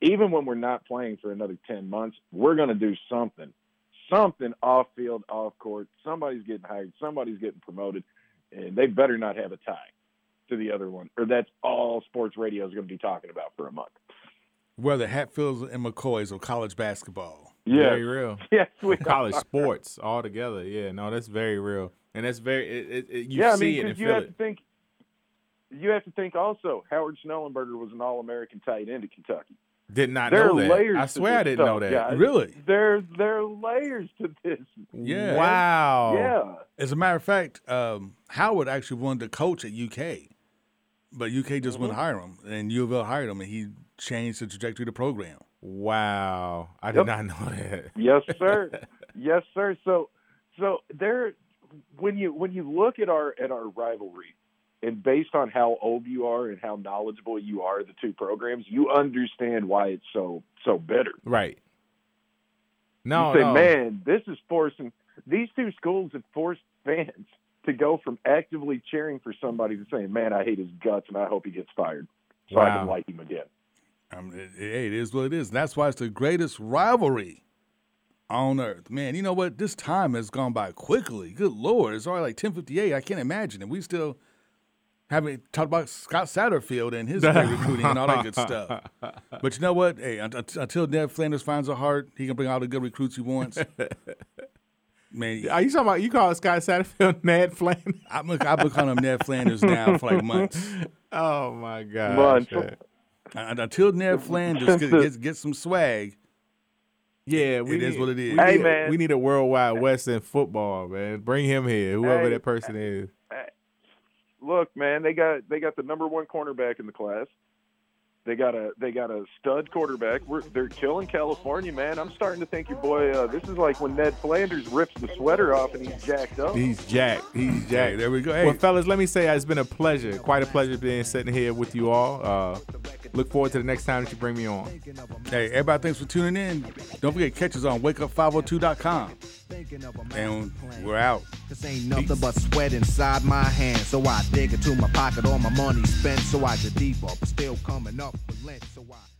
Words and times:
even 0.02 0.30
when 0.30 0.44
we're 0.44 0.54
not 0.54 0.84
playing 0.86 1.16
for 1.22 1.32
another 1.32 1.56
ten 1.66 1.88
months, 1.88 2.16
we're 2.32 2.54
going 2.56 2.68
to 2.68 2.74
do 2.74 2.94
something, 3.08 3.52
something 4.10 4.52
off 4.62 4.88
field, 4.96 5.24
off 5.28 5.54
court. 5.58 5.88
Somebody's 6.04 6.42
getting 6.42 6.64
hired, 6.66 6.92
somebody's 7.00 7.38
getting 7.38 7.60
promoted, 7.60 8.04
and 8.54 8.76
they 8.76 8.86
better 8.86 9.16
not 9.16 9.36
have 9.36 9.52
a 9.52 9.56
tie 9.58 9.76
to 10.50 10.56
the 10.56 10.72
other 10.72 10.90
one, 10.90 11.08
or 11.16 11.24
that's 11.24 11.48
all 11.62 12.02
sports 12.02 12.36
radio 12.36 12.66
is 12.66 12.74
going 12.74 12.86
to 12.86 12.92
be 12.92 12.98
talking 12.98 13.30
about 13.30 13.52
for 13.56 13.68
a 13.68 13.72
month. 13.72 13.88
Whether 14.76 15.06
Hatfields 15.06 15.62
and 15.72 15.84
McCoys 15.84 16.32
or 16.32 16.38
college 16.38 16.76
basketball. 16.76 17.52
Yeah. 17.64 17.90
Very 17.90 18.02
real. 18.04 18.38
Yes, 18.50 18.68
we 18.82 18.96
college 18.96 19.34
are. 19.34 19.40
sports 19.40 19.98
all 20.02 20.22
together. 20.22 20.64
Yeah, 20.64 20.90
no, 20.92 21.10
that's 21.10 21.28
very 21.28 21.58
real, 21.60 21.92
and 22.14 22.24
that's 22.26 22.40
very. 22.40 22.68
It, 22.68 22.90
it, 22.90 23.06
it, 23.08 23.26
you 23.28 23.40
yeah, 23.40 23.52
I 23.52 23.56
mean, 23.56 23.74
it 23.78 23.82
'cause 23.82 23.90
and 23.90 23.98
you 23.98 24.06
feel 24.06 24.14
have 24.14 24.22
it. 24.24 24.26
to 24.26 24.32
think. 24.32 24.58
You 25.70 25.88
have 25.90 26.04
to 26.04 26.10
think 26.10 26.34
also. 26.34 26.84
Howard 26.90 27.16
Schnellenberger 27.24 27.78
was 27.78 27.90
an 27.92 28.00
All-American 28.02 28.60
tight 28.60 28.88
end 28.90 29.04
at 29.04 29.12
Kentucky. 29.12 29.54
Did 29.92 30.10
not 30.10 30.30
there 30.30 30.46
know 30.46 30.56
that. 30.60 30.96
I 30.96 31.06
swear 31.06 31.38
I 31.38 31.42
didn't 31.42 31.66
know 31.66 31.78
that. 31.80 31.90
guys. 31.92 32.18
Really? 32.18 32.54
There, 32.66 33.02
there 33.18 33.38
are 33.38 33.44
layers 33.44 34.08
to 34.20 34.34
this. 34.42 34.58
Yeah. 34.92 35.36
Wow. 35.36 36.14
Yeah. 36.14 36.54
As 36.82 36.92
a 36.92 36.96
matter 36.96 37.16
of 37.16 37.22
fact, 37.22 37.60
um, 37.68 38.14
Howard 38.28 38.68
actually 38.68 39.00
wanted 39.00 39.30
to 39.30 39.36
coach 39.36 39.64
at 39.64 39.72
UK, 39.72 40.30
but 41.12 41.26
UK 41.30 41.60
just 41.62 41.74
Mm-hmm. 41.74 41.80
wouldn't 41.82 41.98
hire 41.98 42.18
him, 42.18 42.38
and 42.46 42.72
U 42.72 42.84
of 42.84 42.92
L 42.92 43.04
hired 43.04 43.28
him, 43.28 43.40
and 43.40 43.50
he 43.50 43.68
changed 43.98 44.40
the 44.40 44.46
trajectory 44.46 44.84
of 44.84 44.86
the 44.86 44.92
program. 44.92 45.38
Wow, 45.60 46.70
I 46.82 46.90
did 46.92 47.06
not 47.06 47.24
know 47.26 47.34
that. 47.50 47.90
Yes, 47.96 48.22
sir. 48.38 48.70
yes, 49.14 49.42
sir. 49.54 49.76
So, 49.84 50.08
so 50.58 50.78
there, 50.92 51.34
when 51.98 52.16
you 52.16 52.32
when 52.32 52.52
you 52.52 52.70
look 52.70 52.98
at 52.98 53.08
our 53.08 53.34
at 53.42 53.50
our 53.50 53.68
rivalry, 53.68 54.34
and 54.82 55.02
based 55.02 55.34
on 55.34 55.48
how 55.50 55.78
old 55.80 56.06
you 56.06 56.26
are 56.26 56.48
and 56.48 56.58
how 56.60 56.76
knowledgeable 56.76 57.38
you 57.38 57.62
are, 57.62 57.82
the 57.82 57.94
two 58.00 58.12
programs, 58.12 58.64
you 58.68 58.90
understand 58.90 59.68
why 59.68 59.88
it's 59.88 60.04
so 60.12 60.42
so 60.64 60.78
bitter. 60.78 61.12
Right. 61.24 61.58
No, 63.04 63.32
you 63.32 63.40
say, 63.40 63.44
no. 63.44 63.54
man, 63.54 64.02
this 64.04 64.22
is 64.26 64.38
forcing 64.48 64.92
these 65.26 65.48
two 65.56 65.70
schools 65.72 66.10
have 66.12 66.22
forced 66.32 66.62
fans 66.84 67.26
to 67.64 67.72
go 67.72 68.00
from 68.02 68.18
actively 68.24 68.82
cheering 68.90 69.20
for 69.20 69.34
somebody 69.40 69.76
to 69.76 69.86
saying, 69.90 70.12
"Man, 70.12 70.32
I 70.32 70.44
hate 70.44 70.58
his 70.58 70.70
guts 70.82 71.06
and 71.08 71.16
I 71.16 71.26
hope 71.26 71.44
he 71.44 71.52
gets 71.52 71.70
fired," 71.76 72.08
so 72.50 72.58
I 72.58 72.70
can 72.70 72.86
like 72.86 73.08
him 73.08 73.20
again. 73.20 73.46
Um, 74.14 74.32
it, 74.34 74.50
hey, 74.56 74.86
it 74.88 74.92
is 74.92 75.14
what 75.14 75.26
it 75.26 75.32
is. 75.32 75.48
And 75.48 75.56
that's 75.56 75.76
why 75.76 75.88
it's 75.88 75.98
the 75.98 76.08
greatest 76.08 76.58
rivalry 76.58 77.44
on 78.28 78.60
earth. 78.60 78.90
Man, 78.90 79.14
you 79.14 79.22
know 79.22 79.32
what? 79.32 79.58
This 79.58 79.74
time 79.74 80.14
has 80.14 80.30
gone 80.30 80.52
by 80.52 80.72
quickly. 80.72 81.32
Good 81.32 81.52
lord, 81.52 81.94
it's 81.94 82.06
already 82.06 82.24
like 82.24 82.36
ten 82.36 82.52
fifty 82.52 82.78
eight. 82.80 82.94
I 82.94 83.00
can't 83.00 83.20
imagine, 83.20 83.62
and 83.62 83.70
we 83.70 83.80
still 83.80 84.18
haven't 85.12 85.52
talked 85.52 85.66
about 85.66 85.88
Scott 85.88 86.24
Satterfield 86.26 86.92
and 86.98 87.08
his 87.08 87.22
recruiting 87.24 87.84
and 87.86 87.98
all 87.98 88.06
that 88.06 88.22
good 88.24 88.34
stuff. 88.34 88.82
But 89.00 89.54
you 89.54 89.60
know 89.60 89.72
what? 89.72 89.98
Hey, 89.98 90.18
un- 90.20 90.34
un- 90.34 90.44
until 90.56 90.86
Ned 90.86 91.12
Flanders 91.12 91.42
finds 91.42 91.68
a 91.68 91.74
heart, 91.74 92.08
he 92.16 92.26
can 92.26 92.34
bring 92.34 92.48
all 92.48 92.60
the 92.60 92.66
good 92.68 92.82
recruits 92.82 93.16
he 93.16 93.22
wants. 93.22 93.58
Man, 95.14 95.46
Are 95.50 95.60
you 95.60 95.70
talking 95.70 95.86
about 95.86 96.00
you 96.00 96.10
call 96.10 96.34
Scott 96.34 96.60
Satterfield 96.60 97.22
Ned 97.24 97.54
Flanders? 97.56 97.94
I've 98.10 98.26
been, 98.26 98.40
I've 98.42 98.58
been 98.58 98.70
calling 98.70 98.96
him 98.96 99.02
Ned 99.02 99.24
Flanders 99.26 99.62
now 99.62 99.98
for 99.98 100.06
like 100.10 100.24
months. 100.24 100.66
Oh 101.12 101.52
my 101.52 101.82
god. 101.82 102.16
Months. 102.50 102.76
And 103.34 103.58
until 103.58 103.92
Ned 103.92 104.22
Flanders 104.22 104.80
gets, 104.80 104.90
gets, 104.92 105.16
gets 105.18 105.38
some 105.40 105.52
swag, 105.52 106.16
Yeah, 107.26 107.60
we 107.60 107.76
It 107.76 107.82
is 107.82 107.92
need- 107.94 108.00
what 108.00 108.08
it 108.08 108.18
is. 108.18 108.32
We 108.32 108.42
Hey, 108.42 108.56
need, 108.56 108.62
man. 108.62 108.90
we 108.90 108.96
need 108.96 109.10
a 109.10 109.18
worldwide 109.18 109.80
Wes 109.82 110.08
in 110.08 110.20
football, 110.20 110.88
man. 110.88 111.20
Bring 111.20 111.44
him 111.44 111.66
here, 111.68 111.92
whoever 111.92 112.24
Hey. 112.24 112.30
that 112.30 112.42
person 112.42 112.74
is. 112.76 113.10
Look, 114.42 114.76
man, 114.76 115.02
they 115.02 115.12
got 115.12 115.48
they 115.48 115.60
got 115.60 115.76
the 115.76 115.82
number 115.82 116.06
one 116.06 116.26
cornerback 116.26 116.80
in 116.80 116.86
the 116.86 116.92
class. 116.92 117.26
They 118.24 118.36
got 118.36 118.54
a 118.54 118.70
they 118.78 118.92
got 118.92 119.10
a 119.10 119.24
stud 119.40 119.70
quarterback. 119.72 120.20
We're, 120.28 120.42
they're 120.42 120.68
killing 120.68 121.08
California, 121.08 121.72
man. 121.72 121.98
I'm 121.98 122.12
starting 122.12 122.38
to 122.38 122.46
think 122.46 122.68
your 122.68 122.78
boy. 122.78 123.10
Uh, 123.10 123.26
this 123.26 123.42
is 123.44 123.58
like 123.58 123.80
when 123.80 123.96
Ned 123.96 124.14
Flanders 124.18 124.68
rips 124.68 124.94
the 125.00 125.08
sweater 125.16 125.56
off 125.56 125.74
and 125.74 125.84
he's 125.84 126.00
jacked 126.04 126.38
up. 126.38 126.54
He's 126.54 126.84
jacked. 126.86 127.24
He's 127.34 127.68
jacked. 127.68 127.98
there 127.98 128.12
we 128.12 128.20
go. 128.20 128.32
Hey. 128.32 128.44
Well, 128.44 128.54
fellas, 128.54 128.86
let 128.86 128.98
me 129.00 129.06
say 129.06 129.26
uh, 129.26 129.34
it's 129.34 129.44
been 129.44 129.58
a 129.58 129.64
pleasure, 129.64 130.18
quite 130.18 130.44
a 130.44 130.46
pleasure 130.46 130.78
being 130.78 131.02
sitting 131.02 131.34
here 131.34 131.52
with 131.52 131.74
you 131.74 131.90
all. 131.90 132.20
Uh, 132.22 132.60
look 133.12 133.28
forward 133.28 133.50
to 133.52 133.58
the 133.58 133.64
next 133.64 133.86
time 133.86 134.04
that 134.04 134.12
you 134.12 134.18
bring 134.18 134.36
me 134.36 134.46
on. 134.46 134.66
Hey, 135.28 135.48
everybody, 135.50 135.82
thanks 135.82 135.98
for 135.98 136.06
tuning 136.06 136.36
in. 136.36 136.64
Don't 137.00 137.12
forget, 137.12 137.34
catch 137.34 137.56
us 137.56 137.64
on 137.64 137.80
wakeup502.com. 137.80 139.16
And 140.14 140.50
we're 140.82 140.96
out. 140.96 141.22
Cause 141.48 141.64
ain't 141.64 141.84
nothing 141.86 142.16
but 142.18 142.34
sweat 142.34 142.72
inside 142.72 143.24
my 143.24 143.44
hands. 143.44 143.86
So 143.86 144.02
I 144.04 144.22
dig 144.32 144.52
into 144.52 144.74
my 144.76 144.88
pocket, 144.90 145.26
all 145.26 145.38
my 145.38 145.50
money 145.50 145.82
spent. 145.84 146.20
So 146.20 146.44
I 146.44 146.56
get 146.56 146.74
deeper, 146.74 147.08
but 147.20 147.28
still 147.28 147.56
coming 147.64 148.00
up 148.00 148.16
with 148.26 148.42
lint. 148.44 148.64
So 148.74 148.84
I. 148.90 149.11